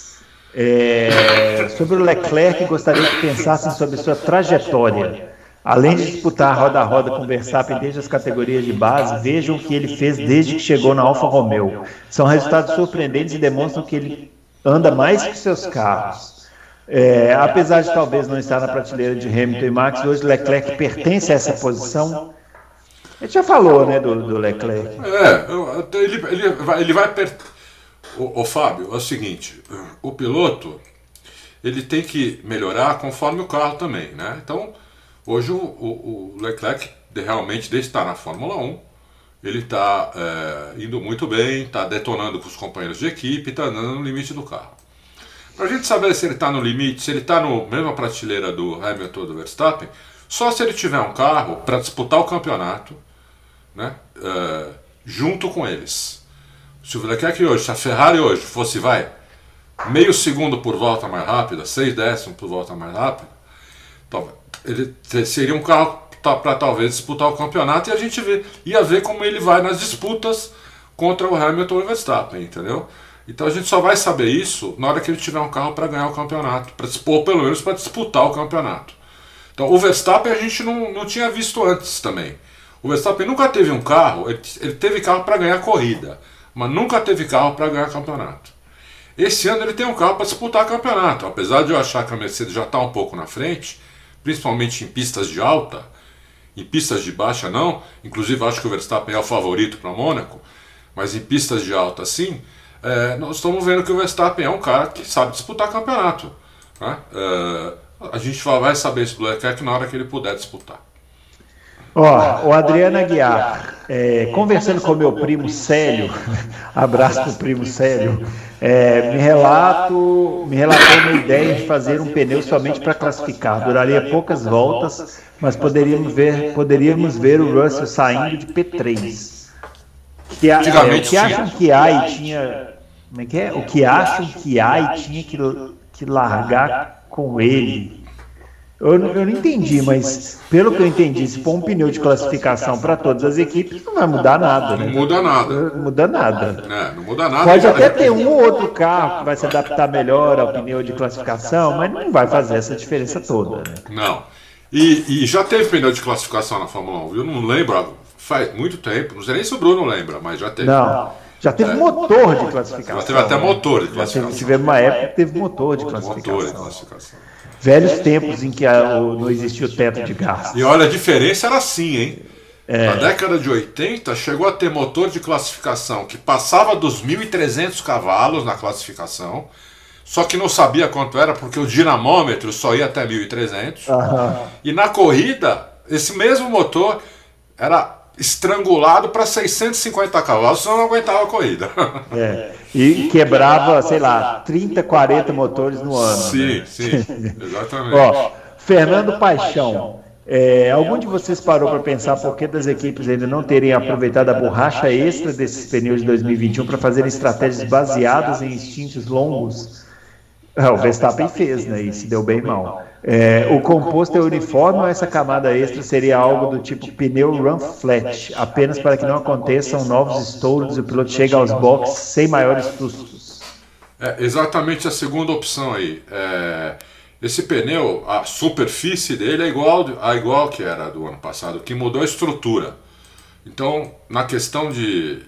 É, 0.56 1.68
sobre 1.76 1.96
o 1.96 1.98
Leclerc, 1.98 2.64
gostaria 2.66 3.02
que 3.02 3.20
pensassem 3.20 3.72
sobre 3.72 3.96
sua 3.96 4.14
trajetória. 4.14 5.34
Além 5.64 5.96
de 5.96 6.04
disputar 6.04 6.56
roda 6.58 6.80
a 6.80 6.84
roda 6.84 7.10
com 7.10 7.26
Verstappen 7.26 7.78
desde 7.78 7.98
as 7.98 8.06
categorias 8.06 8.64
de 8.64 8.72
base, 8.72 9.22
vejam 9.22 9.56
o 9.56 9.58
que 9.58 9.74
ele 9.74 9.96
fez 9.96 10.18
desde 10.18 10.56
que 10.56 10.60
chegou 10.60 10.94
na 10.94 11.02
Alfa 11.02 11.26
Romeo. 11.26 11.84
São 12.10 12.26
resultados 12.26 12.74
surpreendentes 12.74 13.34
e 13.34 13.38
demonstram 13.38 13.82
que 13.82 13.96
ele 13.96 14.32
anda 14.64 14.94
mais 14.94 15.22
que 15.22 15.36
seus 15.36 15.66
carros. 15.66 16.34
É, 16.86 17.34
apesar 17.34 17.80
de 17.80 17.94
talvez 17.94 18.28
não 18.28 18.38
estar 18.38 18.60
na 18.60 18.68
prateleira 18.68 19.14
de 19.14 19.26
Hamilton 19.26 19.64
e 19.64 19.70
Max, 19.70 20.04
hoje 20.04 20.22
Leclerc 20.22 20.76
pertence 20.76 21.32
a 21.32 21.36
essa 21.36 21.54
posição. 21.54 22.34
A 23.18 23.24
gente 23.24 23.32
já 23.32 23.42
falou, 23.42 23.86
né, 23.86 23.98
do, 23.98 24.22
do 24.22 24.36
Leclerc. 24.36 24.88
É, 25.02 25.98
ele, 25.98 26.26
ele 26.30 26.48
vai, 26.50 26.80
ele 26.82 26.92
vai. 26.92 27.08
O, 28.16 28.40
o 28.40 28.44
Fábio, 28.44 28.92
é 28.92 28.96
o 28.96 29.00
seguinte, 29.00 29.62
o 30.02 30.12
piloto 30.12 30.80
ele 31.62 31.82
tem 31.82 32.02
que 32.02 32.40
melhorar 32.44 32.98
conforme 32.98 33.40
o 33.40 33.46
carro 33.46 33.76
também, 33.76 34.08
né? 34.12 34.40
Então, 34.42 34.74
hoje 35.26 35.50
o, 35.50 35.56
o, 35.56 36.36
o 36.36 36.42
Leclerc 36.42 36.90
realmente, 37.14 37.74
estar 37.76 38.04
na 38.04 38.14
Fórmula 38.14 38.56
1, 38.56 38.80
ele 39.42 39.58
está 39.60 40.10
é, 40.14 40.82
indo 40.82 41.00
muito 41.00 41.26
bem, 41.26 41.64
está 41.64 41.86
detonando 41.86 42.40
com 42.40 42.48
os 42.48 42.56
companheiros 42.56 42.98
de 42.98 43.06
equipe, 43.06 43.50
está 43.50 43.64
andando 43.64 43.94
no 43.94 44.02
limite 44.02 44.32
do 44.32 44.42
carro. 44.42 44.72
Para 45.56 45.66
a 45.66 45.68
gente 45.68 45.86
saber 45.86 46.14
se 46.14 46.26
ele 46.26 46.34
está 46.34 46.50
no 46.50 46.60
limite, 46.60 47.02
se 47.02 47.10
ele 47.10 47.20
está 47.20 47.40
na 47.40 47.48
mesma 47.66 47.92
prateleira 47.92 48.52
do 48.52 48.74
Hamilton 48.84 49.20
ou 49.20 49.26
do 49.26 49.34
Verstappen, 49.34 49.88
só 50.28 50.50
se 50.50 50.62
ele 50.62 50.72
tiver 50.72 50.98
um 50.98 51.12
carro 51.12 51.56
para 51.56 51.78
disputar 51.78 52.18
o 52.18 52.24
campeonato 52.24 52.96
né, 53.74 53.94
uh, 54.16 54.74
junto 55.04 55.50
com 55.50 55.66
eles. 55.66 56.23
Se 56.84 56.98
o 56.98 57.06
Leclerc 57.06 57.42
hoje, 57.42 57.64
se 57.64 57.70
a 57.70 57.74
Ferrari 57.74 58.20
hoje 58.20 58.42
fosse, 58.42 58.78
vai, 58.78 59.08
meio 59.88 60.12
segundo 60.12 60.58
por 60.58 60.76
volta 60.76 61.08
mais 61.08 61.26
rápida, 61.26 61.64
seis 61.64 61.94
décimos 61.94 62.36
por 62.36 62.46
volta 62.46 62.74
mais 62.74 62.92
rápida, 62.92 63.28
ele 64.66 64.94
seria 65.24 65.54
um 65.54 65.62
carro 65.62 66.02
para 66.22 66.54
talvez 66.54 66.90
disputar 66.90 67.28
o 67.28 67.36
campeonato 67.36 67.88
e 67.88 67.92
a 67.92 67.96
gente 67.96 68.20
vê, 68.20 68.44
ia 68.66 68.82
ver 68.82 69.02
como 69.02 69.24
ele 69.24 69.40
vai 69.40 69.62
nas 69.62 69.80
disputas 69.80 70.52
contra 70.94 71.26
o 71.26 71.34
Hamilton 71.34 71.80
e 71.80 71.82
o 71.82 71.86
Verstappen, 71.86 72.42
entendeu? 72.42 72.86
Então 73.26 73.46
a 73.46 73.50
gente 73.50 73.66
só 73.66 73.80
vai 73.80 73.96
saber 73.96 74.28
isso 74.28 74.74
na 74.78 74.88
hora 74.88 75.00
que 75.00 75.10
ele 75.10 75.16
tiver 75.16 75.40
um 75.40 75.50
carro 75.50 75.72
para 75.72 75.86
ganhar 75.86 76.08
o 76.08 76.14
campeonato, 76.14 76.74
para 76.74 76.86
ou 77.06 77.24
pelo 77.24 77.42
menos 77.42 77.62
para 77.62 77.72
disputar 77.72 78.26
o 78.26 78.30
campeonato. 78.30 78.92
Então 79.54 79.70
o 79.72 79.78
Verstappen 79.78 80.30
a 80.30 80.36
gente 80.36 80.62
não, 80.62 80.92
não 80.92 81.06
tinha 81.06 81.30
visto 81.30 81.64
antes 81.64 81.98
também. 82.00 82.38
O 82.82 82.88
Verstappen 82.90 83.26
nunca 83.26 83.48
teve 83.48 83.70
um 83.70 83.80
carro, 83.80 84.28
ele, 84.28 84.40
ele 84.60 84.74
teve 84.74 85.00
carro 85.00 85.24
para 85.24 85.38
ganhar 85.38 85.58
corrida, 85.62 86.20
mas 86.54 86.70
nunca 86.70 87.00
teve 87.00 87.24
carro 87.24 87.54
para 87.54 87.68
ganhar 87.68 87.90
campeonato. 87.90 88.52
Esse 89.16 89.48
ano 89.48 89.62
ele 89.62 89.74
tem 89.74 89.86
um 89.86 89.94
carro 89.94 90.16
para 90.16 90.24
disputar 90.24 90.66
campeonato, 90.66 91.26
apesar 91.26 91.62
de 91.62 91.72
eu 91.72 91.78
achar 91.78 92.06
que 92.06 92.12
a 92.12 92.16
Mercedes 92.16 92.52
já 92.52 92.64
está 92.64 92.78
um 92.80 92.90
pouco 92.90 93.14
na 93.16 93.26
frente, 93.26 93.80
principalmente 94.22 94.84
em 94.84 94.88
pistas 94.88 95.28
de 95.28 95.40
alta, 95.40 95.86
em 96.56 96.64
pistas 96.64 97.02
de 97.02 97.12
baixa 97.12 97.50
não, 97.50 97.82
inclusive 98.02 98.44
acho 98.44 98.60
que 98.60 98.66
o 98.66 98.70
Verstappen 98.70 99.14
é 99.14 99.18
o 99.18 99.22
favorito 99.22 99.76
para 99.78 99.90
Mônaco, 99.90 100.40
mas 100.94 101.14
em 101.14 101.20
pistas 101.20 101.64
de 101.64 101.74
alta 101.74 102.04
sim 102.04 102.40
é, 102.84 103.16
nós 103.16 103.36
estamos 103.36 103.64
vendo 103.64 103.82
que 103.82 103.90
o 103.90 103.96
Verstappen 103.96 104.44
é 104.44 104.50
um 104.50 104.60
cara 104.60 104.88
que 104.88 105.06
sabe 105.06 105.32
disputar 105.32 105.72
campeonato. 105.72 106.30
Né? 106.78 106.98
É, 107.14 107.72
A 108.12 108.18
gente 108.18 108.42
vai 108.44 108.76
saber 108.76 109.02
esse 109.02 109.16
do 109.16 109.24
Leclerc 109.24 109.64
na 109.64 109.72
hora 109.72 109.86
que 109.86 109.96
ele 109.96 110.04
puder 110.04 110.34
disputar. 110.34 110.80
Ó, 111.94 112.48
o 112.48 112.52
Adriano 112.52 112.98
Aguiar, 112.98 113.74
é, 113.88 114.26
conversando 114.34 114.80
com 114.80 114.96
meu 114.96 115.12
primo 115.12 115.48
Célio, 115.48 116.12
abraço 116.74 117.22
pro 117.22 117.32
primo 117.34 117.64
Célio, 117.64 118.26
é, 118.60 119.12
me 119.12 119.18
relato, 119.18 120.44
me 120.48 120.56
relatou 120.56 120.98
uma 121.02 121.12
ideia 121.12 121.54
de 121.54 121.66
fazer 121.66 122.00
um 122.00 122.06
pneu 122.06 122.42
somente 122.42 122.80
para 122.80 122.94
classificar. 122.94 123.64
Duraria 123.64 124.00
poucas 124.10 124.44
voltas, 124.44 125.22
mas 125.40 125.54
poderíamos 125.54 126.12
ver, 126.12 126.52
poderíamos 126.52 127.16
ver 127.16 127.40
o 127.40 127.62
Russell 127.62 127.86
saindo 127.86 128.38
de 128.38 128.46
P3. 128.46 129.44
Que, 130.40 130.50
é, 130.50 130.58
o 130.58 131.00
que 131.00 131.16
acham 131.16 131.48
que 131.48 131.70
há 131.70 131.90
e 131.90 132.16
tinha, 132.16 132.74
como 133.08 133.20
é 133.20 133.26
que 133.26 133.38
é? 133.38 133.52
O 133.52 133.62
que 133.62 133.84
acham 133.84 134.26
que 134.26 134.58
há 134.58 134.80
e 134.80 135.02
tinha 135.02 135.22
que, 135.22 135.38
que 135.92 136.04
largar 136.06 137.04
com 137.08 137.40
ele 137.40 138.03
eu, 138.80 138.92
eu 138.92 138.98
não 138.98 139.30
entendi, 139.30 139.80
mas 139.80 140.40
pelo 140.50 140.72
que 140.72 140.82
eu 140.82 140.86
entendi, 140.86 141.26
se 141.28 141.40
for 141.40 141.54
um 141.54 141.60
pneu 141.60 141.90
de 141.90 142.00
classificação 142.00 142.78
para 142.78 142.96
todas 142.96 143.24
as 143.24 143.38
equipes, 143.38 143.84
não 143.84 143.94
vai 143.94 144.06
mudar 144.06 144.38
nada. 144.38 144.76
Né? 144.76 144.86
Não 144.86 144.92
muda 144.92 145.22
nada. 145.22 145.54
Não 145.70 145.82
muda 145.84 146.08
nada. 146.08 146.64
É, 146.68 146.94
não 146.94 147.02
muda 147.04 147.28
nada. 147.28 147.44
Pode 147.44 147.66
até 147.66 147.88
ter 147.88 148.10
um 148.10 148.28
ou 148.28 148.42
outro 148.42 148.68
carro 148.68 149.20
que 149.20 149.24
vai 149.26 149.36
se 149.36 149.46
adaptar 149.46 149.88
melhor 149.88 150.40
ao 150.40 150.52
pneu 150.52 150.82
de 150.82 150.92
classificação, 150.92 151.76
mas 151.76 151.92
não 151.92 152.10
vai 152.10 152.26
fazer 152.26 152.56
essa 152.56 152.74
diferença 152.74 153.20
toda. 153.20 153.58
Né? 153.58 153.74
Não. 153.90 154.22
E, 154.72 155.22
e, 155.22 155.26
já 155.26 155.44
teve 155.44 155.66
pneu 155.66 155.92
de 155.92 156.00
classificação 156.00 156.58
na 156.58 156.66
Fórmula 156.66 157.04
1. 157.12 157.16
Eu 157.16 157.24
não 157.24 157.46
lembro, 157.46 157.94
faz 158.18 158.52
muito 158.54 158.76
tempo. 158.78 159.14
Não 159.14 159.22
sei 159.22 159.34
nem 159.34 159.44
se 159.44 159.54
o 159.54 159.58
Bruno 159.58 159.84
lembra, 159.84 160.18
mas 160.20 160.40
já 160.40 160.50
teve. 160.50 160.68
Não. 160.68 161.12
Já 161.40 161.52
teve 161.52 161.70
é. 161.70 161.74
motor 161.74 162.36
de 162.36 162.50
classificação. 162.50 163.00
Já 163.00 163.06
teve 163.06 163.18
até 163.20 163.36
motor 163.36 163.82
de 163.82 163.92
classificação. 163.92 164.32
Já 164.32 164.36
tivemos 164.36 164.66
uma 164.66 164.78
época 164.78 165.06
que 165.08 165.16
teve 165.16 165.38
motor 165.38 165.76
de 165.76 165.84
classificação. 165.84 166.34
Motor 166.34 166.46
de 166.48 166.56
classificação. 166.56 167.18
Velhos 167.64 167.98
tempos 168.00 168.42
em 168.42 168.50
que 168.50 168.66
a, 168.66 168.98
o, 168.98 169.18
não 169.18 169.30
existia 169.30 169.66
o 169.66 169.70
teto 169.70 170.02
de 170.02 170.12
gás. 170.12 170.52
E 170.54 170.62
olha, 170.62 170.84
a 170.84 170.88
diferença 170.88 171.46
era 171.46 171.56
assim, 171.56 171.96
hein? 171.96 172.18
É. 172.68 172.88
Na 172.88 172.96
década 172.96 173.38
de 173.38 173.48
80 173.48 174.14
chegou 174.14 174.46
a 174.46 174.52
ter 174.52 174.70
motor 174.70 175.08
de 175.08 175.18
classificação 175.18 176.04
que 176.04 176.18
passava 176.18 176.76
dos 176.76 177.02
1.300 177.02 177.82
cavalos 177.82 178.44
na 178.44 178.54
classificação, 178.54 179.48
só 180.04 180.24
que 180.24 180.36
não 180.36 180.46
sabia 180.46 180.88
quanto 180.88 181.18
era 181.18 181.32
porque 181.32 181.58
o 181.58 181.66
dinamômetro 181.66 182.52
só 182.52 182.74
ia 182.74 182.84
até 182.84 183.06
1.300. 183.06 183.88
Uhum. 183.88 184.46
E 184.62 184.70
na 184.70 184.90
corrida, 184.90 185.66
esse 185.88 186.12
mesmo 186.18 186.50
motor 186.50 187.00
era 187.56 188.03
estrangulado 188.18 189.08
para 189.08 189.26
650 189.26 190.22
cavalos, 190.22 190.62
senão 190.62 190.78
não 190.78 190.84
aguentava 190.84 191.24
a 191.24 191.26
corrida. 191.26 191.70
É. 192.12 192.50
E 192.74 193.06
quebrava, 193.06 193.80
sei 193.82 194.00
lá, 194.00 194.42
30, 194.44 194.82
40 194.82 195.32
motores 195.32 195.80
no 195.80 195.96
ano. 195.96 196.22
Sim, 196.22 196.58
né? 196.58 196.64
sim, 196.66 197.06
exatamente. 197.40 197.94
Ó, 197.94 198.32
Fernando 198.58 199.16
Paixão. 199.20 200.00
É, 200.26 200.72
algum 200.72 200.98
de 200.98 201.06
vocês 201.06 201.40
parou 201.40 201.70
para 201.70 201.78
pensar 201.78 202.16
por 202.16 202.34
que 202.34 202.48
das 202.48 202.66
equipes 202.66 203.08
ainda 203.08 203.28
não 203.28 203.44
terem 203.44 203.72
aproveitado 203.72 204.30
a 204.30 204.34
borracha 204.34 204.90
extra 204.90 205.32
desses 205.32 205.70
pneus 205.70 206.00
de 206.00 206.06
2021 206.08 206.66
para 206.66 206.76
fazerem 206.76 207.06
estratégias 207.06 207.62
baseadas 207.68 208.42
em 208.42 208.54
instintos 208.54 209.06
longos? 209.06 209.83
É, 210.56 210.70
o 210.70 210.76
Verstappen 210.76 211.28
fez, 211.28 211.66
né? 211.66 211.82
E 211.82 211.92
se 211.92 212.06
deu 212.06 212.22
bem 212.22 212.40
mal. 212.40 212.84
É, 213.02 213.48
o 213.50 213.60
composto 213.60 214.16
é 214.16 214.20
uniforme 214.20 214.78
ou 214.78 214.86
essa 214.86 215.06
camada 215.06 215.56
extra 215.56 215.82
seria 215.82 216.16
algo 216.16 216.56
do 216.56 216.62
tipo 216.62 216.90
pneu 216.92 217.32
run 217.36 217.58
flat, 217.58 218.32
apenas 218.34 218.78
para 218.78 218.96
que 218.96 219.04
não 219.04 219.16
aconteçam 219.16 219.84
novos 219.84 220.28
estouros 220.28 220.78
e 220.78 220.80
o 220.80 220.84
piloto 220.84 221.10
chegue 221.10 221.34
aos 221.34 221.52
boxes 221.52 221.98
sem 221.98 222.28
maiores 222.28 222.64
sustos? 222.78 223.42
É 224.00 224.16
exatamente 224.20 224.88
a 224.88 224.90
segunda 224.90 225.32
opção 225.32 225.74
aí. 225.74 226.02
É, 226.10 226.76
esse 227.20 227.42
pneu, 227.42 228.04
a 228.08 228.24
superfície 228.24 229.16
dele 229.16 229.42
é 229.42 229.48
igual, 229.48 229.86
a 230.00 230.14
igual 230.14 230.48
que 230.48 230.62
era 230.62 230.88
do 230.88 231.06
ano 231.06 231.18
passado, 231.18 231.60
que 231.60 231.74
mudou 231.74 232.00
a 232.00 232.04
estrutura. 232.04 232.76
Então, 233.44 233.92
na 234.08 234.24
questão 234.24 234.70
de 234.70 235.20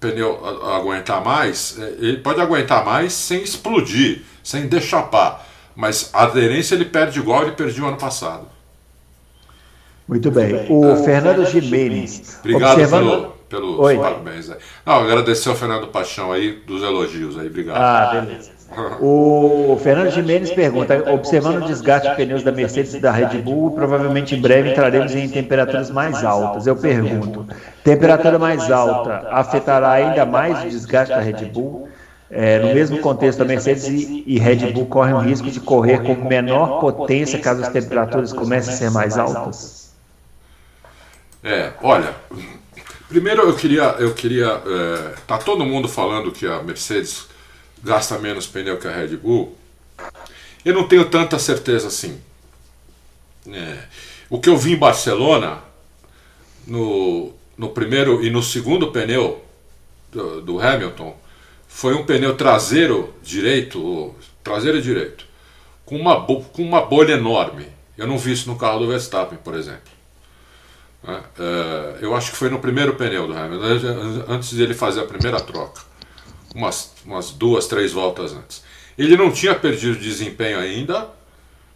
pneu 0.00 0.44
aguentar 0.74 1.24
mais, 1.24 1.78
é, 1.78 1.94
ele 1.98 2.16
pode 2.18 2.40
aguentar 2.40 2.84
mais 2.84 3.12
sem 3.12 3.42
explodir, 3.42 4.22
sem 4.44 4.68
deixapar. 4.68 5.44
Mas 5.74 6.10
a 6.12 6.22
aderência 6.22 6.76
ele 6.76 6.84
perde 6.84 7.18
igual 7.18 7.42
ele 7.42 7.52
perdia 7.52 7.82
o 7.82 7.88
ano 7.88 7.96
passado. 7.96 8.46
Muito 10.06 10.30
bem. 10.30 10.66
O 10.70 10.90
é, 10.90 10.96
Fernando 11.02 11.44
Jimenez. 11.46 12.38
Obrigado 12.40 12.72
observando... 12.72 13.32
pelo, 13.48 13.76
pelos 13.76 13.98
parabéns. 13.98 14.48
Não, 14.84 14.94
agradecer 14.94 15.48
ao 15.48 15.56
Fernando 15.56 15.88
Paixão 15.88 16.30
aí 16.30 16.52
dos 16.66 16.82
elogios 16.82 17.38
aí. 17.38 17.46
Obrigado. 17.46 17.76
Ah, 17.78 18.20
beleza. 18.20 18.54
O 19.00 19.78
Fernando 19.82 20.10
Jimenez 20.10 20.50
pergunta: 20.50 21.12
observando 21.12 21.62
o 21.62 21.66
desgaste 21.66 22.08
de 22.08 22.16
pneus 22.16 22.42
da 22.42 22.50
Mercedes 22.50 22.94
e 22.94 23.00
da 23.00 23.12
Red 23.12 23.38
Bull, 23.38 23.70
provavelmente 23.72 24.34
em 24.34 24.40
breve 24.40 24.72
entraremos 24.72 25.14
em 25.14 25.28
temperaturas 25.28 25.90
mais 25.90 26.24
altas. 26.24 26.66
Eu 26.66 26.76
pergunto: 26.76 27.46
temperatura 27.84 28.38
mais 28.38 28.70
alta 28.70 29.28
afetará 29.30 29.92
ainda 29.92 30.26
mais 30.26 30.64
o 30.64 30.68
desgaste 30.68 31.14
da 31.14 31.20
Red 31.20 31.44
Bull? 31.46 31.88
É, 32.30 32.58
no 32.58 32.74
mesmo 32.74 32.98
contexto, 33.00 33.42
a 33.42 33.44
Mercedes 33.44 33.84
e, 33.86 34.38
Red 34.38 34.72
Bull 34.72 34.86
correm 34.86 35.14
o 35.14 35.20
risco 35.20 35.50
de 35.50 35.60
correr 35.60 36.02
com 36.02 36.14
menor 36.14 36.80
potência 36.80 37.38
caso 37.38 37.62
as 37.62 37.68
temperaturas 37.68 38.32
comecem 38.32 38.72
a 38.72 38.76
ser 38.76 38.90
mais 38.90 39.16
altas? 39.16 39.92
É, 41.42 41.72
olha, 41.82 42.14
primeiro 43.08 43.42
eu 43.42 43.54
queria, 43.54 43.96
eu 43.98 44.14
queria, 44.14 44.46
é, 44.46 45.14
tá 45.26 45.38
todo 45.38 45.64
mundo 45.64 45.86
falando 45.86 46.32
que 46.32 46.46
a 46.46 46.62
Mercedes 46.62 47.26
gasta 47.82 48.18
menos 48.18 48.46
pneu 48.46 48.78
que 48.78 48.88
a 48.88 48.90
Red 48.90 49.16
Bull. 49.18 49.56
Eu 50.64 50.74
não 50.74 50.88
tenho 50.88 51.04
tanta 51.10 51.38
certeza 51.38 51.88
assim. 51.88 52.18
É, 53.52 53.78
o 54.30 54.40
que 54.40 54.48
eu 54.48 54.56
vi 54.56 54.72
em 54.72 54.78
Barcelona 54.78 55.58
no, 56.66 57.32
no 57.58 57.68
primeiro 57.68 58.24
e 58.24 58.30
no 58.30 58.42
segundo 58.42 58.90
pneu 58.90 59.44
do, 60.10 60.40
do 60.40 60.60
Hamilton 60.60 61.14
foi 61.74 61.92
um 61.92 62.06
pneu 62.06 62.36
traseiro 62.36 63.12
direito, 63.20 64.14
traseiro 64.44 64.80
direito, 64.80 65.26
com 65.84 65.96
uma, 65.96 66.24
com 66.24 66.62
uma 66.62 66.80
bolha 66.80 67.14
enorme. 67.14 67.66
Eu 67.98 68.06
não 68.06 68.16
vi 68.16 68.30
isso 68.30 68.48
no 68.48 68.56
carro 68.56 68.78
do 68.78 68.86
Verstappen, 68.86 69.36
por 69.42 69.56
exemplo. 69.56 69.92
Né? 71.02 71.20
É, 71.36 71.98
eu 72.00 72.14
acho 72.14 72.30
que 72.30 72.36
foi 72.36 72.48
no 72.48 72.60
primeiro 72.60 72.94
pneu 72.94 73.26
do 73.26 73.36
Hamilton, 73.36 74.24
antes 74.28 74.50
de 74.50 74.62
ele 74.62 74.72
fazer 74.72 75.00
a 75.00 75.04
primeira 75.04 75.40
troca. 75.40 75.82
Umas, 76.54 76.94
umas 77.04 77.32
duas, 77.32 77.66
três 77.66 77.90
voltas 77.90 78.32
antes. 78.32 78.62
Ele 78.96 79.16
não 79.16 79.32
tinha 79.32 79.52
perdido 79.52 79.98
desempenho 79.98 80.60
ainda, 80.60 81.08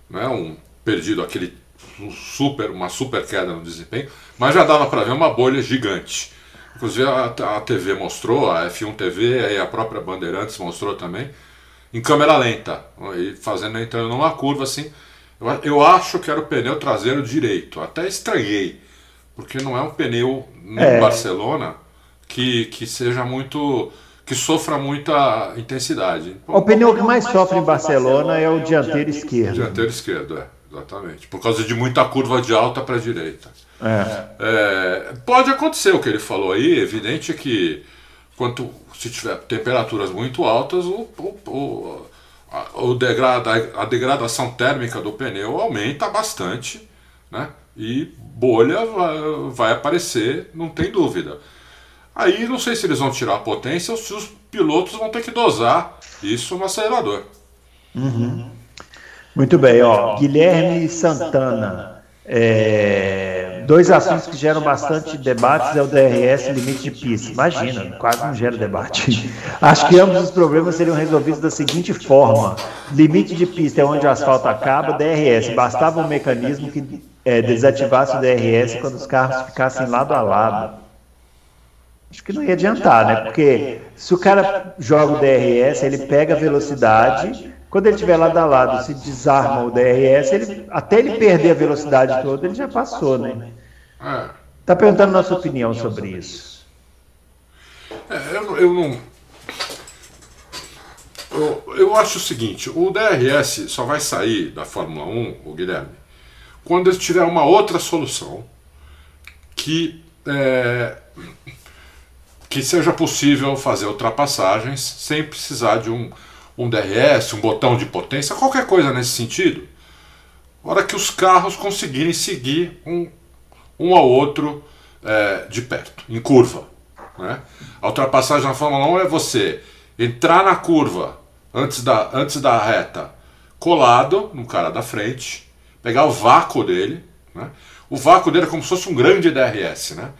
né? 0.08 0.28
um, 0.28 0.56
perdido 0.84 1.22
aquele 1.22 1.52
super, 2.12 2.70
uma 2.70 2.88
super 2.88 3.26
queda 3.26 3.52
no 3.52 3.64
desempenho, 3.64 4.08
mas 4.38 4.54
já 4.54 4.62
dava 4.62 4.86
para 4.86 5.02
ver 5.02 5.10
uma 5.10 5.34
bolha 5.34 5.60
gigante. 5.60 6.37
Inclusive 6.78 7.08
a, 7.08 7.24
a 7.24 7.60
TV 7.60 7.94
mostrou, 7.94 8.48
a 8.48 8.70
F1 8.70 8.94
TV 8.94 9.54
e 9.54 9.58
a 9.58 9.66
própria 9.66 10.00
Bandeirantes 10.00 10.56
mostrou 10.58 10.94
também, 10.94 11.28
em 11.92 12.00
câmera 12.00 12.36
lenta, 12.36 12.84
e 13.16 13.34
fazendo 13.34 13.80
entrando 13.80 14.08
numa 14.08 14.30
curva 14.30 14.62
assim. 14.62 14.88
Eu, 15.40 15.48
eu 15.64 15.84
acho 15.84 16.20
que 16.20 16.30
era 16.30 16.38
o 16.38 16.46
pneu 16.46 16.78
traseiro 16.78 17.20
direito, 17.20 17.80
até 17.80 18.06
estranhei, 18.06 18.80
porque 19.34 19.58
não 19.58 19.76
é 19.76 19.82
um 19.82 19.90
pneu 19.90 20.48
no 20.62 20.80
é. 20.80 21.00
Barcelona 21.00 21.74
que, 22.28 22.66
que 22.66 22.86
seja 22.86 23.24
muito 23.24 23.90
que 24.24 24.36
sofra 24.36 24.78
muita 24.78 25.54
intensidade. 25.56 26.36
O 26.46 26.62
pneu 26.62 26.94
que 26.94 27.02
mais 27.02 27.24
sofre 27.24 27.58
em 27.58 27.62
Barcelona 27.62 28.38
é 28.38 28.48
o 28.48 28.60
dianteiro 28.60 29.10
esquerdo. 29.10 29.54
Dianteiro 29.54 29.90
esquerdo, 29.90 30.38
é, 30.38 30.46
exatamente. 30.70 31.26
Por 31.26 31.40
causa 31.40 31.64
de 31.64 31.74
muita 31.74 32.04
curva 32.04 32.40
de 32.40 32.54
alta 32.54 32.82
para 32.82 32.96
a 32.96 33.00
direita. 33.00 33.50
É. 33.80 34.24
É, 34.40 35.14
pode 35.24 35.50
acontecer 35.50 35.94
o 35.94 36.00
que 36.00 36.08
ele 36.08 36.18
falou 36.18 36.52
aí, 36.52 36.78
evidente 36.78 37.32
que 37.32 37.84
quanto 38.36 38.70
se 38.94 39.10
tiver 39.10 39.36
temperaturas 39.36 40.10
muito 40.10 40.44
altas, 40.44 40.84
o, 40.84 41.08
o, 41.16 41.38
o, 41.46 42.06
a, 42.50 42.82
o 42.82 42.94
degrada, 42.94 43.50
a 43.76 43.84
degradação 43.84 44.50
térmica 44.52 45.00
do 45.00 45.12
pneu 45.12 45.60
aumenta 45.60 46.08
bastante, 46.08 46.88
né? 47.30 47.50
E 47.76 48.12
bolha 48.18 48.84
vai, 48.84 49.18
vai 49.50 49.72
aparecer, 49.72 50.50
não 50.52 50.68
tem 50.68 50.90
dúvida. 50.90 51.38
Aí 52.14 52.48
não 52.48 52.58
sei 52.58 52.74
se 52.74 52.86
eles 52.86 52.98
vão 52.98 53.12
tirar 53.12 53.36
a 53.36 53.38
potência 53.38 53.92
ou 53.92 53.96
se 53.96 54.12
os 54.12 54.28
pilotos 54.50 54.94
vão 54.94 55.08
ter 55.10 55.22
que 55.22 55.30
dosar 55.30 55.96
isso 56.20 56.56
no 56.56 56.64
acelerador. 56.64 57.22
Uhum. 57.94 58.50
Muito 59.36 59.56
bem, 59.56 59.80
ó. 59.82 60.16
Guilherme 60.16 60.88
Santana. 60.88 61.97
É, 62.30 63.62
dois 63.66 63.90
assuntos 63.90 64.26
que 64.26 64.36
geram 64.36 64.60
bastante 64.60 65.16
debates 65.16 65.74
é 65.74 65.80
o 65.80 65.86
DRS 65.86 66.48
e 66.48 66.52
limite 66.52 66.82
de 66.82 66.90
pista. 66.90 67.32
Imagina, 67.32 67.96
quase 67.96 68.22
não 68.22 68.34
gera 68.34 68.54
debate. 68.54 69.32
Acho 69.62 69.88
que 69.88 69.98
ambos 69.98 70.24
os 70.24 70.30
problemas 70.30 70.74
seriam 70.74 70.94
resolvidos 70.94 71.40
da 71.40 71.50
seguinte 71.50 71.94
forma: 71.94 72.54
limite 72.92 73.34
de 73.34 73.46
pista 73.46 73.80
é 73.80 73.84
onde 73.84 74.06
o 74.06 74.10
asfalto 74.10 74.46
acaba, 74.46 74.92
DRS. 74.92 75.54
Bastava 75.54 76.00
um 76.00 76.06
mecanismo 76.06 76.70
que 76.70 77.02
é, 77.24 77.40
desativasse 77.40 78.14
o 78.14 78.20
DRS 78.20 78.78
quando 78.78 78.96
os 78.96 79.06
carros 79.06 79.46
ficassem 79.46 79.86
lado 79.86 80.12
a 80.12 80.20
lado. 80.20 80.76
Acho 82.10 82.22
que 82.22 82.32
não 82.34 82.42
ia 82.42 82.52
adiantar, 82.52 83.06
né? 83.06 83.16
Porque 83.22 83.80
se 83.96 84.12
o 84.12 84.18
cara 84.18 84.74
joga 84.78 85.14
o 85.14 85.18
DRS, 85.18 85.82
ele 85.82 85.98
pega 85.98 86.34
a 86.34 86.38
velocidade 86.38 87.54
quando 87.70 87.86
ele 87.86 87.96
estiver 87.96 88.16
lado 88.16 88.36
a 88.36 88.46
lado, 88.46 88.84
se 88.84 88.94
desarma 88.94 89.64
o 89.64 89.70
DRS, 89.70 90.32
ele, 90.32 90.66
até 90.70 90.98
ele 90.98 91.18
perder 91.18 91.50
a 91.50 91.54
velocidade 91.54 92.22
toda, 92.22 92.46
ele 92.46 92.54
já 92.54 92.66
passou, 92.66 93.18
né? 93.18 93.52
Está 94.60 94.72
é. 94.72 94.76
perguntando 94.76 95.12
nossa 95.12 95.34
opinião 95.34 95.74
sobre 95.74 96.08
isso. 96.08 96.66
É, 98.08 98.36
eu, 98.36 98.56
eu 98.56 98.72
não. 98.74 98.98
Eu, 101.30 101.74
eu, 101.76 101.96
acho 101.96 102.16
o 102.16 102.20
seguinte: 102.20 102.70
o 102.70 102.90
DRS 102.90 103.70
só 103.70 103.84
vai 103.84 104.00
sair 104.00 104.50
da 104.50 104.64
Fórmula 104.64 105.06
1, 105.06 105.40
o 105.44 105.54
Guilherme, 105.54 105.90
quando 106.64 106.88
ele 106.88 106.98
tiver 106.98 107.22
uma 107.22 107.44
outra 107.44 107.78
solução 107.78 108.44
que, 109.54 110.02
é, 110.26 110.96
que 112.48 112.62
seja 112.62 112.92
possível 112.92 113.56
fazer 113.56 113.84
ultrapassagens 113.86 114.80
sem 114.80 115.22
precisar 115.22 115.78
de 115.78 115.90
um 115.90 116.10
um 116.58 116.68
DRS, 116.68 117.32
um 117.32 117.40
botão 117.40 117.76
de 117.76 117.86
potência, 117.86 118.34
qualquer 118.34 118.66
coisa 118.66 118.92
nesse 118.92 119.10
sentido. 119.10 119.66
Hora 120.62 120.82
que 120.82 120.96
os 120.96 121.08
carros 121.08 121.54
conseguirem 121.54 122.12
seguir 122.12 122.82
um, 122.84 123.08
um 123.78 123.94
ao 123.94 124.08
outro 124.08 124.64
é, 125.04 125.46
de 125.48 125.62
perto, 125.62 126.04
em 126.08 126.20
curva. 126.20 126.64
Né? 127.16 127.40
A 127.80 127.86
ultrapassagem 127.86 128.46
na 128.46 128.54
Fórmula 128.54 128.86
1 128.86 129.00
é 129.00 129.04
você 129.06 129.62
entrar 129.96 130.44
na 130.44 130.56
curva 130.56 131.20
antes 131.54 131.82
da, 131.84 132.10
antes 132.12 132.40
da 132.40 132.58
reta 132.58 133.16
colado 133.58 134.30
no 134.34 134.44
cara 134.44 134.70
da 134.70 134.82
frente, 134.82 135.48
pegar 135.80 136.04
o 136.04 136.10
vácuo 136.10 136.64
dele. 136.64 137.04
Né? 137.34 137.50
O 137.88 137.96
vácuo 137.96 138.32
dele 138.32 138.46
é 138.46 138.48
como 138.48 138.62
se 138.62 138.68
fosse 138.68 138.88
um 138.88 138.94
grande 138.94 139.30
DRS. 139.30 139.92
Né? 139.92 140.10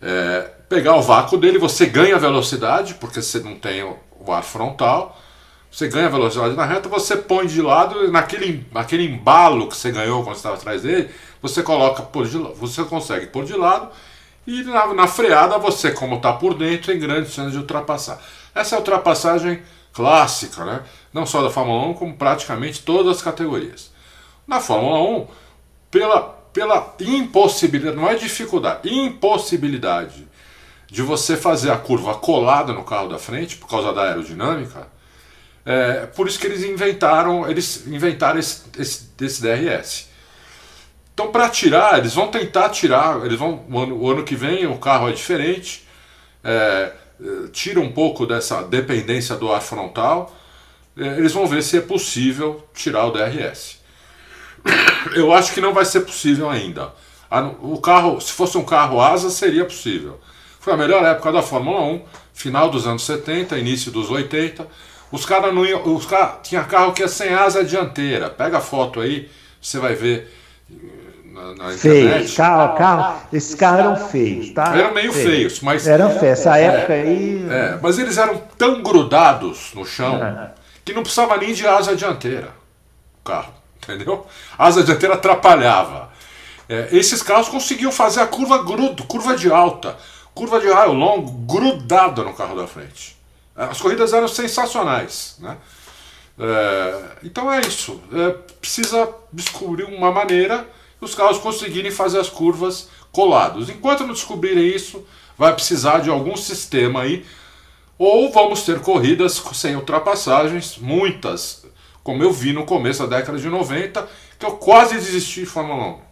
É, 0.00 0.50
pegar 0.68 0.94
o 0.94 1.02
vácuo 1.02 1.36
dele, 1.36 1.58
você 1.58 1.86
ganha 1.86 2.18
velocidade, 2.18 2.94
porque 2.94 3.20
você 3.20 3.40
não 3.40 3.56
tem 3.56 3.82
o 4.20 4.32
ar 4.32 4.42
frontal, 4.42 5.18
você 5.70 5.88
ganha 5.88 6.08
velocidade 6.08 6.54
na 6.56 6.64
reta, 6.64 6.88
você 6.88 7.16
põe 7.16 7.46
de 7.46 7.62
lado, 7.62 8.10
naquele, 8.10 8.66
naquele 8.72 9.04
embalo 9.04 9.68
que 9.68 9.76
você 9.76 9.92
ganhou 9.92 10.24
quando 10.24 10.36
estava 10.36 10.56
atrás 10.56 10.82
dele, 10.82 11.10
você 11.40 11.62
coloca 11.62 12.02
por 12.02 12.26
de, 12.26 12.38
você 12.38 12.82
consegue 12.84 13.28
pôr 13.28 13.44
de 13.44 13.54
lado 13.54 13.88
e 14.46 14.64
na, 14.64 14.92
na 14.92 15.06
freada 15.06 15.58
você, 15.58 15.92
como 15.92 16.16
está 16.16 16.32
por 16.32 16.54
dentro, 16.54 16.92
tem 16.92 16.98
grandes 16.98 17.32
chances 17.32 17.52
de 17.52 17.58
ultrapassar. 17.58 18.20
Essa 18.54 18.74
é 18.74 18.76
a 18.76 18.80
ultrapassagem 18.80 19.62
clássica, 19.92 20.64
né? 20.64 20.82
não 21.12 21.24
só 21.24 21.42
da 21.42 21.50
Fórmula 21.50 21.86
1, 21.88 21.94
como 21.94 22.14
praticamente 22.14 22.82
todas 22.82 23.18
as 23.18 23.22
categorias. 23.22 23.92
Na 24.46 24.60
Fórmula 24.60 25.00
1, 25.00 25.26
pela, 25.90 26.20
pela 26.52 26.94
impossibilidade, 27.00 27.96
não 27.96 28.08
é 28.08 28.14
dificuldade, 28.16 28.92
impossibilidade 28.92 30.28
de 30.90 31.02
você 31.02 31.36
fazer 31.36 31.70
a 31.70 31.76
curva 31.76 32.14
colada 32.14 32.72
no 32.72 32.82
carro 32.82 33.08
da 33.08 33.18
frente 33.18 33.56
por 33.56 33.68
causa 33.68 33.92
da 33.92 34.02
aerodinâmica. 34.02 34.88
É, 35.64 36.06
por 36.06 36.26
isso 36.26 36.38
que 36.38 36.46
eles 36.46 36.64
inventaram, 36.64 37.48
eles 37.48 37.86
inventaram 37.86 38.40
esse, 38.40 38.62
esse, 38.76 39.08
esse 39.20 39.40
DRS. 39.40 40.08
Então, 41.14 41.30
para 41.30 41.48
tirar, 41.48 41.98
eles 41.98 42.14
vão 42.14 42.28
tentar 42.28 42.70
tirar. 42.70 43.24
Eles 43.24 43.38
vão 43.38 43.64
o 43.70 43.78
ano, 43.78 43.96
o 43.96 44.10
ano 44.10 44.24
que 44.24 44.34
vem 44.34 44.66
o 44.66 44.78
carro 44.78 45.08
é 45.08 45.12
diferente, 45.12 45.86
é, 46.42 46.92
tira 47.52 47.78
um 47.78 47.92
pouco 47.92 48.26
dessa 48.26 48.62
dependência 48.62 49.36
do 49.36 49.52
ar 49.52 49.60
frontal. 49.60 50.34
É, 50.96 51.18
eles 51.18 51.32
vão 51.32 51.46
ver 51.46 51.62
se 51.62 51.76
é 51.76 51.80
possível 51.80 52.66
tirar 52.74 53.06
o 53.06 53.12
DRS. 53.12 53.78
Eu 55.14 55.32
acho 55.32 55.52
que 55.52 55.60
não 55.60 55.72
vai 55.72 55.84
ser 55.84 56.00
possível 56.00 56.50
ainda. 56.50 56.92
O 57.60 57.80
carro, 57.80 58.20
se 58.20 58.32
fosse 58.32 58.58
um 58.58 58.64
carro 58.64 59.00
asa, 59.00 59.30
seria 59.30 59.64
possível. 59.64 60.18
Foi 60.60 60.74
a 60.74 60.76
melhor 60.76 61.02
época 61.02 61.32
da 61.32 61.42
Fórmula 61.42 61.80
1, 61.80 62.02
final 62.34 62.70
dos 62.70 62.86
anos 62.86 63.02
70, 63.06 63.56
início 63.58 63.90
dos 63.90 64.10
80. 64.10 64.66
Os 65.10 65.24
caras 65.24 65.54
não 65.54 65.64
iam. 65.64 65.82
Os 65.94 66.04
cara, 66.04 66.38
tinha 66.42 66.62
carro 66.62 66.92
que 66.92 67.02
é 67.02 67.08
sem 67.08 67.32
asa 67.32 67.64
dianteira. 67.64 68.28
Pega 68.28 68.58
a 68.58 68.60
foto 68.60 69.00
aí, 69.00 69.30
você 69.60 69.78
vai 69.78 69.94
ver 69.94 70.30
eh, 70.70 70.74
na, 71.32 71.54
na 71.54 71.70
Feio. 71.70 72.36
Carro, 72.36 72.76
carro, 72.76 73.22
esses 73.32 73.54
carros 73.54 73.80
eram 73.80 73.96
feios, 74.08 74.50
tá? 74.50 74.76
Eram 74.76 74.92
meio 74.92 75.10
Feio. 75.14 75.30
feios, 75.30 75.60
mas. 75.60 75.86
Eram 75.86 76.10
feios. 76.10 76.38
Essa 76.38 76.58
é, 76.58 76.64
época 76.64 76.92
aí. 76.92 77.46
É, 77.50 77.78
mas 77.80 77.98
eles 77.98 78.18
eram 78.18 78.36
tão 78.58 78.82
grudados 78.82 79.72
no 79.74 79.86
chão 79.86 80.22
é. 80.22 80.50
que 80.84 80.92
não 80.92 81.02
precisava 81.02 81.38
nem 81.38 81.54
de 81.54 81.66
asa 81.66 81.96
dianteira. 81.96 82.50
O 83.18 83.24
carro, 83.24 83.54
entendeu? 83.82 84.26
A 84.58 84.66
asa 84.66 84.84
dianteira 84.84 85.14
atrapalhava. 85.14 86.10
É, 86.68 86.90
esses 86.92 87.22
carros 87.22 87.48
conseguiam 87.48 87.90
fazer 87.90 88.20
a 88.20 88.26
curva 88.26 88.62
grudo, 88.62 89.04
curva 89.04 89.34
de 89.34 89.50
alta 89.50 89.96
curva 90.34 90.60
de 90.60 90.70
raio 90.70 90.92
longo 90.92 91.30
grudada 91.30 92.22
no 92.22 92.34
carro 92.34 92.56
da 92.56 92.66
frente. 92.66 93.16
É, 93.56 93.64
as 93.64 93.80
corridas 93.80 94.12
eram 94.12 94.28
sensacionais. 94.28 95.36
Né? 95.38 95.56
É, 96.38 97.02
então 97.24 97.52
é 97.52 97.60
isso. 97.60 98.00
É, 98.12 98.30
precisa 98.60 99.08
descobrir 99.32 99.84
uma 99.84 100.10
maneira 100.10 100.66
os 101.00 101.14
carros 101.14 101.38
conseguirem 101.38 101.90
fazer 101.90 102.18
as 102.18 102.28
curvas 102.28 102.88
colados. 103.10 103.68
Enquanto 103.70 104.00
não 104.00 104.12
descobrirem 104.12 104.66
isso, 104.66 105.04
vai 105.36 105.54
precisar 105.54 106.00
de 106.00 106.10
algum 106.10 106.36
sistema 106.36 107.02
aí. 107.02 107.24
Ou 107.98 108.30
vamos 108.30 108.62
ter 108.62 108.80
corridas 108.80 109.42
sem 109.54 109.76
ultrapassagens, 109.76 110.76
muitas, 110.78 111.64
como 112.02 112.22
eu 112.22 112.32
vi 112.32 112.52
no 112.52 112.64
começo 112.64 113.06
da 113.06 113.18
década 113.18 113.38
de 113.38 113.48
90, 113.48 114.08
que 114.38 114.46
eu 114.46 114.52
quase 114.52 114.94
desisti 114.94 115.40
de 115.40 115.46
Fórmula 115.46 115.84
1. 115.84 116.09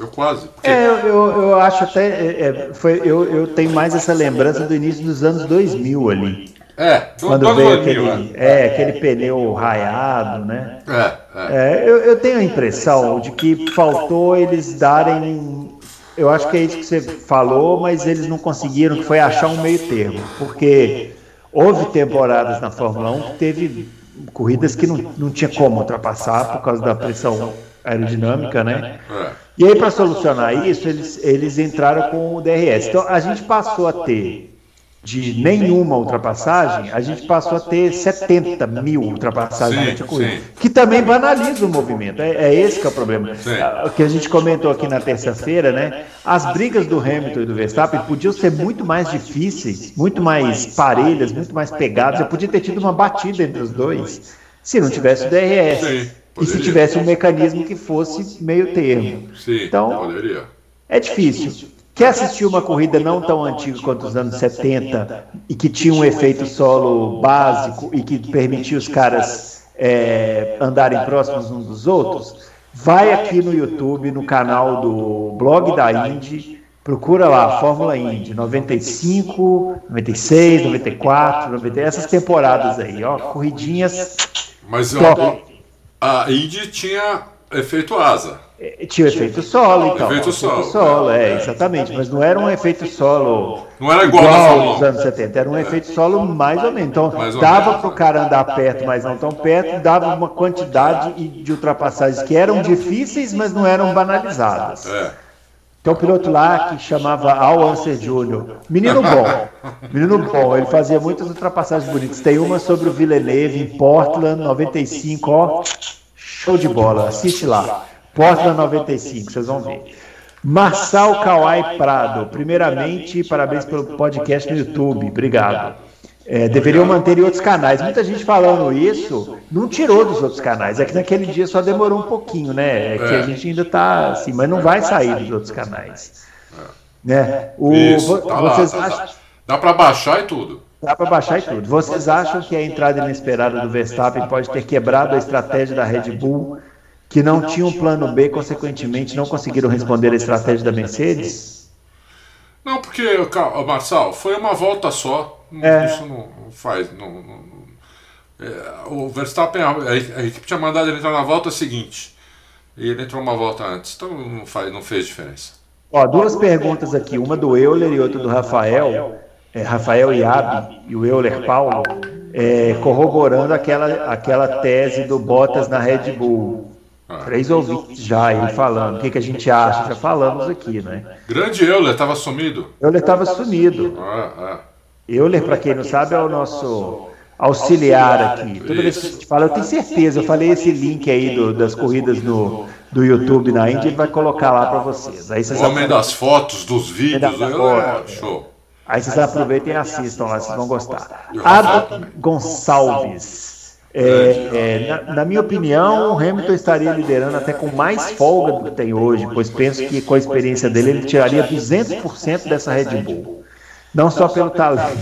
Eu 0.00 0.08
quase. 0.08 0.48
Porque... 0.48 0.68
É, 0.68 0.86
eu, 0.86 0.96
eu, 1.06 1.42
eu, 1.42 1.60
acho 1.60 1.84
até. 1.84 2.08
É, 2.08 2.40
é, 2.40 2.70
foi, 2.72 3.02
eu, 3.04 3.24
eu 3.24 3.46
tenho 3.48 3.70
mais 3.70 3.94
essa 3.94 4.14
lembrança 4.14 4.60
do 4.60 4.74
início 4.74 5.04
dos 5.04 5.22
anos 5.22 5.44
2000 5.44 6.10
ali. 6.10 6.54
É, 6.74 7.08
quando 7.20 7.54
veio 7.54 7.74
aquele, 7.74 8.32
é. 8.34 8.62
é, 8.62 8.66
aquele 8.66 8.92
pneu 8.94 9.52
raiado, 9.52 10.46
né? 10.46 10.78
É, 10.88 11.12
é. 11.38 11.56
é 11.56 11.84
eu, 11.86 11.98
eu 11.98 12.18
tenho 12.18 12.38
a 12.38 12.42
impressão 12.42 13.20
de 13.20 13.30
que 13.32 13.70
faltou 13.72 14.34
eles 14.34 14.78
darem. 14.78 15.78
Eu 16.16 16.30
acho 16.30 16.48
que 16.48 16.56
é 16.56 16.60
isso 16.62 16.78
que 16.78 16.84
você 16.84 17.00
falou, 17.02 17.80
mas 17.80 18.06
eles 18.06 18.26
não 18.26 18.38
conseguiram, 18.38 18.96
que 18.96 19.04
foi 19.04 19.20
achar 19.20 19.48
um 19.48 19.60
meio 19.60 19.78
termo. 19.78 20.20
Porque 20.38 21.12
houve 21.52 21.84
temporadas 21.86 22.58
na 22.62 22.70
Fórmula 22.70 23.10
1 23.10 23.20
que 23.20 23.32
teve 23.34 23.88
corridas 24.32 24.74
que 24.74 24.86
não, 24.86 24.96
não 25.18 25.30
tinha 25.30 25.50
como 25.50 25.80
ultrapassar 25.80 26.52
por 26.52 26.62
causa 26.62 26.82
da 26.82 26.94
pressão 26.94 27.52
aerodinâmica, 27.84 28.64
né? 28.64 28.98
É. 29.10 29.30
E 29.58 29.64
aí, 29.66 29.76
para 29.76 29.90
solucionar 29.90 30.66
isso, 30.66 30.88
eles, 30.88 31.20
eles 31.22 31.58
entraram 31.58 32.10
com 32.10 32.36
o 32.36 32.40
DRS. 32.40 32.88
Então, 32.88 33.04
a 33.06 33.20
gente 33.20 33.42
passou 33.42 33.86
a 33.86 33.92
ter, 33.92 34.56
de 35.02 35.34
nenhuma 35.42 35.98
ultrapassagem, 35.98 36.90
a 36.90 37.00
gente 37.00 37.26
passou 37.26 37.58
a 37.58 37.60
ter 37.60 37.92
70 37.92 38.66
mil 38.66 39.02
ultrapassagens 39.02 39.98
sim, 39.98 40.04
corrida, 40.04 40.40
que 40.58 40.70
também 40.70 41.02
banaliza 41.02 41.66
o 41.66 41.68
movimento. 41.68 42.22
É, 42.22 42.30
é 42.30 42.54
esse 42.54 42.80
que 42.80 42.86
é 42.86 42.90
o 42.90 42.92
problema. 42.92 43.34
Sim. 43.34 43.50
O 43.84 43.90
que 43.90 44.02
a 44.02 44.08
gente 44.08 44.30
comentou 44.30 44.70
aqui 44.70 44.88
na 44.88 45.00
terça-feira, 45.00 45.72
né? 45.72 46.04
As 46.24 46.50
brigas 46.54 46.86
do 46.86 46.98
Hamilton 46.98 47.40
e 47.40 47.46
do 47.46 47.54
Verstappen 47.54 48.00
podiam 48.00 48.32
ser 48.32 48.52
muito 48.52 48.84
mais 48.84 49.10
difíceis, 49.10 49.92
muito 49.94 50.22
mais 50.22 50.66
parelhas, 50.66 51.32
muito 51.32 51.54
mais 51.54 51.70
pegadas. 51.70 52.20
Eu 52.20 52.26
podia 52.26 52.48
ter 52.48 52.60
tido 52.60 52.78
uma 52.78 52.92
batida 52.92 53.42
entre 53.42 53.60
os 53.60 53.70
dois 53.70 54.38
se 54.62 54.80
não 54.80 54.88
tivesse 54.88 55.26
o 55.26 55.30
DRS. 55.30 55.80
Sim. 55.80 56.19
Poderia. 56.34 56.54
E 56.54 56.58
se 56.58 56.62
tivesse 56.62 56.98
um 56.98 57.04
mecanismo 57.04 57.64
que 57.64 57.76
fosse 57.76 58.42
meio 58.42 58.72
termo. 58.72 59.34
Sim, 59.34 59.64
então, 59.64 59.90
poderia. 60.06 60.44
é 60.88 61.00
difícil. 61.00 61.68
Quer 61.94 62.08
assistir 62.08 62.46
uma 62.46 62.62
corrida 62.62 62.98
não 62.98 63.20
tão 63.20 63.44
antiga 63.44 63.78
quanto 63.82 64.06
os 64.06 64.16
anos 64.16 64.36
70 64.36 65.24
e 65.48 65.54
que 65.54 65.68
tinha 65.68 65.92
um 65.92 66.02
efeito 66.04 66.46
solo 66.46 67.20
básico 67.20 67.90
e 67.92 68.02
que 68.02 68.18
permitia 68.30 68.78
os 68.78 68.88
caras 68.88 69.64
é, 69.76 70.56
andarem 70.60 70.98
próximos 71.04 71.50
uns 71.50 71.66
dos 71.66 71.86
outros? 71.86 72.48
Vai 72.72 73.12
aqui 73.12 73.42
no 73.42 73.52
YouTube, 73.52 74.10
no 74.12 74.24
canal 74.24 74.80
do 74.80 75.32
blog 75.36 75.76
da 75.76 76.08
Indy, 76.08 76.62
procura 76.82 77.28
lá, 77.28 77.60
Fórmula 77.60 77.96
Indy, 77.96 78.32
95, 78.32 79.82
96, 79.90 80.64
94, 80.64 81.52
90, 81.52 81.80
essas 81.80 82.06
temporadas 82.06 82.78
aí, 82.78 83.04
ó, 83.04 83.18
corridinhas 83.18 84.16
Mas, 84.66 84.92
top 84.92 85.49
a 86.00 86.30
Indy 86.30 86.68
tinha 86.68 87.22
efeito 87.52 87.98
asa. 87.98 88.40
É, 88.58 88.84
tinha 88.86 89.08
efeito 89.08 89.42
solo, 89.42 89.94
então. 89.94 90.10
Efeito 90.10 90.32
solo. 90.32 90.52
Efeito 90.60 90.72
solo, 90.72 91.10
é, 91.10 91.32
exatamente. 91.36 91.92
Mas 91.92 92.10
não 92.10 92.22
era 92.22 92.38
um 92.38 92.48
efeito 92.48 92.86
solo. 92.86 93.66
Não 93.80 93.90
era 93.90 94.04
igual, 94.04 94.22
igual 94.22 94.60
aos 94.60 94.82
anos 94.82 95.02
70, 95.02 95.38
era 95.38 95.48
um 95.48 95.56
é. 95.56 95.62
efeito 95.62 95.86
solo 95.86 96.26
mais 96.26 96.62
ou 96.62 96.70
menos. 96.70 96.90
Então, 96.90 97.10
dava 97.40 97.78
para 97.78 97.88
o 97.88 97.92
cara 97.92 98.26
andar 98.26 98.44
perto, 98.44 98.84
mas 98.84 99.02
não 99.02 99.16
tão 99.16 99.30
perto, 99.30 99.82
dava 99.82 100.14
uma 100.14 100.28
quantidade 100.28 101.12
de 101.28 101.52
ultrapassagens 101.52 102.22
que 102.22 102.36
eram 102.36 102.60
difíceis, 102.60 103.32
mas 103.32 103.52
não 103.52 103.66
eram 103.66 103.94
banalizadas. 103.94 104.86
É. 104.86 105.12
Tem 105.82 105.92
um 105.92 105.96
piloto 105.96 106.30
lá 106.30 106.68
que 106.68 106.78
chamava 106.82 107.32
Al 107.32 107.68
Anser 107.68 107.96
Jr. 107.96 108.56
Menino 108.68 109.02
bom. 109.02 109.48
Menino 109.90 110.18
bom. 110.18 110.54
Ele 110.54 110.66
fazia 110.66 111.00
muitas 111.00 111.26
ultrapassagens 111.28 111.90
bonitas. 111.90 112.20
Tem 112.20 112.38
uma 112.38 112.58
sobre 112.58 112.88
o 112.90 112.92
Villeneuve 112.92 113.60
em 113.60 113.78
Portland, 113.78 114.42
95. 114.42 115.30
Ó, 115.30 115.64
show 116.14 116.58
de 116.58 116.68
bola. 116.68 117.08
Assiste 117.08 117.46
lá. 117.46 117.86
Portland 118.14 118.56
95, 118.58 119.32
vocês 119.32 119.46
vão 119.46 119.60
ver. 119.60 119.96
Marçal 120.44 121.22
Kawai 121.22 121.78
Prado. 121.78 122.26
Primeiramente, 122.26 123.24
parabéns 123.24 123.64
pelo 123.64 123.84
podcast 123.96 124.50
no 124.50 124.58
YouTube. 124.58 125.06
Obrigado. 125.06 125.89
É, 126.32 126.48
deveriam 126.48 126.84
manter 126.86 127.18
em 127.18 127.22
outros 127.22 127.40
canais. 127.40 127.82
Muita 127.82 128.04
gente 128.04 128.24
falando 128.24 128.72
isso, 128.72 129.36
não 129.50 129.66
tirou 129.66 130.04
dos 130.04 130.22
outros 130.22 130.40
canais. 130.40 130.78
É 130.78 130.84
que 130.84 130.94
naquele 130.94 131.26
dia 131.26 131.44
só 131.44 131.60
demorou 131.60 131.98
um 131.98 132.02
pouquinho, 132.02 132.52
né? 132.52 132.94
É 132.94 132.98
que 132.98 133.04
a 133.04 133.18
é. 133.18 133.22
gente 133.24 133.48
ainda 133.48 133.62
está 133.62 134.12
assim, 134.12 134.32
mas 134.32 134.48
não 134.48 134.62
vai 134.62 134.80
sair 134.80 135.16
dos 135.16 135.30
outros 135.32 135.50
canais. 135.50 136.24
Né? 137.04 137.48
O, 137.58 137.72
isso, 137.72 138.16
tá 138.18 138.40
vocês 138.42 138.72
lá, 138.72 138.86
acham... 138.86 139.08
Dá 139.44 139.58
para 139.58 139.72
baixar 139.72 140.20
e 140.20 140.22
tudo. 140.22 140.62
Dá 140.80 140.94
para 140.94 141.10
baixar 141.10 141.40
e 141.40 141.42
tudo. 141.42 141.68
Vocês 141.68 142.08
acham 142.08 142.40
que 142.42 142.54
a 142.54 142.62
entrada 142.62 143.00
inesperada 143.00 143.60
do 143.62 143.68
Verstappen 143.68 144.28
pode 144.28 144.48
ter 144.50 144.62
quebrado 144.62 145.16
a 145.16 145.18
estratégia 145.18 145.74
da 145.74 145.82
Red 145.82 146.12
Bull, 146.12 146.58
que 147.08 147.24
não 147.24 147.42
tinha 147.42 147.66
um 147.66 147.72
plano 147.72 148.06
B, 148.12 148.28
consequentemente 148.28 149.16
não 149.16 149.26
conseguiram 149.26 149.68
responder 149.68 150.12
a 150.12 150.16
estratégia 150.16 150.64
da 150.64 150.70
Mercedes? 150.70 151.68
Não, 152.64 152.80
porque, 152.80 153.18
Marçal, 153.66 154.12
foi 154.12 154.36
uma 154.36 154.54
volta 154.54 154.92
só. 154.92 155.39
É. 155.62 155.86
Isso 155.86 156.06
não, 156.06 156.28
faz. 156.50 156.92
Não, 156.92 157.22
não, 157.22 157.40
é, 158.40 158.88
o 158.88 159.08
Verstappen, 159.08 159.62
a, 159.62 159.70
a, 159.70 160.26
equipe 160.26 160.46
tinha 160.46 160.58
mandado 160.58 160.88
ele 160.88 160.98
entrar 160.98 161.12
na 161.12 161.22
volta 161.22 161.50
seguinte. 161.50 162.16
E 162.76 162.88
ele 162.88 163.02
entrou 163.02 163.20
uma 163.20 163.36
volta 163.36 163.64
antes. 163.64 163.94
Então 163.96 164.10
não, 164.16 164.46
faz, 164.46 164.72
não 164.72 164.82
fez 164.82 165.06
diferença. 165.06 165.54
Ó, 165.92 166.06
duas 166.06 166.36
perguntas 166.36 166.94
aqui, 166.94 167.18
uma 167.18 167.36
do 167.36 167.56
Euler 167.56 167.92
e 167.92 168.00
outra 168.00 168.18
do 168.18 168.28
Rafael. 168.28 169.18
É, 169.52 169.62
Rafael 169.62 170.14
Iabi 170.14 170.80
e 170.88 170.94
o 170.94 171.04
Euler 171.04 171.44
Paulo, 171.44 171.82
é, 172.32 172.74
corroborando 172.82 173.52
aquela, 173.52 174.04
aquela 174.04 174.60
tese 174.60 175.02
do 175.02 175.18
Bottas 175.18 175.68
na 175.68 175.80
Red 175.80 176.12
Bull. 176.12 176.70
Ah. 177.08 177.24
Três 177.24 177.50
ouvintes 177.50 177.98
já 177.98 178.32
ele 178.32 178.52
falando. 178.52 178.98
O 178.98 179.00
que, 179.00 179.10
que 179.10 179.18
a 179.18 179.22
gente 179.22 179.50
acha? 179.50 179.88
Já 179.88 179.96
falamos 179.96 180.48
aqui, 180.48 180.80
né? 180.80 181.04
Grande 181.26 181.64
Euler, 181.64 181.90
estava 181.90 182.14
sumido. 182.14 182.68
Euler 182.80 183.00
estava 183.00 183.26
sumido. 183.26 183.98
Ah, 183.98 184.30
ah. 184.38 184.58
Euler, 185.16 185.42
para 185.42 185.56
quem 185.56 185.74
não 185.74 185.84
sabe, 185.84 186.14
é 186.14 186.18
o 186.18 186.28
nosso 186.28 187.08
auxiliar 187.38 188.22
aqui. 188.22 188.60
Toda 188.60 188.82
vez 188.82 188.98
que 188.98 189.06
a 189.06 189.10
gente 189.10 189.26
fala, 189.26 189.46
eu 189.46 189.48
tenho 189.48 189.64
certeza, 189.64 190.20
eu 190.20 190.24
falei 190.24 190.50
esse 190.50 190.70
link 190.70 191.10
aí 191.10 191.34
do, 191.34 191.54
das 191.54 191.74
corridas 191.74 192.22
no, 192.22 192.66
do 192.92 193.04
YouTube 193.04 193.50
na 193.50 193.70
Índia, 193.70 193.88
ele 193.88 193.96
vai 193.96 194.08
colocar 194.08 194.52
lá 194.52 194.66
para 194.66 194.80
vocês. 194.80 195.30
Aí 195.30 195.42
vocês 195.42 195.60
o 195.60 195.64
homem 195.64 195.88
das 195.88 196.12
fotos, 196.12 196.64
dos 196.64 196.90
vídeos, 196.90 197.40
é, 197.40 198.08
show. 198.08 198.50
Aí 198.86 199.02
vocês 199.02 199.16
aproveitem 199.18 199.72
e 199.72 199.76
assistam 199.76 200.26
lá, 200.26 200.38
vocês 200.38 200.56
vão 200.56 200.66
gostar. 200.66 201.30
Adam 201.42 202.02
Gonçalves. 202.16 203.78
É, 203.92 204.50
é, 204.52 204.88
na, 204.88 205.14
na, 205.14 205.24
minha 205.24 205.40
opinião, 205.40 206.12
o 206.12 206.18
Hamilton 206.18 206.52
estaria 206.52 206.92
liderando 206.92 207.36
até 207.36 207.52
com 207.52 207.66
mais 207.74 208.12
folga 208.12 208.52
do 208.52 208.64
que 208.64 208.70
tem 208.70 208.94
hoje, 208.94 209.26
pois 209.34 209.50
penso 209.50 209.84
que 209.86 210.00
com 210.00 210.14
a 210.14 210.18
experiência 210.18 210.70
dele 210.70 210.90
ele 210.90 211.04
tiraria 211.04 211.42
200% 211.48 212.48
dessa 212.48 212.72
Red 212.72 213.02
Bull. 213.02 213.39
Não 213.94 214.10
só 214.10 214.28
pelo 214.28 214.50
talento, 214.50 214.98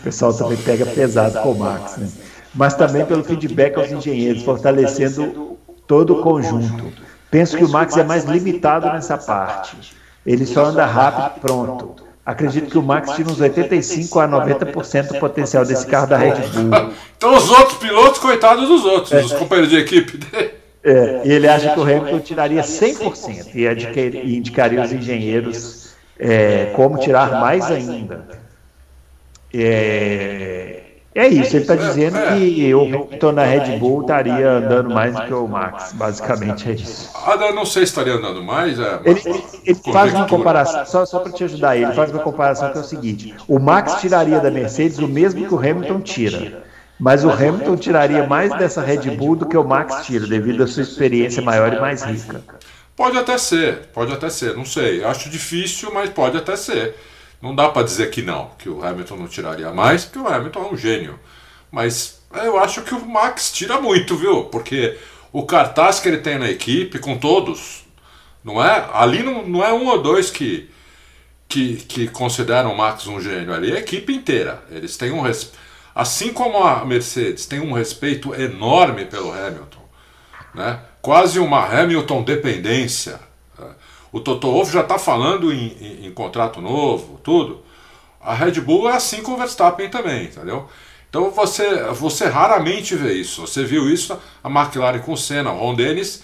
o 0.00 0.04
pessoal 0.04 0.32
também 0.32 0.56
pega 0.58 0.86
pesado 0.86 1.40
com 1.40 1.52
o 1.52 1.58
Max, 1.58 1.96
né? 1.96 2.08
mas 2.54 2.74
também 2.74 3.04
pelo 3.04 3.24
feedback 3.24 3.76
aos 3.76 3.90
engenheiros, 3.90 4.42
fortalecendo 4.42 5.58
todo 5.86 6.18
o 6.18 6.22
conjunto. 6.22 6.92
Penso 7.30 7.56
que 7.56 7.64
o 7.64 7.68
Max 7.68 7.96
é 7.96 8.04
mais 8.04 8.24
limitado 8.24 8.86
nessa 8.86 9.18
parte. 9.18 9.76
Ele 10.24 10.46
só 10.46 10.66
anda 10.66 10.86
rápido 10.86 11.40
pronto. 11.40 11.96
Acredito 12.24 12.70
que 12.70 12.78
o 12.78 12.82
Max 12.82 13.10
tinha 13.12 13.26
uns 13.26 13.40
85 13.40 14.20
a 14.20 14.28
90% 14.28 15.08
do 15.08 15.18
potencial 15.18 15.64
desse 15.64 15.86
carro 15.86 16.06
da 16.06 16.16
Red 16.16 16.36
Bull. 16.48 16.94
Então 17.16 17.36
os 17.36 17.50
outros 17.50 17.78
pilotos, 17.78 18.18
coitados 18.18 18.68
dos 18.68 18.84
outros, 18.84 19.12
é. 19.12 19.22
dos 19.22 19.32
companheiros 19.32 19.70
de 19.70 19.78
equipe 19.78 20.20
É, 20.82 21.22
e 21.24 21.32
ele 21.32 21.48
acha 21.48 21.72
que 21.72 21.80
o 21.80 21.82
Hamilton 21.82 22.20
tiraria 22.20 22.62
100% 22.62 23.54
e 23.54 24.36
indicaria 24.36 24.82
os 24.82 24.92
engenheiros 24.92 25.83
é, 26.18 26.72
como 26.74 26.98
tirar 26.98 27.40
mais 27.40 27.70
ainda. 27.70 28.24
É, 29.52 30.80
é 31.14 31.28
isso, 31.28 31.54
ele 31.54 31.62
está 31.62 31.76
dizendo 31.76 32.18
que 32.28 32.74
o 32.74 32.82
Hamilton 32.82 33.32
na 33.32 33.44
Red 33.44 33.78
Bull 33.78 34.00
estaria 34.00 34.50
andando 34.50 34.90
mais 34.90 35.14
do 35.14 35.22
que 35.22 35.32
o 35.32 35.46
Max, 35.46 35.92
basicamente 35.92 36.68
é 36.68 36.72
isso. 36.72 37.08
Ah, 37.14 37.36
não 37.52 37.64
sei 37.64 37.86
se 37.86 37.92
estaria 37.92 38.14
andando 38.14 38.42
mais. 38.42 38.80
É, 38.80 39.00
ele, 39.04 39.22
ele, 39.24 39.44
ele 39.64 39.80
faz 39.92 40.12
uma 40.12 40.26
comparação, 40.26 40.84
só, 40.84 41.06
só 41.06 41.20
para 41.20 41.30
te 41.30 41.44
ajudar, 41.44 41.76
ele 41.76 41.92
faz 41.92 42.10
uma 42.10 42.20
comparação 42.20 42.72
que 42.72 42.78
é 42.78 42.80
o 42.80 42.84
seguinte: 42.84 43.32
o 43.46 43.60
Max 43.60 44.00
tiraria 44.00 44.40
da 44.40 44.50
Mercedes 44.50 44.98
o 44.98 45.06
mesmo 45.06 45.46
que 45.46 45.54
o 45.54 45.58
Hamilton 45.58 46.00
tira. 46.00 46.64
Mas 46.98 47.24
o 47.24 47.30
Hamilton 47.30 47.76
tiraria 47.76 48.26
mais 48.26 48.52
dessa 48.56 48.80
Red 48.80 49.10
Bull 49.16 49.36
do 49.36 49.46
que 49.46 49.56
o 49.56 49.64
Max 49.64 50.06
tira, 50.06 50.26
devido 50.26 50.62
à 50.62 50.66
sua 50.66 50.82
experiência 50.82 51.42
maior 51.42 51.72
e 51.72 51.80
mais 51.80 52.02
rica. 52.02 52.40
Pode 52.96 53.18
até 53.18 53.36
ser, 53.38 53.86
pode 53.92 54.12
até 54.12 54.30
ser, 54.30 54.56
não 54.56 54.64
sei. 54.64 55.02
Acho 55.04 55.28
difícil, 55.28 55.92
mas 55.92 56.10
pode 56.10 56.36
até 56.36 56.56
ser. 56.56 56.94
Não 57.42 57.54
dá 57.54 57.68
para 57.68 57.82
dizer 57.82 58.10
que 58.10 58.22
não, 58.22 58.50
que 58.58 58.68
o 58.68 58.84
Hamilton 58.84 59.16
não 59.16 59.28
tiraria 59.28 59.70
mais, 59.72 60.04
porque 60.04 60.18
o 60.18 60.28
Hamilton 60.28 60.60
é 60.60 60.72
um 60.72 60.76
gênio. 60.76 61.20
Mas 61.70 62.22
eu 62.32 62.58
acho 62.58 62.82
que 62.82 62.94
o 62.94 63.06
Max 63.06 63.52
tira 63.52 63.80
muito, 63.80 64.16
viu? 64.16 64.44
Porque 64.44 64.96
o 65.32 65.44
cartaz 65.44 65.98
que 66.00 66.08
ele 66.08 66.18
tem 66.18 66.38
na 66.38 66.48
equipe, 66.48 66.98
com 66.98 67.18
todos, 67.18 67.84
não 68.42 68.64
é? 68.64 68.88
Ali 68.92 69.22
não, 69.22 69.46
não 69.46 69.64
é 69.64 69.72
um 69.72 69.88
ou 69.88 70.00
dois 70.00 70.30
que, 70.30 70.70
que, 71.48 71.76
que 71.76 72.08
consideram 72.08 72.72
o 72.72 72.78
Max 72.78 73.06
um 73.06 73.20
gênio, 73.20 73.52
ali 73.52 73.72
é 73.72 73.76
a 73.76 73.80
equipe 73.80 74.14
inteira. 74.14 74.62
Eles 74.70 74.96
têm 74.96 75.10
um 75.10 75.20
respeito. 75.20 75.58
Assim 75.94 76.32
como 76.32 76.58
a 76.58 76.84
Mercedes 76.84 77.46
tem 77.46 77.60
um 77.60 77.72
respeito 77.72 78.34
enorme 78.34 79.04
pelo 79.04 79.32
Hamilton, 79.32 79.88
né? 80.54 80.80
Quase 81.04 81.38
uma 81.38 81.64
Hamilton 81.64 82.22
dependência 82.22 83.20
o 84.14 84.20
Toto 84.20 84.48
Wolff 84.48 84.72
já 84.72 84.82
está 84.82 84.96
falando 84.96 85.52
em, 85.52 85.76
em, 85.80 86.06
em, 86.06 86.12
contrato 86.12 86.60
novo, 86.60 87.18
tudo. 87.24 87.64
A 88.20 88.32
Red 88.32 88.60
Bull 88.60 88.88
é 88.88 88.94
assim 88.94 89.24
com 89.24 89.32
o 89.32 89.36
Verstappen 89.36 89.90
também, 89.90 90.26
entendeu? 90.26 90.68
Então 91.10 91.32
você, 91.32 91.82
você 91.86 92.28
raramente 92.28 92.94
vê 92.94 93.14
isso. 93.14 93.40
Você 93.40 93.64
viu 93.64 93.92
isso 93.92 94.16
a 94.42 94.48
McLaren 94.48 95.00
com 95.00 95.14
o 95.14 95.16
Senna. 95.16 95.50
O 95.50 95.58
Ron 95.58 95.74
Dennis 95.74 96.22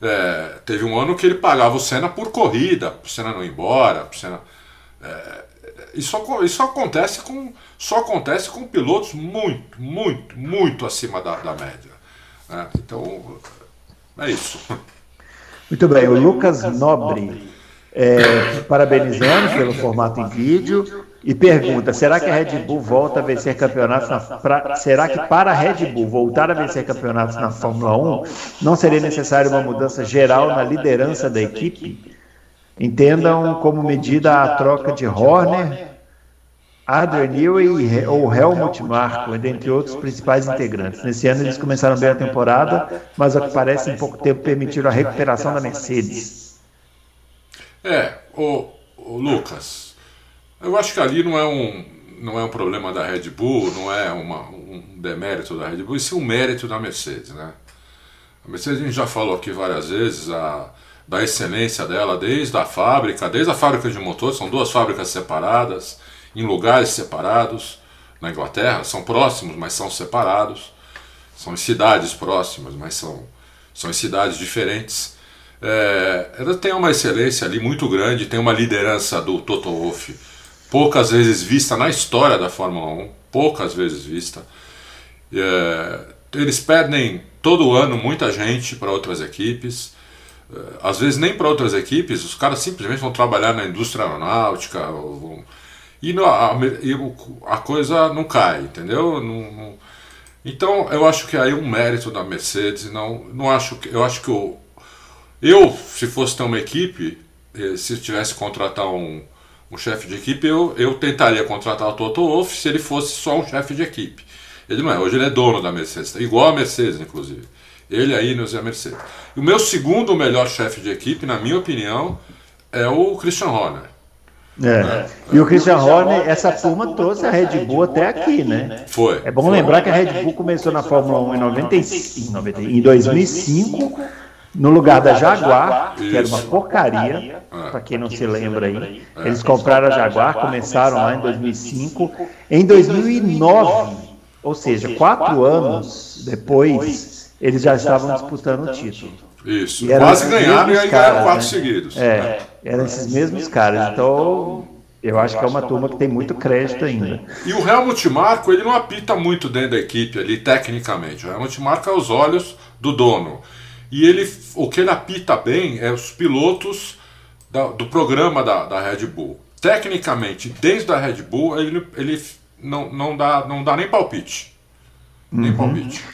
é, 0.00 0.54
teve 0.64 0.84
um 0.84 0.98
ano 0.98 1.14
que 1.14 1.26
ele 1.26 1.34
pagava 1.34 1.76
o 1.76 1.80
Senna 1.80 2.08
por 2.08 2.32
corrida, 2.32 2.98
o 3.04 3.08
Senna 3.08 3.34
não 3.34 3.44
ir 3.44 3.48
embora, 3.48 4.08
Senna, 4.14 4.40
é, 5.02 5.44
isso, 5.92 6.16
isso 6.42 6.62
acontece 6.62 7.20
com 7.20 7.52
só 7.76 7.98
acontece 7.98 8.48
com 8.48 8.66
pilotos 8.66 9.12
muito, 9.12 9.78
muito, 9.78 10.38
muito 10.38 10.86
acima 10.86 11.20
da, 11.20 11.36
da 11.36 11.52
média. 11.52 11.92
Né? 12.48 12.68
Então 12.78 13.38
é 14.18 14.30
isso. 14.30 14.58
Muito 15.70 15.88
bem, 15.88 16.08
o 16.08 16.14
Lucas 16.14 16.62
Nobre, 16.78 17.50
é, 17.92 18.60
parabenizando 18.68 19.54
pelo 19.56 19.72
formato 19.74 20.20
em 20.20 20.28
vídeo, 20.28 21.06
e 21.22 21.34
pergunta: 21.34 21.92
será 21.92 22.18
que 22.18 22.30
a 22.30 22.34
Red 22.34 22.60
Bull 22.60 22.80
volta 22.80 23.20
a 23.20 23.22
vencer 23.22 23.56
campeonatos 23.56 24.08
na, 24.08 24.18
pra, 24.18 24.76
será 24.76 25.08
que 25.08 25.18
para 25.28 25.50
a 25.50 25.54
Red 25.54 25.86
Bull 25.86 26.06
voltar 26.06 26.50
a 26.50 26.54
vencer 26.54 26.84
campeonatos 26.84 27.36
na 27.36 27.50
Fórmula 27.50 27.96
1 27.96 28.22
não 28.62 28.76
seria 28.76 29.00
necessária 29.00 29.50
uma 29.50 29.60
mudança 29.60 30.04
geral 30.04 30.48
na 30.48 30.62
liderança 30.62 31.28
da 31.28 31.40
equipe? 31.40 32.16
Entendam 32.80 33.56
como 33.56 33.82
medida 33.82 34.42
a 34.42 34.56
troca 34.56 34.92
de 34.92 35.06
Horner, 35.06 35.87
Adrian 36.88 37.26
Newey 37.26 38.06
ou 38.06 38.34
Helmut 38.34 38.82
Marko, 38.82 39.36
dentre 39.36 39.70
outros 39.70 39.94
principais 39.94 40.48
integrantes. 40.48 41.04
Nesse 41.04 41.28
ano 41.28 41.42
eles 41.42 41.58
começaram 41.58 41.98
bem 41.98 42.08
a 42.08 42.14
temporada, 42.14 43.02
mas 43.14 43.36
ao 43.36 43.46
que 43.46 43.52
parece 43.52 43.90
em 43.90 43.96
pouco 43.98 44.16
tempo 44.16 44.42
permitiram 44.42 44.88
a 44.88 44.92
recuperação 44.92 45.52
da 45.52 45.60
Mercedes. 45.60 46.58
É, 47.84 48.14
o, 48.34 48.70
o 48.96 49.18
Lucas, 49.18 49.96
eu 50.62 50.78
acho 50.78 50.94
que 50.94 51.00
ali 51.00 51.22
não 51.22 51.38
é 51.38 51.46
um, 51.46 51.84
não 52.22 52.40
é 52.40 52.44
um 52.44 52.48
problema 52.48 52.90
da 52.90 53.04
Red 53.04 53.28
Bull, 53.28 53.70
não 53.72 53.92
é 53.92 54.10
uma, 54.10 54.48
um 54.48 54.82
demérito 54.96 55.58
da 55.58 55.68
Red 55.68 55.82
Bull, 55.82 55.96
isso 55.96 56.14
é 56.14 56.18
um 56.18 56.24
mérito 56.24 56.66
da 56.66 56.78
Mercedes, 56.78 57.34
né? 57.34 57.52
A 58.46 58.50
Mercedes 58.50 58.80
a 58.80 58.84
gente 58.84 58.94
já 58.94 59.06
falou 59.06 59.36
aqui 59.36 59.52
várias 59.52 59.90
vezes 59.90 60.30
a, 60.30 60.72
da 61.06 61.22
excelência 61.22 61.84
dela 61.84 62.16
desde 62.16 62.56
a 62.56 62.64
fábrica, 62.64 63.28
desde 63.28 63.52
a 63.52 63.54
fábrica 63.54 63.90
de 63.90 63.98
motor, 63.98 64.32
são 64.32 64.48
duas 64.48 64.70
fábricas 64.70 65.08
separadas 65.08 66.00
em 66.34 66.44
lugares 66.44 66.90
separados 66.90 67.78
na 68.20 68.30
Inglaterra, 68.30 68.84
são 68.84 69.02
próximos, 69.02 69.56
mas 69.56 69.72
são 69.72 69.90
separados, 69.90 70.72
são 71.36 71.54
em 71.54 71.56
cidades 71.56 72.12
próximas, 72.12 72.74
mas 72.74 72.94
são, 72.94 73.26
são 73.72 73.90
em 73.90 73.94
cidades 73.94 74.38
diferentes. 74.38 75.16
É, 75.62 76.30
ela 76.38 76.56
tem 76.56 76.72
uma 76.72 76.90
excelência 76.90 77.46
ali 77.46 77.60
muito 77.60 77.88
grande, 77.88 78.26
tem 78.26 78.38
uma 78.38 78.52
liderança 78.52 79.20
do 79.20 79.40
Toto 79.40 79.70
Wolff 79.70 80.14
poucas 80.70 81.10
vezes 81.10 81.42
vista 81.42 81.76
na 81.76 81.88
história 81.88 82.38
da 82.38 82.48
Fórmula 82.48 83.04
1, 83.04 83.10
poucas 83.30 83.74
vezes 83.74 84.04
vista. 84.04 84.44
É, 85.32 86.00
eles 86.34 86.60
perdem 86.60 87.22
todo 87.42 87.74
ano 87.74 87.96
muita 87.96 88.30
gente 88.32 88.76
para 88.76 88.90
outras 88.90 89.20
equipes, 89.20 89.92
é, 90.52 90.58
às 90.82 90.98
vezes 90.98 91.18
nem 91.18 91.36
para 91.36 91.48
outras 91.48 91.74
equipes, 91.74 92.24
os 92.24 92.34
caras 92.34 92.58
simplesmente 92.58 93.00
vão 93.00 93.12
trabalhar 93.12 93.52
na 93.52 93.64
indústria 93.64 94.04
aeronáutica, 94.04 94.80
vão, 94.86 95.44
e, 96.00 96.12
no, 96.12 96.24
a, 96.24 96.56
a, 97.46 97.56
coisa 97.58 98.12
não 98.12 98.24
cai, 98.24 98.60
entendeu? 98.62 99.20
Não, 99.20 99.52
não, 99.52 99.78
então 100.44 100.90
eu 100.92 101.06
acho 101.06 101.26
que 101.26 101.36
aí 101.36 101.52
um 101.52 101.68
mérito 101.68 102.10
da 102.10 102.22
Mercedes, 102.22 102.90
não, 102.92 103.24
não 103.32 103.50
acho 103.50 103.76
que 103.76 103.88
eu 103.88 104.04
acho 104.04 104.22
que 104.22 104.28
eu, 104.28 104.58
eu 105.42 105.72
se 105.72 106.06
fosse 106.06 106.36
ter 106.36 106.44
uma 106.44 106.58
equipe, 106.58 107.18
eh, 107.54 107.76
se 107.76 107.96
tivesse 107.98 108.32
que 108.32 108.38
contratar 108.38 108.86
um, 108.86 109.22
um 109.70 109.76
chefe 109.76 110.06
de 110.06 110.14
equipe, 110.14 110.46
eu, 110.46 110.74
eu 110.78 110.94
tentaria 110.94 111.42
contratar 111.44 111.88
o 111.88 111.92
Toto 111.94 112.26
Wolff 112.26 112.56
se 112.56 112.68
ele 112.68 112.78
fosse 112.78 113.14
só 113.14 113.38
um 113.38 113.46
chefe 113.46 113.74
de 113.74 113.82
equipe. 113.82 114.24
Ele 114.68 114.82
não 114.82 114.92
é, 114.92 114.98
hoje 114.98 115.16
ele 115.16 115.24
é 115.24 115.30
dono 115.30 115.60
da 115.60 115.72
Mercedes, 115.72 116.14
igual 116.16 116.48
a 116.48 116.52
Mercedes, 116.52 117.00
inclusive. 117.00 117.48
Ele, 117.90 118.14
a 118.14 118.22
Ineos 118.22 118.52
e 118.52 118.58
a 118.58 118.62
Mercedes. 118.62 118.98
E 119.34 119.40
o 119.40 119.42
meu 119.42 119.58
segundo 119.58 120.14
melhor 120.14 120.46
chefe 120.48 120.80
de 120.80 120.90
equipe, 120.90 121.24
na 121.24 121.38
minha 121.38 121.58
opinião, 121.58 122.18
é 122.70 122.86
o 122.86 123.16
Christian 123.16 123.48
Horner. 123.48 123.97
É. 124.62 125.06
E 125.32 125.38
o 125.38 125.46
Christian 125.46 125.78
Horner, 125.78 126.28
essa 126.28 126.50
turma 126.50 126.94
trouxe 126.94 127.24
a 127.24 127.30
Red 127.30 127.64
Bull 127.64 127.84
até 127.84 128.08
aqui, 128.08 128.42
né? 128.42 128.84
Foi. 128.88 129.20
É 129.24 129.30
bom 129.30 129.42
foi. 129.42 129.52
lembrar 129.52 129.82
que 129.82 129.88
a 129.88 129.92
Red 129.92 130.24
Bull 130.24 130.32
começou 130.32 130.72
na 130.72 130.82
Fórmula 130.82 131.20
1 131.30 131.34
em, 131.34 131.38
95, 131.38 132.60
em 132.60 132.80
2005, 132.80 134.00
no 134.54 134.70
lugar 134.70 135.00
da 135.00 135.14
Jaguar, 135.14 135.94
que 135.96 136.16
era 136.16 136.26
uma 136.26 136.38
porcaria, 136.38 137.40
é. 137.52 137.70
para 137.70 137.80
quem 137.80 137.98
não 137.98 138.10
se 138.10 138.26
lembra 138.26 138.66
aí. 138.66 139.02
Eles 139.18 139.42
compraram 139.42 139.86
a 139.86 139.90
Jaguar, 139.90 140.34
começaram 140.34 140.96
lá 140.96 141.14
em 141.14 141.20
2005. 141.20 142.10
Em 142.50 142.66
2009, 142.66 143.96
ou 144.42 144.54
seja, 144.54 144.88
quatro 144.94 145.44
anos 145.44 146.24
depois, 146.26 147.32
eles 147.40 147.62
já 147.62 147.76
estavam 147.76 148.12
disputando 148.12 148.68
o 148.68 148.72
título. 148.72 149.12
Isso, 149.44 149.86
quase 149.86 150.28
ganharam 150.28 150.72
e 150.72 150.78
aí 150.78 150.88
ganharam 150.88 151.22
quatro 151.22 151.34
né? 151.36 151.40
seguidos. 151.42 151.96
É, 151.96 152.40
eram 152.64 152.84
esses 152.84 153.12
mesmos 153.12 153.48
caras. 153.48 153.92
Então, 153.92 154.68
eu 155.02 155.18
acho 155.18 155.38
que 155.38 155.44
é 155.44 155.48
uma 155.48 155.62
turma 155.62 155.88
que 155.88 155.96
tem 155.96 156.08
muito 156.08 156.34
crédito 156.34 156.84
ainda. 156.84 157.22
E 157.46 157.52
o 157.52 157.68
Helmut 157.68 158.08
Marko, 158.08 158.52
ele 158.52 158.64
não 158.64 158.74
apita 158.74 159.14
muito 159.14 159.48
dentro 159.48 159.70
da 159.70 159.78
equipe 159.78 160.18
ali, 160.18 160.38
tecnicamente. 160.38 161.26
O 161.26 161.30
Helmut 161.30 161.60
Marko 161.60 161.90
é 161.90 161.94
os 161.94 162.10
olhos 162.10 162.56
do 162.80 162.92
dono. 162.92 163.40
E 163.90 164.04
ele, 164.04 164.30
o 164.54 164.68
que 164.68 164.80
ele 164.80 164.90
apita 164.90 165.36
bem 165.36 165.78
é 165.78 165.90
os 165.90 166.10
pilotos 166.10 166.98
da, 167.50 167.68
do 167.68 167.86
programa 167.86 168.42
da, 168.42 168.66
da 168.66 168.80
Red 168.80 169.06
Bull. 169.06 169.38
Tecnicamente, 169.60 170.54
desde 170.60 170.92
a 170.92 170.98
Red 170.98 171.22
Bull, 171.22 171.58
ele, 171.58 171.86
ele 171.96 172.22
não, 172.62 172.92
não, 172.92 173.16
dá, 173.16 173.46
não 173.46 173.64
dá 173.64 173.76
nem 173.76 173.88
palpite. 173.88 174.54
Nem 175.30 175.50
uhum. 175.50 175.56
palpite. 175.56 176.04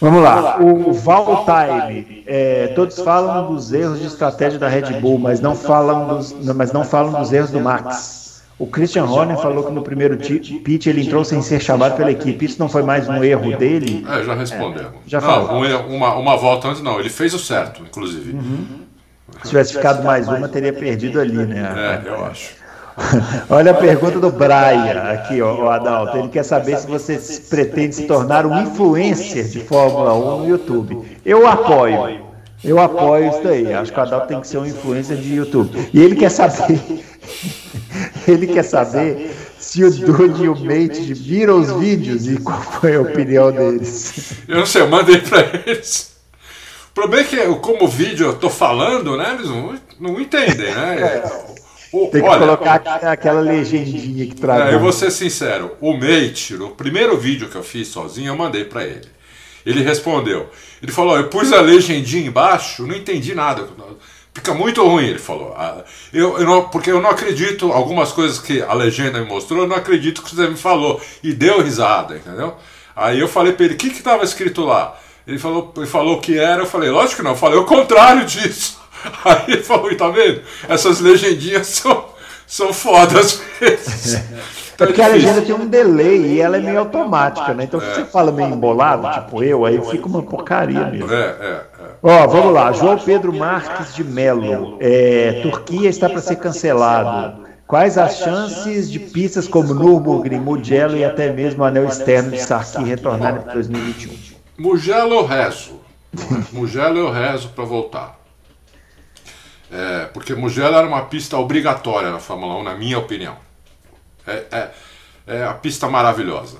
Vamos 0.00 0.22
lá, 0.22 0.58
o 0.60 0.92
Valtime, 0.92 2.22
é, 2.26 2.68
todos 2.74 2.98
falam 3.00 3.52
dos 3.54 3.72
erros 3.72 3.98
de 3.98 4.06
estratégia 4.06 4.58
da 4.58 4.68
Red 4.68 5.00
Bull, 5.00 5.18
mas 5.18 5.40
não 5.40 5.54
falam 5.54 6.08
dos, 6.08 6.32
mas 6.54 6.70
não 6.70 6.84
falam 6.84 7.18
dos 7.18 7.32
erros 7.32 7.50
do 7.50 7.60
Max. 7.60 8.26
O 8.58 8.66
Christian 8.66 9.04
Horner 9.04 9.36
falou 9.36 9.64
que 9.64 9.72
no 9.72 9.82
primeiro 9.82 10.16
pit 10.16 10.88
ele 10.88 11.02
entrou 11.02 11.24
sem 11.24 11.42
ser 11.42 11.60
chamado 11.60 11.94
pela 11.94 12.10
equipe. 12.10 12.44
Isso 12.44 12.58
não 12.58 12.70
foi 12.70 12.82
mais 12.82 13.06
um 13.06 13.22
erro 13.22 13.54
dele? 13.56 14.06
É, 14.08 14.22
já 14.22 14.34
respondemos. 14.34 14.92
É, 15.06 15.08
já 15.08 15.20
falou. 15.20 15.62
Um, 15.62 15.96
uma, 15.96 16.14
uma 16.14 16.36
volta 16.38 16.68
antes, 16.68 16.80
não. 16.82 16.98
Ele 16.98 17.10
fez 17.10 17.34
o 17.34 17.38
certo, 17.38 17.82
inclusive. 17.82 18.32
Uhum. 18.32 18.66
Se 19.42 19.48
tivesse 19.48 19.74
ficado 19.74 20.02
mais 20.02 20.26
uma, 20.26 20.48
teria 20.48 20.72
perdido 20.72 21.20
ali, 21.20 21.36
né? 21.36 22.02
É, 22.04 22.08
eu 22.08 22.24
acho. 22.24 22.54
Olha 23.50 23.72
a 23.72 23.74
pergunta 23.74 24.18
do 24.18 24.30
Brian 24.30 25.02
aqui, 25.12 25.40
ó, 25.42 25.70
Adalto. 25.70 26.16
Ele 26.16 26.28
quer 26.28 26.44
saber 26.44 26.78
se 26.78 26.86
você 26.86 27.18
pretende 27.48 27.94
se 27.94 28.02
tornar 28.04 28.46
um 28.46 28.62
influencer 28.62 29.44
de 29.48 29.60
Fórmula 29.60 30.14
1 30.14 30.38
no 30.40 30.48
YouTube. 30.48 31.18
Eu 31.24 31.46
apoio. 31.46 32.24
Eu 32.64 32.78
apoio 32.80 33.28
isso 33.28 33.46
aí. 33.46 33.72
Acho 33.72 33.92
que 33.92 33.98
o 33.98 34.02
Adalto 34.02 34.28
tem 34.28 34.40
que 34.40 34.48
ser 34.48 34.58
um 34.58 34.66
influencer 34.66 35.16
de 35.16 35.34
YouTube. 35.34 35.90
E 35.92 36.02
ele 36.02 36.16
quer 36.16 36.30
saber. 36.30 36.80
ele 38.26 38.46
quer 38.46 38.62
saber 38.62 39.36
se 39.58 39.84
o 39.84 39.90
Dude 39.90 40.44
e 40.44 40.48
o 40.48 40.56
Mate 40.56 41.12
viram 41.12 41.58
os 41.58 41.70
vídeos 41.72 42.26
e 42.26 42.38
qual 42.38 42.60
foi 42.60 42.96
a 42.96 43.00
opinião 43.00 43.52
deles. 43.52 44.32
Eu 44.48 44.58
não 44.58 44.66
sei, 44.66 44.82
eu 44.82 44.88
mandei 44.88 45.18
pra 45.18 45.40
eles. 45.66 46.16
O 46.90 46.94
problema 46.94 47.26
é 47.26 47.28
que, 47.28 47.54
como 47.56 47.86
vídeo 47.86 48.26
eu 48.26 48.36
tô 48.36 48.48
falando, 48.48 49.18
né? 49.18 49.34
Eles 49.34 49.50
não, 49.50 49.74
não 50.00 50.20
entendem, 50.20 50.74
né? 50.74 50.98
É. 50.98 51.55
Tem 51.90 52.20
que 52.20 52.28
Olha, 52.28 52.38
colocar 52.40 52.74
aquela 52.74 53.40
legendinha 53.40 54.26
que 54.26 54.34
traz. 54.34 54.72
eu 54.72 54.80
vou 54.80 54.92
ser 54.92 55.10
sincero, 55.10 55.72
o 55.80 55.92
Mate, 55.94 56.54
no 56.54 56.70
primeiro 56.70 57.16
vídeo 57.16 57.48
que 57.48 57.56
eu 57.56 57.62
fiz 57.62 57.88
sozinho, 57.88 58.28
eu 58.28 58.36
mandei 58.36 58.64
para 58.64 58.84
ele. 58.84 59.08
Ele 59.64 59.82
respondeu. 59.82 60.48
Ele 60.82 60.92
falou: 60.92 61.16
Eu 61.16 61.28
pus 61.28 61.52
a 61.52 61.60
legendinha 61.60 62.26
embaixo, 62.26 62.86
não 62.86 62.94
entendi 62.94 63.34
nada. 63.34 63.66
Fica 64.32 64.52
muito 64.52 64.86
ruim, 64.86 65.06
ele 65.06 65.18
falou. 65.18 65.54
Ah, 65.56 65.82
eu, 66.12 66.38
eu 66.38 66.44
não, 66.44 66.68
porque 66.68 66.90
eu 66.90 67.00
não 67.00 67.10
acredito, 67.10 67.72
algumas 67.72 68.12
coisas 68.12 68.38
que 68.38 68.62
a 68.62 68.74
legenda 68.74 69.18
me 69.20 69.26
mostrou, 69.26 69.62
eu 69.62 69.66
não 69.66 69.76
acredito 69.76 70.22
que 70.22 70.34
você 70.34 70.46
me 70.48 70.56
falou. 70.56 71.00
E 71.22 71.32
deu 71.32 71.62
risada, 71.62 72.16
entendeu? 72.16 72.54
Aí 72.94 73.18
eu 73.18 73.26
falei 73.28 73.54
para 73.54 73.64
ele: 73.64 73.74
O 73.74 73.76
que 73.78 73.88
estava 73.88 74.22
escrito 74.24 74.62
lá? 74.62 74.96
Ele 75.26 75.38
falou, 75.38 75.72
ele 75.76 75.86
falou 75.86 76.20
que 76.20 76.38
era, 76.38 76.62
eu 76.62 76.66
falei: 76.66 76.90
Lógico 76.90 77.16
que 77.16 77.22
não, 77.22 77.32
eu 77.32 77.36
falei 77.36 77.58
o 77.58 77.64
contrário 77.64 78.24
disso. 78.26 78.78
Aí 79.24 79.44
ele 79.48 79.62
falou, 79.62 79.94
tá 79.96 80.08
vendo? 80.08 80.42
Essas 80.68 81.00
legendinhas 81.00 81.66
são, 81.66 82.04
são 82.46 82.72
fodas 82.72 83.40
vezes. 83.60 84.14
É 84.14 84.56
porque 84.76 85.00
a 85.00 85.08
legenda 85.08 85.40
tem 85.40 85.54
um 85.54 85.66
delay 85.66 86.34
e 86.34 86.40
ela 86.40 86.58
é 86.58 86.60
meio 86.60 86.78
automática, 86.78 87.54
né? 87.54 87.64
Então 87.64 87.80
se 87.80 87.86
você 87.86 88.04
fala 88.04 88.30
meio 88.30 88.50
embolado, 88.50 89.08
tipo 89.20 89.42
eu, 89.42 89.64
aí 89.64 89.80
fica 89.90 90.06
uma 90.06 90.22
porcaria 90.22 90.84
mesmo. 90.86 91.10
É, 91.12 91.16
é, 91.16 91.46
é. 91.50 91.86
Ó, 92.02 92.26
vamos 92.26 92.52
lá. 92.52 92.72
João 92.72 92.98
Pedro 92.98 93.32
Marques 93.32 93.94
de 93.94 94.04
Melo. 94.04 94.76
É, 94.80 95.40
Turquia 95.42 95.88
está 95.88 96.08
para 96.08 96.20
ser 96.20 96.36
cancelado. 96.36 97.46
Quais 97.66 97.98
as 97.98 98.18
chances 98.18 98.88
de 98.90 99.00
pistas 99.00 99.48
como 99.48 99.74
Nürburgring, 99.74 100.38
Mugello 100.38 100.96
e 100.96 101.04
até 101.04 101.32
mesmo 101.32 101.62
o 101.62 101.66
anel 101.66 101.86
externo 101.86 102.30
de 102.30 102.40
Sarki 102.40 102.84
retornarem 102.84 103.40
para 103.40 103.54
2021? 103.54 104.12
Mugello 104.58 105.14
eu 105.14 105.26
rezo. 105.26 105.80
Mugello 106.52 106.98
eu 106.98 107.10
rezo 107.10 107.48
para 107.48 107.64
voltar. 107.64 108.20
É, 109.70 110.06
porque 110.06 110.34
Mugello 110.34 110.76
era 110.76 110.86
uma 110.86 111.06
pista 111.06 111.36
obrigatória 111.38 112.10
na 112.10 112.18
Fórmula 112.18 112.56
1, 112.56 112.62
na 112.62 112.74
minha 112.74 112.98
opinião. 112.98 113.36
É, 114.26 114.44
é, 114.50 114.70
é 115.26 115.44
a 115.44 115.54
pista 115.54 115.88
maravilhosa. 115.88 116.58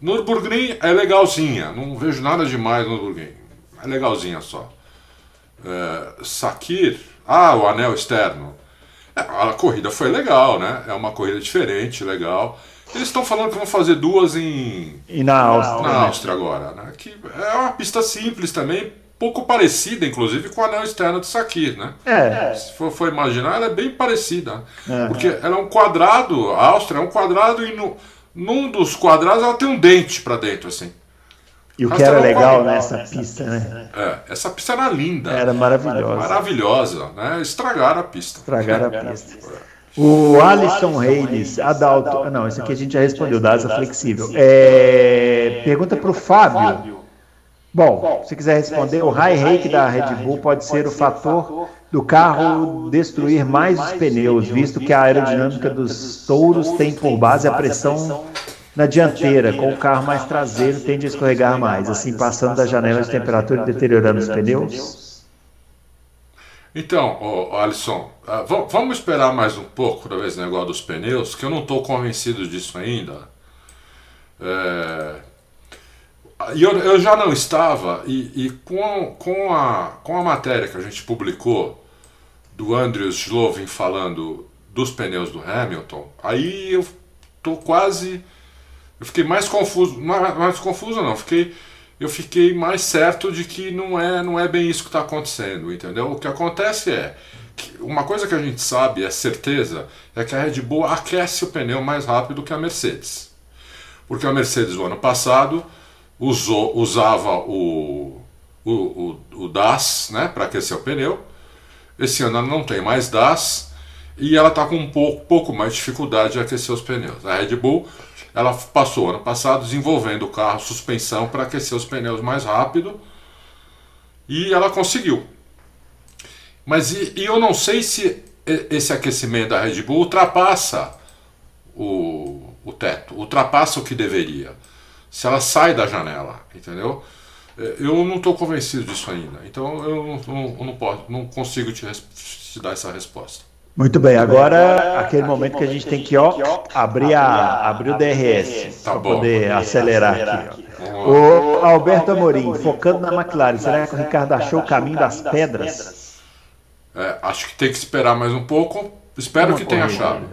Nürburgring 0.00 0.76
é 0.80 0.92
legalzinha, 0.92 1.72
não 1.72 1.96
vejo 1.96 2.22
nada 2.22 2.44
demais 2.44 2.86
no 2.86 2.92
Nürburgring. 2.92 3.34
É 3.82 3.86
legalzinha 3.86 4.40
só. 4.40 4.72
É, 5.64 6.24
Sakir, 6.24 7.00
ah, 7.26 7.56
o 7.56 7.66
anel 7.66 7.94
externo. 7.94 8.54
É, 9.16 9.20
a 9.20 9.52
corrida 9.54 9.90
foi 9.90 10.08
legal, 10.08 10.58
né? 10.58 10.84
É 10.86 10.92
uma 10.92 11.12
corrida 11.12 11.40
diferente, 11.40 12.04
legal. 12.04 12.58
Eles 12.94 13.08
estão 13.08 13.24
falando 13.24 13.50
que 13.50 13.56
vão 13.56 13.66
fazer 13.66 13.96
duas 13.96 14.34
em. 14.34 15.02
E 15.08 15.22
na 15.22 15.38
Áustria. 15.40 15.82
Na 15.82 16.06
Áustria 16.06 16.34
agora, 16.34 16.72
né? 16.72 16.92
Que 16.96 17.14
é 17.38 17.54
uma 17.54 17.72
pista 17.72 18.00
simples 18.02 18.50
também, 18.50 18.92
pouco 19.18 19.44
parecida, 19.44 20.06
inclusive, 20.06 20.48
com 20.50 20.60
o 20.60 20.64
anel 20.64 20.84
externo 20.84 21.20
de 21.20 21.26
Sakir, 21.26 21.76
né? 21.76 21.92
É. 22.06 22.54
Se 22.54 22.74
for, 22.74 22.90
for 22.90 23.08
imaginar, 23.08 23.56
ela 23.56 23.66
é 23.66 23.70
bem 23.70 23.90
parecida. 23.90 24.62
É. 24.88 25.08
Porque 25.08 25.26
ela 25.26 25.56
é 25.56 25.60
um 25.60 25.68
quadrado, 25.68 26.52
a 26.52 26.66
Áustria 26.66 26.98
é 26.98 27.02
um 27.02 27.08
quadrado 27.08 27.66
e 27.66 27.74
no, 27.74 27.96
num 28.34 28.70
dos 28.70 28.94
quadrados 28.94 29.42
ela 29.42 29.54
tem 29.54 29.66
um 29.66 29.78
dente 29.78 30.22
para 30.22 30.36
dentro, 30.36 30.68
assim. 30.68 30.92
E 31.78 31.86
o 31.86 31.90
que 31.90 32.02
era 32.02 32.18
legal 32.18 32.64
nessa 32.64 32.98
pista, 32.98 33.44
né? 33.44 33.88
É, 33.96 34.32
essa 34.32 34.50
pista 34.50 34.72
era 34.72 34.88
linda. 34.88 35.30
Era 35.30 35.52
maravilhosa. 35.52 36.16
Maravilhosa, 36.16 37.08
né? 37.16 37.38
Estragaram 37.40 38.00
a 38.00 38.04
pista. 38.04 38.40
Estragaram 38.40 38.86
a 38.86 38.90
pista. 38.90 39.38
O 39.96 40.40
Alisson 40.40 40.96
Reis, 40.96 41.58
Adalto. 41.58 42.28
Não, 42.30 42.48
esse 42.48 42.60
aqui 42.60 42.72
a 42.72 42.76
gente 42.76 42.92
já 42.92 43.00
respondeu, 43.00 43.40
da 43.40 43.52
asa 43.52 43.68
flexível. 43.68 44.28
É, 44.34 45.62
pergunta 45.64 45.96
para 45.96 46.10
o 46.10 46.14
Fábio. 46.14 46.97
Bom, 47.78 48.24
se 48.26 48.34
quiser 48.34 48.56
responder, 48.56 49.04
o 49.04 49.10
high 49.10 49.36
rake 49.36 49.68
da 49.68 49.88
Red 49.88 50.16
Bull 50.24 50.38
pode 50.38 50.64
ser 50.64 50.84
o 50.84 50.90
fator 50.90 51.68
do 51.92 52.02
carro 52.02 52.90
destruir 52.90 53.44
mais 53.44 53.78
os 53.78 53.92
pneus, 53.92 54.48
visto 54.48 54.80
que 54.80 54.92
a 54.92 55.02
aerodinâmica 55.02 55.70
dos 55.70 56.26
touros 56.26 56.72
tem 56.72 56.92
por 56.92 57.16
base 57.16 57.46
a 57.46 57.52
pressão 57.52 58.24
na 58.74 58.84
dianteira, 58.86 59.52
com 59.52 59.70
o 59.70 59.76
carro 59.76 60.04
mais 60.04 60.24
traseiro 60.24 60.80
tende 60.80 61.06
a 61.06 61.08
escorregar 61.08 61.56
mais, 61.56 61.88
assim 61.88 62.16
passando 62.16 62.56
da 62.56 62.66
janela 62.66 63.00
de 63.00 63.12
temperatura 63.12 63.62
e 63.62 63.66
deteriorando 63.66 64.18
os 64.18 64.28
pneus? 64.28 65.22
Então, 66.74 67.16
oh, 67.20 67.56
Alisson, 67.58 68.10
uh, 68.26 68.66
vamos 68.68 68.98
esperar 68.98 69.32
mais 69.32 69.56
um 69.56 69.62
pouco, 69.62 70.08
talvez, 70.08 70.36
no 70.36 70.42
negócio 70.42 70.66
dos 70.66 70.80
pneus, 70.80 71.36
que 71.36 71.44
eu 71.44 71.50
não 71.50 71.60
estou 71.60 71.80
convencido 71.84 72.44
disso 72.44 72.76
ainda. 72.76 73.28
É, 74.40 75.27
eu, 76.54 76.78
eu 76.78 77.00
já 77.00 77.16
não 77.16 77.32
estava, 77.32 78.02
e, 78.06 78.46
e, 78.46 78.50
com, 78.64 79.16
com, 79.18 79.52
a, 79.52 79.98
com 80.04 80.16
a 80.16 80.22
matéria 80.22 80.68
que 80.68 80.76
a 80.76 80.80
gente 80.80 81.02
publicou 81.02 81.84
do 82.56 82.74
Andrew 82.74 83.08
Slovin 83.08 83.66
falando 83.66 84.48
dos 84.72 84.90
pneus 84.90 85.30
do 85.30 85.40
Hamilton, 85.40 86.12
aí 86.22 86.72
eu 86.72 86.86
tô 87.42 87.56
quase. 87.56 88.24
Eu 89.00 89.06
fiquei 89.06 89.24
mais 89.24 89.48
confuso. 89.48 90.00
Mais, 90.00 90.36
mais 90.36 90.58
confuso 90.58 91.02
não, 91.02 91.16
fiquei, 91.16 91.54
eu 91.98 92.08
fiquei 92.08 92.54
mais 92.54 92.82
certo 92.82 93.32
de 93.32 93.44
que 93.44 93.70
não 93.70 93.98
é, 93.98 94.22
não 94.22 94.38
é 94.38 94.46
bem 94.46 94.68
isso 94.68 94.82
que 94.82 94.88
está 94.88 95.00
acontecendo, 95.00 95.72
entendeu? 95.72 96.12
O 96.12 96.18
que 96.18 96.28
acontece 96.28 96.92
é. 96.92 97.16
Uma 97.80 98.04
coisa 98.04 98.28
que 98.28 98.34
a 98.36 98.42
gente 98.42 98.60
sabe, 98.60 99.04
é 99.04 99.10
certeza, 99.10 99.88
é 100.14 100.22
que 100.22 100.32
a 100.32 100.40
Red 100.40 100.60
Bull 100.60 100.84
aquece 100.84 101.42
o 101.42 101.48
pneu 101.48 101.82
mais 101.82 102.04
rápido 102.04 102.44
que 102.44 102.52
a 102.52 102.58
Mercedes. 102.58 103.34
Porque 104.06 104.24
a 104.24 104.32
Mercedes, 104.32 104.76
no 104.76 104.86
ano 104.86 104.96
passado, 104.96 105.66
usou, 106.18 106.76
usava 106.76 107.38
o, 107.38 108.20
o, 108.64 108.72
o, 108.72 109.20
o 109.44 109.48
DAS 109.48 110.10
né, 110.12 110.28
para 110.28 110.44
aquecer 110.44 110.76
o 110.76 110.80
pneu. 110.80 111.24
Esse 111.98 112.22
ano 112.22 112.42
não 112.42 112.64
tem 112.64 112.80
mais 112.80 113.08
DAS. 113.08 113.72
e 114.16 114.36
ela 114.36 114.48
está 114.48 114.66
com 114.66 114.76
um 114.76 114.90
pouco, 114.90 115.24
pouco 115.26 115.52
mais 115.52 115.72
de 115.72 115.78
dificuldade 115.78 116.34
de 116.34 116.40
aquecer 116.40 116.74
os 116.74 116.80
pneus. 116.80 117.24
A 117.24 117.36
Red 117.36 117.56
Bull 117.56 117.88
ela 118.34 118.54
passou 118.54 119.10
ano 119.10 119.20
passado 119.20 119.64
desenvolvendo 119.64 120.24
o 120.24 120.28
carro 120.28 120.60
suspensão 120.60 121.28
para 121.28 121.44
aquecer 121.44 121.76
os 121.76 121.84
pneus 121.84 122.20
mais 122.20 122.44
rápido 122.44 123.00
e 124.28 124.52
ela 124.52 124.70
conseguiu. 124.70 125.26
Mas 126.64 126.92
e, 126.92 127.14
e, 127.16 127.24
eu 127.24 127.40
não 127.40 127.54
sei 127.54 127.82
se 127.82 128.22
esse 128.46 128.92
aquecimento 128.92 129.50
da 129.50 129.62
Red 129.62 129.82
Bull 129.82 129.98
ultrapassa 129.98 130.96
o, 131.74 132.52
o 132.64 132.72
teto, 132.72 133.14
ultrapassa 133.14 133.80
o 133.80 133.84
que 133.84 133.94
deveria. 133.94 134.54
Se 135.10 135.26
ela 135.26 135.40
sai 135.40 135.74
da 135.74 135.86
janela, 135.86 136.40
entendeu? 136.54 137.02
É, 137.58 137.76
eu 137.80 138.04
não 138.04 138.16
estou 138.16 138.34
convencido 138.34 138.84
disso 138.84 139.10
ainda. 139.10 139.40
Então 139.44 139.84
eu 139.84 140.20
não, 140.26 140.34
não, 140.34 140.66
não, 140.66 140.76
posso, 140.76 141.04
não 141.08 141.26
consigo 141.26 141.72
te, 141.72 141.86
te 141.86 142.60
dar 142.60 142.72
essa 142.72 142.92
resposta. 142.92 143.44
Muito 143.78 144.00
bem, 144.00 144.16
agora 144.16 144.98
aquele 144.98 145.22
momento 145.22 145.56
que 145.56 145.62
a 145.62 145.68
gente 145.68 145.86
tem 145.86 146.02
que 146.02 146.16
ó, 146.16 146.64
abrir, 146.74 147.14
a, 147.14 147.68
abrir 147.68 147.90
o 147.90 147.96
DRS 147.96 148.82
tá 148.82 148.90
para 148.90 149.00
poder 149.00 149.52
acelerar 149.52 150.14
aqui. 150.14 150.66
Ó. 150.80 151.08
O 151.08 151.64
Alberto 151.64 152.10
Amorim, 152.10 152.54
focando 152.56 152.98
na 152.98 153.14
McLaren, 153.14 153.56
será 153.56 153.86
que 153.86 153.94
o 153.94 153.98
Ricardo 153.98 154.32
achou 154.32 154.58
o 154.58 154.66
caminho 154.66 154.98
das 154.98 155.20
pedras? 155.20 156.18
É, 156.92 157.18
acho 157.22 157.50
que 157.50 157.54
tem 157.54 157.70
que 157.70 157.78
esperar 157.78 158.16
mais 158.16 158.32
um 158.32 158.44
pouco. 158.44 158.90
Espero 159.16 159.54
que 159.54 159.64
tenha 159.64 159.84
achado. 159.84 160.26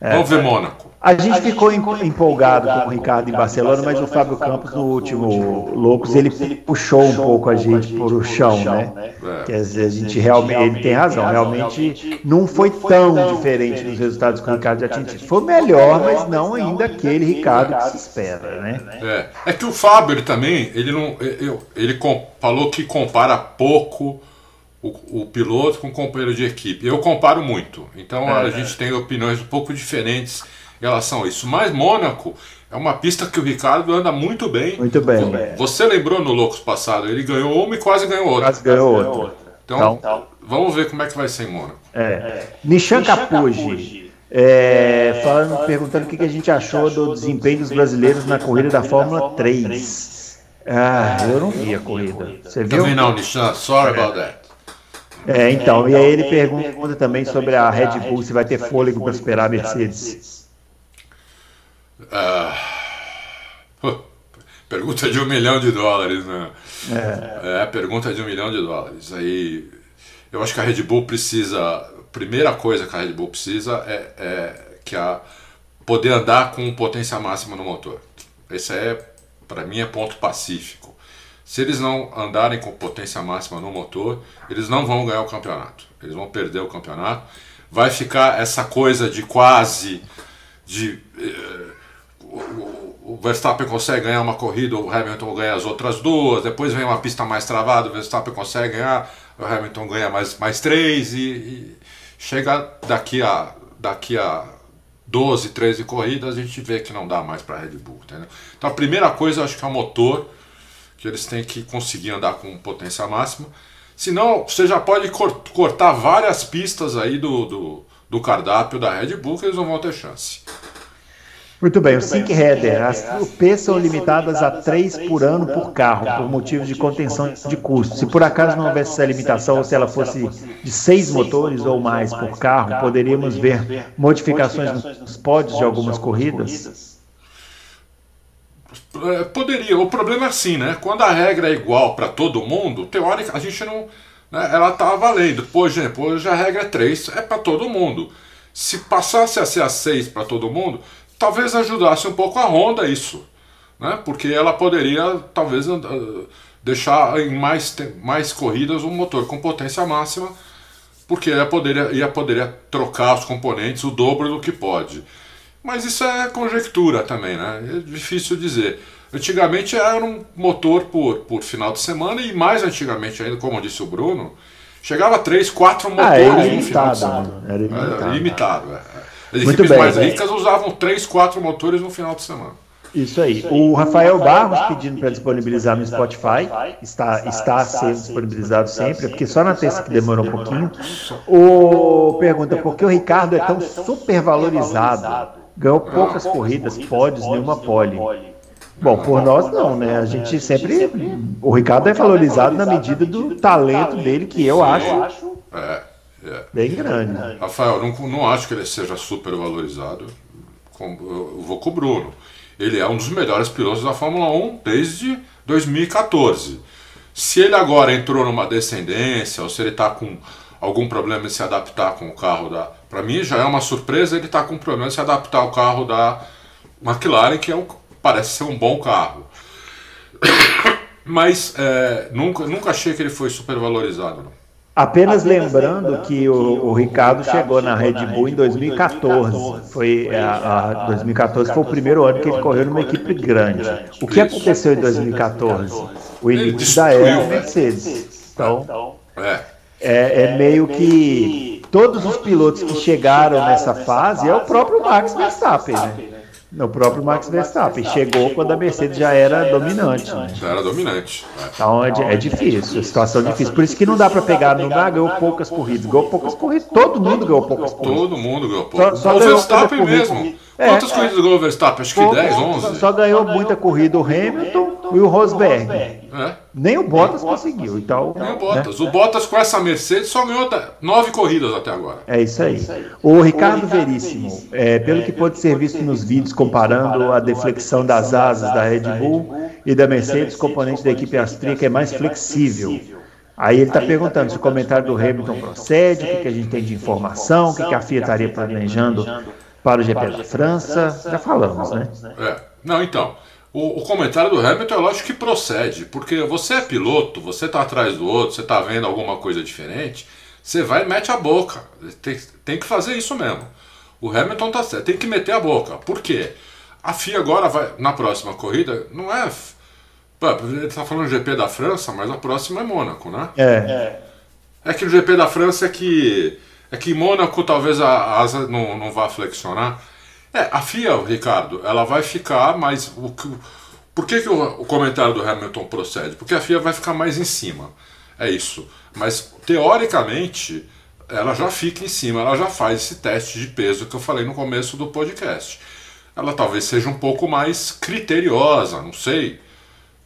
É, 0.00 0.12
Vamos 0.12 0.30
ver 0.30 0.42
Mônaco. 0.42 0.85
A 1.06 1.14
gente 1.14 1.40
ficou 1.40 1.72
empolgado 1.72 2.66
com 2.66 2.88
o 2.88 2.90
Ricardo 2.90 3.28
em 3.28 3.32
Barcelona, 3.32 3.80
mas 3.80 4.00
o 4.00 4.08
Fábio 4.08 4.36
Campos 4.36 4.72
no 4.74 4.82
último 4.86 5.70
Loucos 5.72 6.16
ele 6.16 6.30
puxou 6.56 7.00
um 7.00 7.14
pouco 7.14 7.48
a 7.48 7.54
gente 7.54 7.92
por 7.92 8.12
o 8.12 8.24
chão, 8.24 8.58
né? 8.64 8.92
É. 9.22 9.44
Quer 9.44 9.58
dizer, 9.58 9.86
a 9.86 9.88
gente 9.88 10.18
realmente 10.18 10.60
ele 10.60 10.82
tem 10.82 10.94
razão, 10.94 11.24
realmente 11.24 12.20
não 12.24 12.44
foi 12.44 12.70
tão 12.70 13.36
diferente 13.36 13.84
dos 13.84 14.00
resultados 14.00 14.40
que 14.40 14.50
o 14.50 14.54
Ricardo 14.54 14.80
já 14.80 14.88
tinha 14.88 15.04
tido. 15.04 15.24
Foi 15.28 15.44
melhor, 15.44 16.00
mas 16.00 16.28
não 16.28 16.54
ainda 16.54 16.86
aquele 16.86 17.24
Ricardo 17.24 17.76
que 17.76 17.90
se 17.90 17.96
espera, 17.98 18.60
né? 18.60 18.80
É, 19.00 19.50
é 19.50 19.52
que 19.52 19.64
o 19.64 19.70
Fábio 19.70 20.12
ele 20.12 20.22
também 20.22 20.72
ele 20.74 20.90
não 20.90 21.16
ele, 21.76 22.00
falou 22.40 22.68
que 22.68 22.82
compara 22.82 23.38
pouco 23.38 24.20
o, 24.82 25.20
o, 25.22 25.26
piloto 25.26 25.78
com 25.78 25.86
o 25.86 25.92
companheiro 25.92 26.34
de 26.34 26.44
equipe. 26.44 26.84
Eu 26.84 26.98
comparo 26.98 27.42
muito. 27.44 27.88
Então 27.96 28.28
a 28.28 28.50
gente 28.50 28.76
tem 28.76 28.92
opiniões 28.92 29.40
um 29.40 29.46
pouco 29.46 29.72
diferentes 29.72 30.42
em 30.80 30.84
relação 30.84 31.24
a 31.24 31.28
isso. 31.28 31.46
Mas 31.46 31.72
Mônaco 31.72 32.34
é 32.70 32.76
uma 32.76 32.94
pista 32.94 33.26
que 33.26 33.38
o 33.38 33.42
Ricardo 33.42 33.92
anda 33.92 34.10
muito 34.10 34.48
bem. 34.48 34.76
Muito 34.76 35.00
bem. 35.00 35.24
Você 35.56 35.86
lembrou 35.86 36.22
no 36.22 36.32
Loucos 36.32 36.58
passado, 36.58 37.08
ele 37.08 37.22
ganhou 37.22 37.64
uma 37.64 37.74
e 37.74 37.78
quase 37.78 38.06
ganhou 38.06 38.26
outra. 38.26 38.44
Quase 38.44 38.62
ganhou 38.62 38.94
outra. 38.94 39.34
Então, 39.64 39.98
então, 39.98 40.26
vamos 40.40 40.74
ver 40.74 40.88
como 40.88 41.02
é 41.02 41.06
que 41.06 41.16
vai 41.16 41.28
ser 41.28 41.44
em 41.44 41.52
Mônaco. 41.52 41.78
É. 41.92 42.44
Nishan 42.64 43.02
Capuji. 43.02 44.06
É, 44.28 45.20
falando, 45.22 45.66
perguntando 45.66 46.04
o 46.04 46.08
que 46.08 46.22
a 46.22 46.28
gente 46.28 46.50
achou 46.50 46.90
do 46.90 47.14
desempenho 47.14 47.60
dos 47.60 47.70
brasileiros 47.70 48.26
na 48.26 48.38
corrida 48.38 48.68
da 48.68 48.82
Fórmula 48.82 49.30
3. 49.30 50.40
Ah, 50.66 51.18
eu 51.30 51.40
não 51.40 51.50
vi 51.50 51.74
a 51.74 51.78
corrida. 51.78 52.32
Você 52.42 52.64
viu? 52.64 52.78
Também 52.80 52.94
não, 52.94 53.14
Nishan. 53.14 53.54
Sorry 53.54 53.90
about 53.90 54.18
that. 54.18 54.38
É, 55.28 55.50
então, 55.50 55.88
e 55.88 55.94
aí 55.94 56.04
ele 56.04 56.24
pergunta 56.24 56.94
também 56.94 57.24
sobre 57.24 57.54
a 57.56 57.70
Red 57.70 57.98
Bull, 58.08 58.22
se 58.22 58.32
vai 58.32 58.44
ter 58.44 58.58
fôlego 58.58 59.02
para 59.02 59.12
superar 59.12 59.46
a 59.46 59.48
Mercedes. 59.48 60.35
Ah, 62.12 62.56
pergunta 64.68 65.10
de 65.10 65.18
um 65.18 65.24
milhão 65.24 65.58
de 65.58 65.72
dólares, 65.72 66.24
né? 66.24 66.50
É. 66.90 67.62
é, 67.62 67.66
pergunta 67.66 68.12
de 68.12 68.20
um 68.20 68.26
milhão 68.26 68.50
de 68.50 68.58
dólares. 68.58 69.12
Aí 69.12 69.70
eu 70.30 70.42
acho 70.42 70.52
que 70.52 70.60
a 70.60 70.64
Red 70.64 70.82
Bull 70.82 71.06
precisa. 71.06 71.92
Primeira 72.12 72.54
coisa 72.54 72.86
que 72.86 72.96
a 72.96 73.00
Red 73.00 73.12
Bull 73.12 73.28
precisa 73.28 73.84
é, 73.86 74.14
é 74.18 74.78
que 74.84 74.96
a 74.96 75.20
poder 75.84 76.12
andar 76.12 76.52
com 76.52 76.74
potência 76.74 77.18
máxima 77.20 77.56
no 77.56 77.64
motor. 77.64 78.00
Esse 78.50 78.72
é, 78.72 79.12
para 79.46 79.64
mim, 79.64 79.80
é 79.80 79.86
ponto 79.86 80.16
pacífico. 80.16 80.94
Se 81.44 81.62
eles 81.62 81.78
não 81.78 82.12
andarem 82.18 82.58
com 82.58 82.72
potência 82.72 83.22
máxima 83.22 83.60
no 83.60 83.70
motor, 83.70 84.22
eles 84.50 84.68
não 84.68 84.84
vão 84.84 85.06
ganhar 85.06 85.22
o 85.22 85.26
campeonato. 85.26 85.86
Eles 86.02 86.14
vão 86.14 86.28
perder 86.28 86.60
o 86.60 86.66
campeonato. 86.66 87.22
Vai 87.70 87.90
ficar 87.90 88.40
essa 88.40 88.64
coisa 88.64 89.08
de 89.08 89.22
quase 89.22 90.02
de 90.64 90.98
eh, 91.18 91.75
o 93.06 93.16
Verstappen 93.22 93.66
consegue 93.66 94.06
ganhar 94.06 94.20
uma 94.20 94.34
corrida, 94.34 94.76
o 94.76 94.90
Hamilton 94.90 95.34
ganha 95.34 95.54
as 95.54 95.64
outras 95.64 96.00
duas, 96.00 96.42
depois 96.42 96.74
vem 96.74 96.84
uma 96.84 96.98
pista 96.98 97.24
mais 97.24 97.44
travada, 97.44 97.88
o 97.88 97.92
Verstappen 97.92 98.34
consegue 98.34 98.74
ganhar, 98.74 99.08
o 99.38 99.44
Hamilton 99.44 99.86
ganha 99.86 100.10
mais, 100.10 100.36
mais 100.38 100.60
três 100.60 101.14
e, 101.14 101.18
e 101.18 101.76
chega 102.18 102.68
daqui 102.86 103.22
a, 103.22 103.54
daqui 103.78 104.18
a 104.18 104.44
12, 105.06 105.50
13 105.50 105.84
corridas, 105.84 106.36
a 106.36 106.40
gente 106.42 106.60
vê 106.60 106.80
que 106.80 106.92
não 106.92 107.06
dá 107.06 107.22
mais 107.22 107.42
para 107.42 107.56
a 107.56 107.58
Red 107.60 107.78
Bull. 107.78 108.00
Entendeu? 108.02 108.26
Então 108.58 108.70
a 108.70 108.74
primeira 108.74 109.08
coisa 109.10 109.44
acho 109.44 109.56
que 109.56 109.64
é 109.64 109.68
o 109.68 109.70
motor, 109.70 110.28
que 110.98 111.06
eles 111.06 111.26
têm 111.26 111.44
que 111.44 111.62
conseguir 111.62 112.10
andar 112.10 112.34
com 112.34 112.58
potência 112.58 113.06
máxima. 113.06 113.48
Senão 113.96 114.44
você 114.46 114.66
já 114.66 114.80
pode 114.80 115.10
cortar 115.52 115.92
várias 115.92 116.42
pistas 116.42 116.96
aí 116.96 117.18
do, 117.18 117.46
do, 117.46 117.86
do 118.10 118.20
cardápio 118.20 118.78
da 118.78 118.98
Red 118.98 119.16
Bull 119.16 119.38
que 119.38 119.46
eles 119.46 119.56
não 119.56 119.66
vão 119.66 119.78
ter 119.78 119.92
chance. 119.92 120.40
Muito 121.60 121.80
bem, 121.80 121.96
o 121.96 122.02
Sync 122.02 122.30
Header. 122.30 122.82
As 122.82 123.06
UPs 123.20 123.62
são 123.62 123.78
limitadas 123.78 124.42
a 124.42 124.50
três 124.50 124.98
por 124.98 125.24
ano 125.24 125.46
por 125.46 125.72
carro, 125.72 126.04
por 126.18 126.30
motivos 126.30 126.68
de 126.68 126.74
contenção 126.74 127.32
de 127.32 127.56
custos. 127.56 127.98
Se 127.98 128.06
por 128.06 128.22
acaso 128.22 128.56
não 128.56 128.66
houvesse 128.66 128.92
essa 128.92 129.04
limitação, 129.06 129.56
ou 129.56 129.64
se 129.64 129.74
ela 129.74 129.88
fosse 129.88 130.28
de 130.62 130.70
seis 130.70 131.10
motores 131.10 131.64
ou 131.64 131.80
mais 131.80 132.12
por 132.12 132.38
carro, 132.38 132.78
poderíamos 132.80 133.36
ver 133.36 133.86
modificações 133.96 134.84
nos 135.00 135.16
pódios 135.16 135.56
de 135.56 135.64
algumas 135.64 135.96
corridas? 135.96 136.98
É, 139.02 139.24
poderia. 139.24 139.78
O 139.78 139.86
problema 139.86 140.26
é 140.26 140.28
assim, 140.28 140.58
né? 140.58 140.76
Quando 140.80 141.02
a 141.02 141.10
regra 141.10 141.48
é 141.48 141.52
igual 141.52 141.96
para 141.96 142.08
todo 142.08 142.46
mundo, 142.46 142.86
teórica, 142.86 143.34
a 143.34 143.40
gente 143.40 143.64
não. 143.64 143.88
Né, 144.30 144.50
ela 144.52 144.72
tá 144.72 144.94
valendo. 144.96 145.42
Por 145.44 145.66
exemplo, 145.66 146.04
hoje 146.04 146.28
a 146.28 146.34
regra 146.34 146.62
é 146.62 146.64
3, 146.66 147.10
é 147.16 147.22
para 147.22 147.38
todo 147.38 147.68
mundo. 147.68 148.12
Se 148.52 148.78
passasse 148.78 149.38
a 149.38 149.46
ser 149.46 149.62
a 149.62 149.68
6 149.68 150.08
para 150.08 150.24
todo 150.24 150.50
mundo, 150.50 150.80
talvez 151.18 151.54
ajudasse 151.54 152.06
um 152.06 152.12
pouco 152.12 152.38
a 152.38 152.46
Honda 152.46 152.88
isso, 152.88 153.24
né? 153.78 153.98
porque 154.04 154.28
ela 154.28 154.52
poderia 154.52 155.20
talvez 155.32 155.66
deixar 156.62 157.18
em 157.20 157.30
mais, 157.30 157.76
mais 158.02 158.32
corridas 158.32 158.82
um 158.82 158.90
motor 158.90 159.26
com 159.26 159.40
potência 159.40 159.84
máxima, 159.86 160.28
porque 161.06 161.30
ela 161.30 161.46
poderia, 161.46 161.92
ia 161.92 162.08
poderia 162.08 162.48
trocar 162.70 163.14
os 163.14 163.24
componentes 163.24 163.84
o 163.84 163.90
dobro 163.90 164.28
do 164.28 164.40
que 164.40 164.50
pode. 164.50 165.04
Mas 165.62 165.84
isso 165.84 166.04
é 166.04 166.28
conjectura 166.28 167.02
também, 167.02 167.36
né? 167.36 167.76
É 167.76 167.78
difícil 167.78 168.36
dizer. 168.36 168.80
Antigamente 169.12 169.76
era 169.76 170.04
um 170.04 170.24
motor 170.36 170.86
por, 170.86 171.18
por 171.20 171.42
final 171.42 171.72
de 171.72 171.78
semana 171.78 172.20
e 172.20 172.32
mais 172.32 172.62
antigamente 172.62 173.22
ainda, 173.22 173.36
como 173.36 173.60
disse 173.60 173.82
o 173.82 173.86
Bruno, 173.86 174.34
chegava 174.82 175.16
a 175.16 175.18
3, 175.18 175.50
4 175.50 175.90
motores 175.90 176.26
ah, 176.28 176.54
no 176.54 176.62
final 176.62 176.90
de 176.90 176.98
semana. 176.98 177.44
Era 177.48 177.56
limitado. 177.56 178.02
Era 178.02 178.12
limitado 178.12 178.74
é. 178.74 179.05
As 179.32 179.42
Muito 179.42 179.62
equipes 179.62 179.70
bem, 179.70 179.78
mais 179.78 179.96
ricas 179.96 180.30
usavam 180.30 180.70
3, 180.70 181.06
4 181.06 181.40
motores 181.40 181.80
no 181.80 181.90
final 181.90 182.14
de 182.14 182.22
semana. 182.22 182.52
Isso 182.94 183.20
aí. 183.20 183.46
O 183.50 183.74
Rafael 183.74 184.18
Barros 184.18 184.58
pedindo 184.68 184.98
para 185.00 185.10
disponibilizar 185.10 185.76
no 185.76 185.84
Spotify, 185.86 186.48
está, 186.80 187.26
está 187.26 187.64
sendo 187.64 187.94
disponibilizado 187.94 188.70
sempre, 188.70 189.08
porque 189.08 189.26
só 189.26 189.44
na 189.44 189.54
terça 189.54 189.82
que 189.82 189.90
demorou 189.90 190.24
um 190.24 190.30
pouquinho. 190.30 190.70
O 191.26 192.14
pergunta 192.18 192.56
por 192.56 192.74
que 192.74 192.84
o 192.84 192.88
Ricardo 192.88 193.36
é 193.36 193.40
tão 193.40 193.60
super 193.60 194.22
valorizado? 194.22 195.28
Ganhou 195.56 195.80
poucas 195.80 196.24
corridas, 196.24 196.78
pódios, 196.78 197.26
nenhuma 197.26 197.56
pole. 197.56 198.00
Bom, 198.80 198.98
por 198.98 199.22
nós 199.22 199.50
não, 199.50 199.76
né? 199.76 199.98
A 199.98 200.04
gente 200.04 200.38
sempre. 200.40 200.90
O 201.42 201.50
Ricardo 201.50 201.88
é 201.88 201.92
valorizado 201.92 202.56
na 202.56 202.64
medida 202.64 203.04
do 203.04 203.34
talento 203.34 203.96
dele, 203.96 204.26
que 204.26 204.44
eu 204.44 204.62
acho. 204.62 205.36
É 205.52 205.95
é. 206.30 206.46
Bem 206.52 206.74
grande. 206.74 207.38
Rafael, 207.38 207.82
não, 207.82 208.08
não 208.08 208.28
acho 208.28 208.48
que 208.48 208.54
ele 208.54 208.66
seja 208.66 208.96
super 208.96 209.34
valorizado. 209.34 210.06
Eu 210.78 211.42
vou 211.42 211.58
com 211.58 211.70
o 211.70 211.72
Bruno. 211.72 212.14
Ele 212.58 212.78
é 212.78 212.88
um 212.88 212.96
dos 212.96 213.08
melhores 213.08 213.48
pilotos 213.48 213.82
da 213.82 213.92
Fórmula 213.92 214.30
1 214.30 214.60
desde 214.64 215.18
2014. 215.44 216.60
Se 217.12 217.40
ele 217.40 217.54
agora 217.54 217.92
entrou 217.92 218.24
numa 218.24 218.46
descendência, 218.46 219.42
ou 219.42 219.48
se 219.48 219.62
ele 219.62 219.70
está 219.70 219.90
com 219.90 220.18
algum 220.60 220.88
problema 220.88 221.26
em 221.26 221.30
se 221.30 221.42
adaptar 221.42 221.94
com 221.94 222.08
o 222.08 222.14
carro 222.14 222.48
da. 222.48 222.70
Para 222.88 223.02
mim 223.02 223.22
já 223.22 223.36
é 223.36 223.44
uma 223.44 223.60
surpresa 223.60 224.16
ele 224.16 224.26
estar 224.26 224.42
tá 224.42 224.48
com 224.48 224.58
problema 224.58 224.88
em 224.88 224.90
se 224.90 225.00
adaptar 225.00 225.38
ao 225.38 225.50
carro 225.50 225.84
da 225.84 226.22
McLaren, 226.82 227.38
que 227.38 227.52
é 227.52 227.56
um, 227.56 227.66
parece 228.02 228.36
ser 228.36 228.44
um 228.44 228.56
bom 228.56 228.78
carro. 228.80 229.26
Mas 231.04 231.54
é, 231.56 232.08
nunca, 232.12 232.46
nunca 232.46 232.70
achei 232.70 232.92
que 232.94 233.02
ele 233.02 233.10
foi 233.10 233.30
super 233.30 233.56
valorizado. 233.56 234.22
Não. 234.22 234.45
Apenas 234.76 235.24
lembrando 235.24 236.02
que 236.02 236.28
o, 236.28 236.66
o, 236.66 236.74
Ricardo 236.74 237.24
chegou 237.24 237.62
na 237.62 237.74
Red 237.74 237.94
Bull 238.14 238.28
em 238.28 238.34
2014. 238.34 239.70
Foi 239.70 240.14
a, 240.14 240.82
a 240.82 240.86
2014 240.88 241.50
foi 241.54 241.62
o 241.62 241.66
primeiro 241.66 242.04
ano 242.04 242.20
que 242.20 242.28
ele 242.28 242.42
correu 242.42 242.66
numa 242.66 242.82
equipe 242.82 243.14
grande. 243.14 243.62
O 244.02 244.06
que 244.06 244.20
aconteceu 244.20 244.74
em 244.74 244.76
2014? 244.76 245.82
O 246.20 246.30
início 246.30 246.76
da 246.76 246.92
era 246.92 247.26
Mercedes. 247.26 248.32
Então, 248.34 248.96
é, 249.80 250.24
é 250.24 250.36
meio 250.36 250.68
que 250.68 251.62
todos 251.70 252.04
os 252.04 252.18
pilotos 252.18 252.62
que 252.62 252.74
chegaram 252.74 253.46
nessa 253.46 253.74
fase 253.74 254.28
é 254.28 254.34
o 254.34 254.40
próprio 254.40 254.82
Max 254.82 255.14
Verstappen, 255.14 255.74
né? 255.74 256.15
O 256.58 256.68
próprio 256.68 257.04
Max 257.04 257.28
Verstappen 257.28 257.84
chegou 257.84 258.30
quando 258.30 258.50
a 258.50 258.56
Mercedes 258.56 258.96
já 258.96 259.12
era 259.12 259.44
dominante. 259.44 260.14
Né? 260.14 260.28
Já 260.34 260.48
era 260.48 260.62
dominante. 260.62 261.26
É. 261.38 261.50
Então 261.54 261.84
é, 261.84 261.90
é 262.14 262.16
difícil, 262.16 262.80
a 262.80 262.82
situação 262.82 263.20
é 263.20 263.24
difícil. 263.30 263.52
Por 263.52 263.62
isso 263.62 263.76
que 263.76 263.84
não 263.84 263.96
dá 263.96 264.08
para 264.08 264.22
pegar, 264.22 264.56
não 264.56 264.68
dá, 264.68 264.88
ganhou 264.88 265.10
poucas 265.20 265.50
corridas. 265.50 265.84
Ganhou 265.84 266.08
poucas 266.08 266.34
corridas, 266.34 266.66
todo 266.72 266.98
mundo 266.98 267.26
ganhou 267.26 267.42
poucas 267.42 267.74
corridas. 267.74 267.98
Todo 267.98 268.16
mundo 268.16 268.48
ganhou 268.48 268.64
poucas. 268.64 269.00
Só, 269.00 269.10
só 269.10 269.16
o 269.16 269.20
Verstappen 269.20 269.84
mesmo. 269.84 270.34
É, 270.56 270.68
Quantas 270.68 270.92
corridas 270.92 271.16
ganhou 271.18 271.36
o 271.36 271.38
Verstappen? 271.38 271.82
Acho 271.82 271.94
que 271.94 272.14
10, 272.14 272.34
11. 272.34 272.78
Só 272.78 272.92
ganhou 272.92 273.24
muita 273.26 273.54
corrida 273.54 273.98
o 273.98 274.02
Hamilton 274.02 274.90
e 274.94 274.98
o 274.98 275.06
Rosberg. 275.06 275.66
É. 276.16 276.34
Nem 276.54 276.78
o 276.78 276.88
Bottas 276.88 277.20
conseguiu. 277.20 277.78
Então, 277.78 278.14
Nem 278.18 278.32
o 278.32 278.38
Bottas. 278.38 278.80
Né? 278.80 278.88
O 278.88 278.90
Bottas 278.90 279.26
com 279.26 279.36
essa 279.36 279.60
Mercedes 279.60 280.08
só 280.08 280.24
ganhou 280.24 280.48
nove 280.80 281.10
corridas 281.10 281.52
até 281.54 281.70
agora. 281.70 281.98
É 282.06 282.20
isso 282.20 282.42
aí. 282.42 282.64
O 283.02 283.20
Ricardo 283.20 283.66
Veríssimo, 283.66 284.48
é, 284.52 284.78
pelo 284.78 285.02
que 285.02 285.12
pode 285.12 285.38
ser 285.38 285.56
visto 285.56 285.82
nos 285.82 286.02
vídeos 286.02 286.32
comparando 286.32 287.12
a 287.12 287.20
deflexão 287.20 287.84
das 287.84 288.14
asas 288.14 288.52
da 288.54 288.62
Red 288.62 288.98
Bull 288.98 289.50
e 289.64 289.74
da 289.74 289.86
Mercedes, 289.86 290.36
componente 290.36 290.82
da 290.82 290.90
equipe 290.90 291.16
austríaca 291.18 291.66
é 291.66 291.68
mais 291.68 291.92
flexível. 291.92 292.80
Aí 293.36 293.60
ele 293.60 293.68
está 293.68 293.82
perguntando 293.82 294.30
se 294.30 294.36
o 294.36 294.40
comentário 294.40 294.86
do 294.86 294.96
Hamilton 294.96 295.38
procede, 295.38 296.04
o 296.04 296.06
que, 296.06 296.16
que 296.22 296.28
a 296.28 296.30
gente 296.30 296.48
tem 296.48 296.64
de 296.64 296.72
informação, 296.72 297.50
o 297.50 297.54
que, 297.54 297.64
que 297.66 297.74
a 297.74 297.82
FIA 297.82 298.00
estaria 298.00 298.32
planejando 298.32 299.04
para 299.62 299.80
o 299.80 299.84
GP 299.84 300.06
da 300.16 300.24
França. 300.24 301.02
Já 301.10 301.18
falamos, 301.18 301.70
né? 301.70 301.88
É. 302.18 302.36
Não, 302.64 302.82
então. 302.82 303.14
O, 303.56 303.80
o, 303.80 303.82
comentário 303.86 304.30
do 304.30 304.46
Hamilton 304.46 304.74
é 304.74 304.76
lógico 304.76 305.06
que 305.06 305.14
procede, 305.14 305.86
porque 305.86 306.20
você 306.24 306.56
é 306.56 306.60
piloto, 306.60 307.22
você 307.22 307.46
está 307.46 307.62
atrás 307.62 307.96
do 307.96 308.06
outro, 308.06 308.34
você 308.34 308.42
está 308.42 308.60
vendo 308.60 308.86
alguma 308.86 309.16
coisa 309.16 309.42
diferente, 309.42 310.06
você 310.42 310.62
vai 310.62 310.82
e 310.82 310.86
mete 310.86 311.10
a 311.10 311.16
boca. 311.16 311.64
Tem, 312.02 312.20
tem 312.44 312.58
que 312.58 312.66
fazer 312.66 312.98
isso 312.98 313.14
mesmo. 313.14 313.48
O 313.98 314.10
Hamilton 314.10 314.50
tá 314.50 314.62
certo, 314.62 314.84
tem 314.84 314.98
que 314.98 315.06
meter 315.06 315.32
a 315.32 315.40
boca. 315.40 315.76
Por 315.76 316.02
quê? 316.02 316.34
A 316.82 316.92
FIA 316.92 317.18
agora 317.18 317.48
vai, 317.48 317.72
na 317.78 317.94
próxima 317.94 318.34
corrida, 318.34 318.88
não 318.92 319.10
é. 319.10 319.26
Ele 320.42 320.66
está 320.66 320.84
falando 320.84 321.08
GP 321.08 321.34
da 321.34 321.48
França, 321.48 321.92
mas 321.92 322.10
a 322.10 322.18
próxima 322.18 322.60
é 322.60 322.64
Mônaco, 322.64 323.10
né? 323.10 323.30
É. 323.38 324.00
É 324.66 324.74
que 324.74 324.84
o 324.84 324.90
GP 324.90 325.16
da 325.16 325.28
França 325.28 325.64
é 325.64 325.70
que. 325.70 326.38
É 326.70 326.76
que 326.76 326.92
Mônaco 326.92 327.42
talvez 327.42 327.80
a 327.80 328.20
asa 328.20 328.46
não, 328.48 328.76
não 328.76 328.92
vá 328.92 329.08
flexionar. 329.08 329.80
É, 330.36 330.50
a 330.52 330.60
FIA, 330.60 330.94
Ricardo, 331.02 331.62
ela 331.64 331.84
vai 331.84 332.02
ficar 332.02 332.58
mais. 332.58 332.92
O, 332.94 333.10
por 333.94 334.04
que, 334.06 334.20
que 334.20 334.28
o, 334.28 334.60
o 334.60 334.66
comentário 334.66 335.14
do 335.14 335.26
Hamilton 335.26 335.64
procede? 335.64 336.14
Porque 336.14 336.34
a 336.34 336.40
FIA 336.42 336.58
vai 336.58 336.74
ficar 336.74 336.92
mais 336.92 337.16
em 337.16 337.24
cima. 337.24 337.72
É 338.18 338.28
isso. 338.28 338.68
Mas, 338.94 339.32
teoricamente, 339.46 340.68
ela 341.08 341.32
já 341.32 341.50
fica 341.50 341.86
em 341.86 341.88
cima, 341.88 342.20
ela 342.20 342.36
já 342.36 342.46
faz 342.48 342.82
esse 342.82 342.96
teste 342.96 343.38
de 343.38 343.46
peso 343.46 343.86
que 343.86 343.96
eu 343.96 344.00
falei 344.00 344.26
no 344.26 344.34
começo 344.34 344.76
do 344.76 344.88
podcast. 344.88 345.58
Ela 346.14 346.34
talvez 346.34 346.64
seja 346.64 346.90
um 346.90 346.98
pouco 346.98 347.26
mais 347.26 347.72
criteriosa, 347.72 348.82
não 348.82 348.92
sei. 348.92 349.40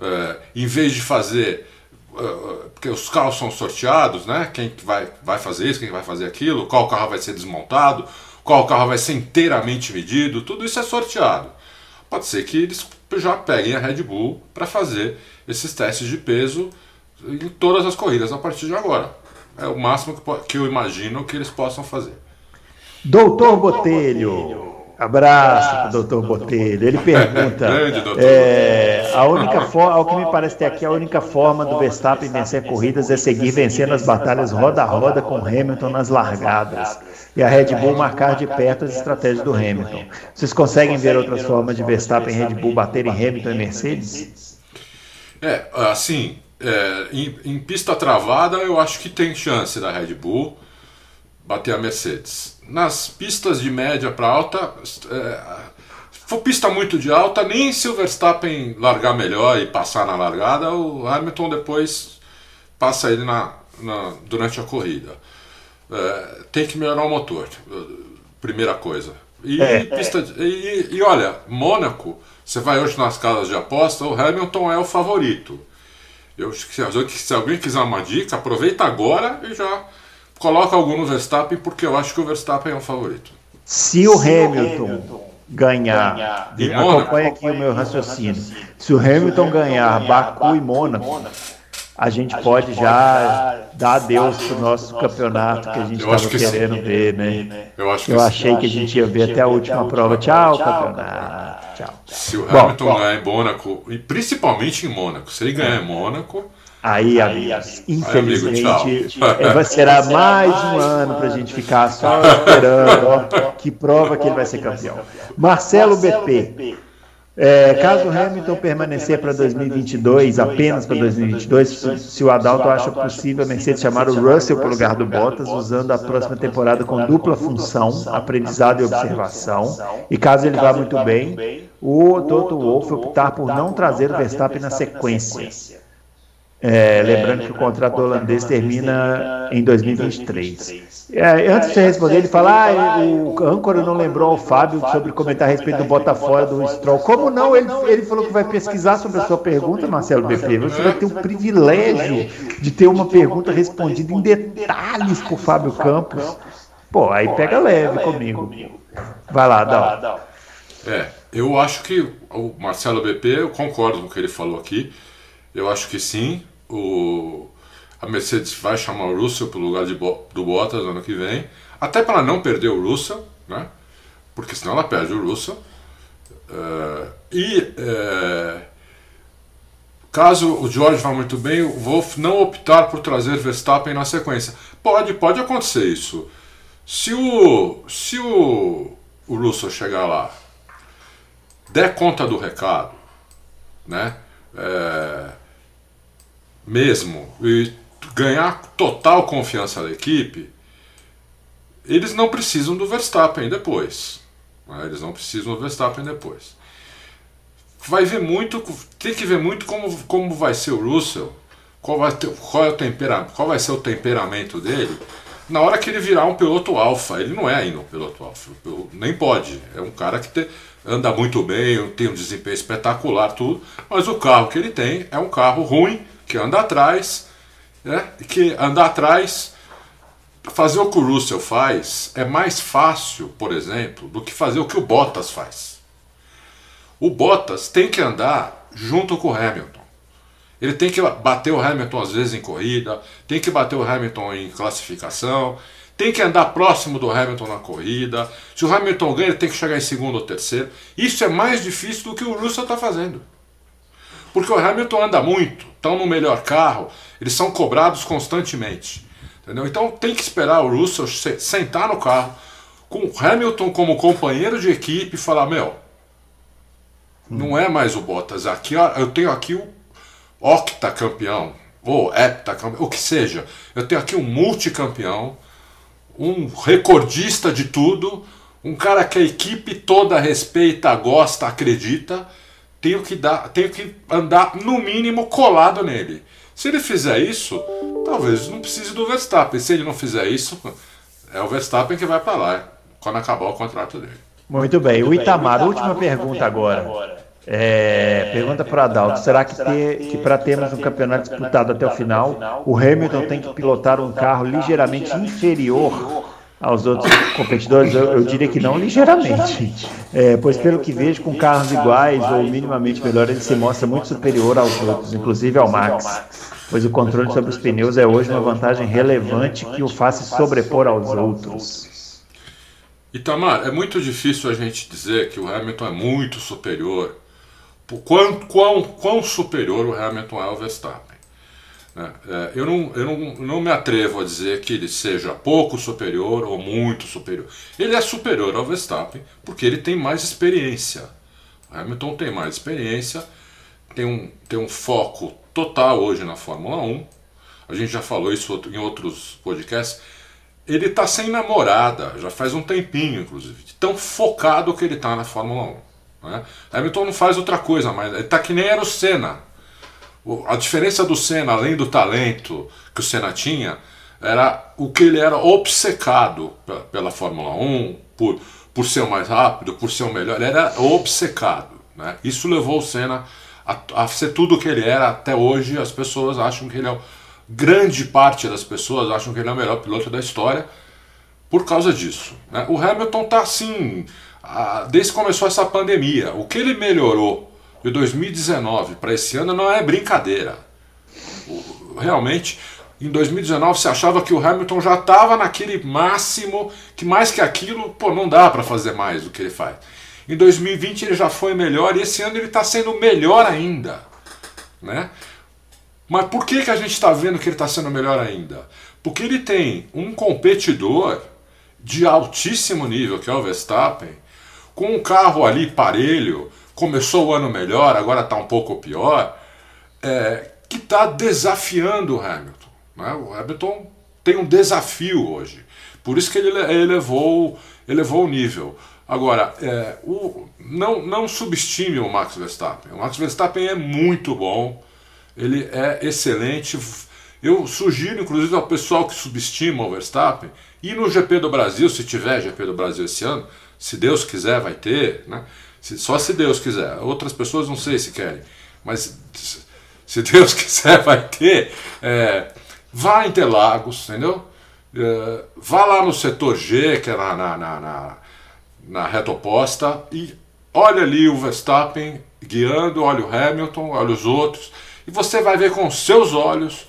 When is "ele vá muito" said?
130.47-131.02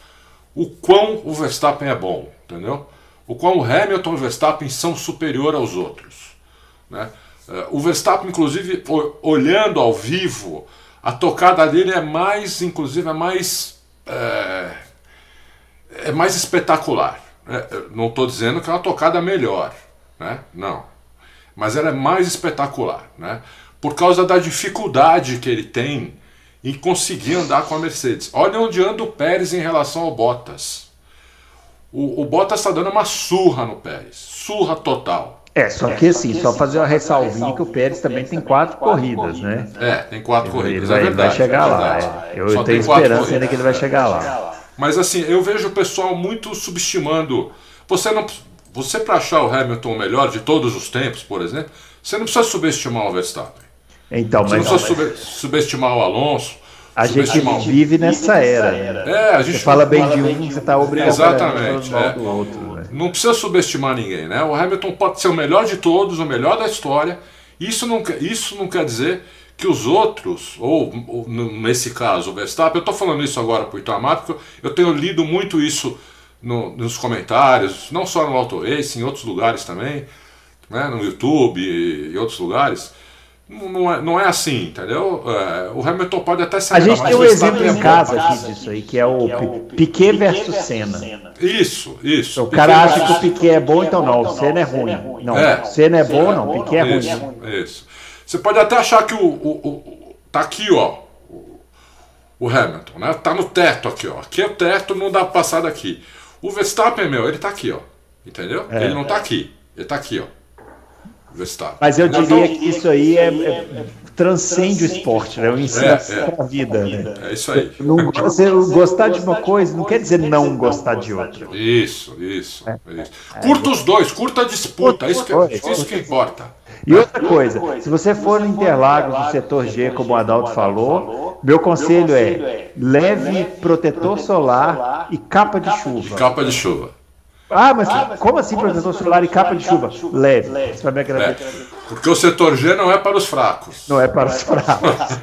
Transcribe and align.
o 0.56 0.70
quão 0.70 1.22
o 1.24 1.34
Verstappen 1.34 1.90
é 1.90 1.96
bom, 1.96 2.32
entendeu? 2.46 2.90
O 3.28 3.36
quão 3.36 3.60
o 3.60 3.64
Hamilton 3.64 4.12
e 4.12 4.16
o 4.16 4.18
Verstappen 4.18 4.68
são 4.68 4.96
superior 4.96 5.56
aos 5.56 5.76
outros. 5.76 6.32
Né? 6.90 7.10
O 7.70 7.80
Verstappen, 7.80 8.30
inclusive, 8.30 8.84
olhando 9.22 9.80
ao 9.80 9.94
vivo, 9.94 10.66
a 11.02 11.12
tocada 11.12 11.66
dele 11.68 11.92
é 11.92 12.02
mais, 12.02 12.62
inclusive, 12.62 13.10
é 13.10 13.14
mais. 13.14 13.82
É, 14.06 14.72
é 16.06 16.12
mais 16.12 16.36
espetacular. 16.36 17.20
Né? 17.46 17.66
Não 17.94 18.08
estou 18.08 18.28
dizendo 18.28 18.62
que 18.62 18.70
é 18.70 18.74
uma 18.74 18.80
tocada 18.80 19.22
melhor, 19.22 19.74
né? 20.20 20.40
não. 20.54 20.86
Mas 21.56 21.76
ela 21.76 21.90
é 21.90 21.94
mais 21.94 22.28
espetacular, 22.28 23.12
né? 23.18 23.42
por 23.82 23.96
causa 23.96 24.24
da 24.26 24.38
dificuldade 24.38 25.40
que 25.40 25.50
ele 25.50 25.64
tem 25.64 26.14
em 26.64 26.74
conseguir 26.74 27.36
andar 27.36 27.64
com 27.64 27.76
a 27.76 27.80
Mercedes. 27.80 28.30
Olha 28.32 28.60
onde 28.60 28.82
anda 28.82 29.04
o 29.04 29.12
Pérez 29.12 29.54
em 29.54 29.60
relação 29.60 30.04
ao 30.04 30.16
Bottas. 30.16 30.92
O, 31.92 32.22
o 32.22 32.26
Bottas 32.26 32.60
está 32.60 32.72
dando 32.72 32.92
uma 32.92 33.04
surra 33.04 33.66
no 33.66 33.78
Pérez. 33.78 34.16
Surra 34.16 34.76
total. 34.76 35.41
É, 35.54 35.70
só 35.70 35.90
que 35.90 36.08
assim, 36.08 36.34
só 36.42 36.54
fazer 36.54 36.78
uma 36.80 36.88
ressalvinha 36.88 37.54
que 37.54 37.62
o 37.62 37.66
Pérez 37.66 38.00
também 38.00 38.24
tem 38.24 38.40
quatro 38.40 38.78
corridas, 38.78 39.40
né? 39.40 39.68
É, 39.80 39.96
tem 39.98 40.22
quatro 40.22 40.50
corridas, 40.50 40.90
ele 40.90 41.00
é 41.00 41.02
vai, 41.02 41.04
verdade. 41.04 41.28
vai 41.30 41.38
chegar 41.38 41.68
é 41.68 41.72
lá. 41.72 41.98
é. 42.00 42.34
Eu 42.40 42.50
Só 42.50 42.64
tenho 42.64 42.80
esperança 42.80 43.34
ainda 43.34 43.48
que 43.48 43.56
ele 43.56 43.64
vai 43.64 43.74
chegar 43.74 44.08
lá. 44.08 44.54
Mas 44.78 44.98
assim, 44.98 45.26
eu 45.28 45.42
vejo 45.42 45.68
o 45.68 45.72
pessoal 45.72 46.16
muito 46.16 46.56
subestimando. 46.56 47.52
Você 47.88 48.12
não, 48.12 48.26
você 48.74 49.00
para 49.02 49.16
achar 49.16 49.44
o 49.44 49.54
Hamilton 49.54 49.94
o 49.94 50.00
melhor 50.00 50.30
de 50.30 50.40
todos 50.40 50.74
os 50.76 50.90
tempos, 50.90 51.22
por 51.22 51.42
exemplo, 51.42 51.70
você 52.02 52.18
não 52.18 52.24
precisa 52.24 52.46
subestimar 52.46 53.08
o 53.08 53.12
Verstappen. 53.12 53.62
Então, 54.10 54.44
Você 54.48 54.56
não 54.56 54.64
mas 54.64 54.70
precisa 54.70 54.88
sube- 54.96 55.18
subestimar 55.18 55.96
o 55.98 56.02
Alonso. 56.02 56.56
A 56.96 57.06
gente 57.08 57.40
vive 57.68 57.98
nessa 57.98 58.36
era. 58.38 58.70
É, 59.10 59.36
a 59.36 59.42
gente 59.42 59.58
Você 59.58 59.64
fala 59.64 59.86
bem 59.86 60.08
de 60.10 60.22
um, 60.22 60.50
você 60.52 60.60
está 60.60 60.78
obrigado 60.78 61.08
Exatamente, 61.10 61.88
a 61.88 61.92
falar 61.92 62.02
é. 62.04 62.06
mal 62.08 62.14
do 62.16 62.26
outro. 62.26 62.60
né? 62.76 62.84
Não 62.92 63.10
precisa 63.10 63.34
subestimar 63.34 63.96
ninguém, 63.96 64.28
né? 64.28 64.44
O 64.44 64.54
Hamilton 64.54 64.92
pode 64.94 65.22
ser 65.22 65.30
o 65.30 65.34
melhor 65.34 65.66
de 65.66 65.78
todos, 65.78 66.20
o 66.20 66.26
melhor 66.26 66.58
da 66.58 66.66
história. 66.68 67.18
Isso 67.60 67.88
não, 67.88 68.04
quer- 68.04 68.22
isso 68.22 68.56
não 68.56 68.68
quer 68.68 68.84
dizer 68.84 69.22
que 69.56 69.68
os 69.68 69.86
outros, 69.86 70.56
ou, 70.60 70.92
ou 71.08 71.26
nesse 71.30 71.92
caso 71.92 72.32
o 72.32 72.34
Verstappen, 72.34 72.78
eu 72.78 72.80
estou 72.80 72.94
falando 72.94 73.24
isso 73.24 73.40
agora 73.40 73.66
para 73.66 73.76
o 73.76 73.80
Itamar, 73.80 74.24
porque 74.24 74.42
eu 74.64 74.72
tenho 74.74 74.92
lido 74.92 75.24
muito 75.24 75.62
isso 75.62 75.98
no- 76.42 76.76
nos 76.76 76.98
comentários, 76.98 77.88
não 77.92 78.06
só 78.06 78.28
no 78.28 78.36
Auto 78.36 78.60
Race, 78.64 78.98
em 79.00 79.04
outros 79.04 79.24
lugares 79.24 79.64
também, 79.64 80.06
né? 80.70 80.88
no 80.90 81.04
YouTube 81.04 81.62
e 81.62 82.12
em 82.14 82.18
outros 82.18 82.40
lugares. 82.40 82.92
Não, 83.52 83.94
é, 83.94 84.02
não 84.02 84.18
é 84.20 84.26
assim, 84.28 84.68
entendeu? 84.68 85.24
É, 85.28 85.72
o 85.76 85.86
Hamilton 85.86 86.20
pode 86.22 86.42
até 86.42 86.60
ser 86.62 86.74
A 86.74 86.80
gente 86.80 87.04
tem 87.04 87.14
o 87.14 87.20
um 87.20 87.24
exemplo 87.24 87.64
em 87.66 87.78
é 87.78 87.82
casa 87.82 88.20
aqui 88.22 88.38
disso 88.46 88.70
aí, 88.70 88.82
que 88.82 88.98
é 88.98 89.06
o 89.06 89.28
Pi- 89.70 89.76
Piquet 89.76 90.14
versus 90.14 90.56
Senna. 90.56 91.34
Isso, 91.40 92.00
isso. 92.02 92.44
O 92.44 92.48
cara 92.48 92.82
acha 92.84 93.06
que 93.06 93.12
o 93.12 93.20
Piquet 93.20 93.50
é 93.50 93.60
bom, 93.60 93.84
então 93.84 94.02
não, 94.06 94.22
o 94.22 94.30
Senna 94.34 94.62
é 94.62 94.64
ruim. 94.64 94.98
Não, 95.24 95.38
É. 95.38 95.62
o 95.62 95.66
Senna 95.66 96.00
é 96.00 96.04
bom, 96.06 96.32
não, 96.32 96.50
o 96.50 96.64
Piquet 96.64 96.78
é 96.78 96.82
ruim. 96.84 96.98
Isso, 97.00 97.34
isso. 97.62 97.88
Você 98.26 98.38
pode 98.38 98.58
até 98.58 98.78
achar 98.78 99.06
que 99.06 99.14
o, 99.14 99.18
o, 99.26 99.50
o- 99.68 100.16
tá 100.32 100.40
aqui, 100.40 100.72
ó, 100.72 101.00
o, 101.30 101.60
o 102.40 102.50
Hamilton, 102.50 103.00
né? 103.00 103.14
Tá 103.16 103.34
no 103.34 103.44
teto 103.44 103.90
aqui, 103.90 104.08
ó. 104.08 104.20
Aqui 104.20 104.42
é 104.42 104.46
o 104.46 104.56
teto, 104.56 104.96
não 104.96 105.12
dá 105.12 105.20
pra 105.26 105.32
passar 105.34 105.62
daqui. 105.62 106.02
O 106.42 106.50
Verstappen, 106.50 107.10
meu, 107.10 107.28
ele 107.28 107.38
tá 107.38 107.50
aqui, 107.50 107.72
ó. 107.72 107.80
Entendeu? 108.26 108.66
É. 108.70 108.86
Ele 108.86 108.94
não 108.94 109.04
tá 109.04 109.18
aqui. 109.18 109.52
Ele 109.76 109.86
tá 109.86 109.96
aqui, 109.96 110.20
ó. 110.20 110.26
Verstappen. 111.34 111.78
Mas 111.80 111.98
eu 112.00 112.08
Então, 112.08 112.24
diria 112.24 112.48
que 112.48 112.70
isso 112.70 112.90
aí 112.90 113.18
é, 113.18 113.28
é- 113.28 113.86
transcende 114.16 114.84
o 114.84 114.86
esporte, 114.86 115.40
né? 115.40 115.50
O 115.50 115.58
ensino 115.60 115.86
É, 115.86 115.96
para 115.96 116.44
a 116.44 116.48
vida. 116.48 116.84
Né? 116.86 117.14
É 117.30 117.34
isso 117.34 117.52
aí. 117.52 117.72
Não, 117.80 118.12
você 118.12 118.50
gostar 118.50 119.08
de 119.08 119.20
uma 119.20 119.38
coisa 119.38 119.76
não 119.76 119.84
quer 119.84 120.00
dizer 120.00 120.20
não 120.20 120.58
gostar 120.58 120.96
de 120.96 121.14
outra. 121.14 121.48
Isso, 121.56 122.16
isso, 122.22 122.66
isso. 122.88 123.12
Curta 123.42 123.70
os 123.70 123.84
dois, 123.84 124.12
curta 124.12 124.42
a 124.42 124.46
disputa. 124.46 125.10
Isso 125.10 125.26
que, 125.26 125.72
isso 125.72 125.86
que 125.86 125.96
importa. 125.96 126.62
E 126.86 126.94
outra 126.96 127.22
coisa, 127.24 127.62
se 127.82 127.90
você 127.90 128.16
for 128.16 128.40
no 128.40 128.48
Interlagos, 128.48 129.18
no 129.18 129.32
setor 129.32 129.68
G, 129.68 129.92
como 129.92 130.14
o 130.14 130.16
Adalto 130.16 130.52
falou, 130.52 131.40
meu 131.44 131.60
conselho 131.60 132.14
é 132.14 132.72
leve 132.76 133.46
protetor 133.62 134.20
solar 134.20 135.08
e 135.12 135.18
capa 135.18 135.60
de 135.60 135.72
chuva. 135.82 136.16
Capa 136.16 136.44
de 136.44 136.52
chuva. 136.52 137.01
Ah, 137.52 137.74
mas 137.74 137.88
como 138.20 138.38
assim 138.38 138.56
protetor 138.56 138.94
solar 138.94 139.24
e 139.24 139.28
capa 139.28 139.56
de 139.56 139.64
chuva? 139.64 139.92
Leve. 140.14 140.50
Você 140.74 140.90
vai 140.90 141.04
me 141.04 141.12
É, 141.12 141.36
porque 141.88 142.10
o 142.10 142.16
setor 142.16 142.56
G 142.56 142.76
não 142.76 142.92
é 142.92 142.98
para 142.98 143.18
os 143.18 143.26
fracos. 143.28 143.86
Não 143.88 144.00
é 144.00 144.08
para 144.08 144.30
os 144.30 144.42
fracos. 144.42 145.20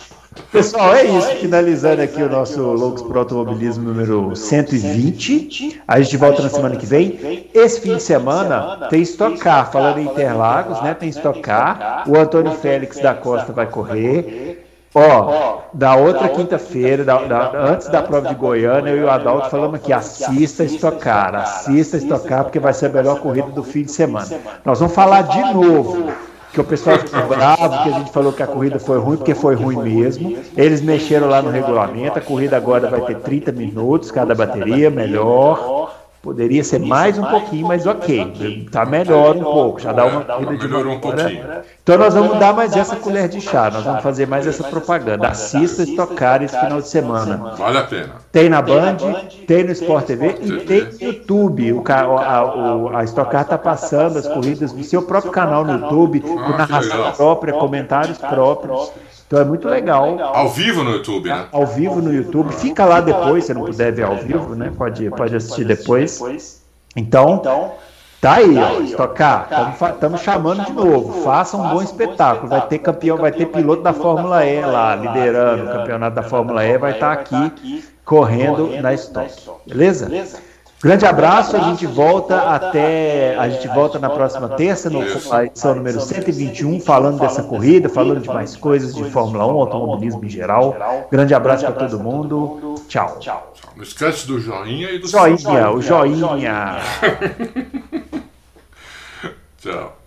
Pessoal, 0.52 0.94
é 0.94 1.04
isso. 1.04 1.28
Finalizando 1.36 2.02
aqui 2.02 2.20
o 2.20 2.28
nosso 2.28 2.60
Loucos 2.60 3.02
pro 3.02 3.20
Automobilismo 3.20 3.84
número 3.84 4.34
120. 4.34 5.80
A 5.86 6.00
gente 6.00 6.16
volta 6.16 6.42
na 6.42 6.48
semana 6.48 6.74
que 6.74 6.86
vem. 6.86 7.48
Esse 7.54 7.80
fim 7.80 7.94
de 7.94 8.02
semana 8.02 8.88
tem 8.88 9.00
Stock 9.02 9.38
Car, 9.38 9.70
falando 9.70 9.98
em 9.98 10.06
Interlagos, 10.06 10.82
né? 10.82 10.92
Tem 10.94 11.08
Stock 11.08 11.40
Car. 11.40 12.04
O 12.08 12.18
Antônio 12.18 12.52
Félix 12.52 12.98
da 12.98 13.14
Costa 13.14 13.52
vai 13.52 13.66
correr. 13.66 14.59
Ó, 14.92 15.58
da 15.72 15.94
outra 15.94 16.28
quinta-feira, 16.28 17.04
da- 17.04 17.52
antes 17.54 17.88
da 17.88 18.02
prova 18.02 18.28
de 18.28 18.34
Goiânia, 18.34 18.90
eu 18.90 18.98
e 18.98 19.04
o 19.04 19.10
Adalto 19.10 19.48
falamos 19.48 19.76
aqui, 19.76 19.92
assista 19.92 20.64
Stock 20.64 20.98
Car, 20.98 21.34
assista 21.36 21.96
Stock 21.96 22.26
Car, 22.26 22.44
porque 22.44 22.58
vai 22.58 22.72
ser 22.72 22.86
a 22.86 22.88
melhor 22.88 23.20
corrida 23.20 23.48
do 23.50 23.62
fim 23.62 23.82
de 23.84 23.92
semana. 23.92 24.26
Nós 24.64 24.80
vamos 24.80 24.92
falar 24.94 25.22
de 25.22 25.54
novo 25.54 26.08
que 26.52 26.60
o 26.60 26.64
pessoal 26.64 26.98
ficou 26.98 27.22
bravo, 27.28 27.84
que 27.84 27.88
a 27.88 27.92
gente 27.92 28.10
falou 28.10 28.32
que 28.32 28.42
a 28.42 28.46
corrida 28.48 28.80
foi 28.80 28.98
ruim, 28.98 29.16
porque 29.16 29.32
foi 29.34 29.54
ruim 29.54 29.76
mesmo. 29.76 30.36
Eles 30.56 30.80
mexeram 30.82 31.28
lá 31.28 31.40
no 31.40 31.50
regulamento, 31.50 32.18
a 32.18 32.22
corrida 32.22 32.56
agora 32.56 32.88
vai 32.88 33.00
ter 33.02 33.14
30 33.20 33.52
minutos 33.52 34.10
cada 34.10 34.34
bateria, 34.34 34.90
melhor. 34.90 35.99
Poderia 36.22 36.62
ser 36.62 36.78
mais 36.80 37.18
um 37.18 37.24
pouquinho, 37.24 37.66
mas 37.66 37.86
ok. 37.86 38.68
Tá 38.70 38.84
melhor 38.84 39.34
um 39.36 39.42
pouco, 39.42 39.80
já 39.80 39.90
dá 39.90 40.04
uma 40.04 40.20
corrida 40.22 40.56
de 40.58 40.68
Melhorou 40.68 40.92
um 40.92 40.96
hora. 40.96 41.16
pouquinho. 41.16 41.44
Então 41.82 41.96
nós 41.96 42.12
vamos 42.12 42.38
dar 42.38 42.52
mais 42.52 42.76
essa 42.76 42.94
colher 42.96 43.26
de 43.26 43.40
chá, 43.40 43.70
nós 43.70 43.84
vamos 43.84 44.02
fazer 44.02 44.26
mais 44.26 44.46
essa 44.46 44.64
propaganda. 44.64 45.28
Assista 45.28 45.82
Estocar 45.82 46.42
esse 46.42 46.58
final 46.60 46.78
de 46.80 46.88
semana. 46.88 47.54
Vale 47.56 47.78
a 47.78 47.84
pena. 47.84 48.16
Tem 48.30 48.50
na 48.50 48.60
Band, 48.60 48.98
tem 49.46 49.64
no 49.64 49.72
Sport 49.72 50.04
TV 50.04 50.36
e 50.42 50.56
tem 50.60 50.84
no 50.84 51.00
YouTube. 51.00 51.72
O, 51.72 51.84
a, 51.88 52.98
a 52.98 53.04
Stock 53.04 53.30
Car 53.30 53.42
está 53.42 53.56
passando 53.56 54.18
as 54.18 54.28
corridas 54.28 54.74
no 54.74 54.84
seu 54.84 55.00
próprio 55.00 55.32
canal 55.32 55.64
no 55.64 55.72
YouTube, 55.72 56.20
com 56.20 56.36
que 56.36 56.52
narração 56.52 57.12
própria, 57.12 57.54
comentários 57.54 58.18
próprios. 58.18 58.92
Então 59.30 59.38
é 59.38 59.44
muito 59.44 59.68
legal. 59.68 60.18
Ao 60.34 60.48
vivo 60.48 60.82
no 60.82 60.90
YouTube, 60.90 61.28
né? 61.28 61.46
Ao 61.52 61.64
vivo 61.64 62.02
no 62.02 62.12
YouTube. 62.12 62.52
Fica 62.52 62.84
lá 62.84 63.00
depois, 63.00 63.44
se 63.44 63.54
não 63.54 63.64
puder 63.64 63.92
ver 63.92 64.02
ao 64.02 64.16
vivo, 64.16 64.56
né? 64.56 64.72
Pode, 64.76 65.08
pode 65.10 65.36
assistir 65.36 65.64
depois. 65.64 66.64
Então, 66.96 67.40
tá 68.20 68.32
aí, 68.32 68.58
ó. 68.58 68.80
Stock 68.80 69.14
Car, 69.14 69.76
estamos 69.94 70.20
chamando 70.22 70.64
de 70.64 70.72
novo. 70.72 71.22
Faça 71.22 71.56
um 71.56 71.68
bom 71.68 71.80
espetáculo. 71.80 72.48
Vai 72.48 72.66
ter 72.66 72.78
campeão, 72.80 73.18
vai 73.18 73.30
ter 73.30 73.46
piloto 73.46 73.84
da 73.84 73.92
Fórmula 73.92 74.44
E 74.44 74.62
lá, 74.62 74.96
liderando 74.96 75.62
o 75.62 75.72
campeonato 75.74 76.16
da 76.16 76.24
Fórmula 76.24 76.64
E, 76.64 76.76
vai 76.76 76.90
estar 76.90 77.12
aqui 77.12 77.84
correndo 78.04 78.82
na 78.82 78.92
Stock. 78.94 79.32
Beleza? 79.64 80.10
Grande 80.82 81.04
abraço, 81.04 81.56
a 81.56 81.60
gente 81.60 81.86
volta 81.86 82.54
até. 82.54 83.36
A 83.36 83.50
gente 83.50 83.68
volta 83.68 83.98
na 83.98 84.08
próxima 84.08 84.48
terça, 84.48 84.88
no 84.88 85.00
a 85.30 85.44
edição 85.44 85.74
número 85.74 86.00
121, 86.00 86.80
falando 86.80 87.20
dessa 87.20 87.42
corrida, 87.42 87.88
falando 87.88 88.22
de 88.22 88.28
mais 88.28 88.56
coisas 88.56 88.94
de 88.94 89.04
Fórmula 89.10 89.46
1, 89.46 89.50
automobilismo 89.60 90.24
em 90.24 90.30
geral. 90.30 91.06
Grande 91.12 91.34
abraço 91.34 91.66
para 91.66 91.86
todo 91.86 92.00
mundo. 92.00 92.76
Tchau. 92.88 93.18
Não 93.76 93.82
esquece 93.82 94.26
do 94.26 94.40
joinha 94.40 94.90
e 94.90 94.98
do 94.98 95.06
Joinha, 95.06 95.70
o 95.70 95.82
joinha. 95.82 96.78
Tchau. 99.60 99.99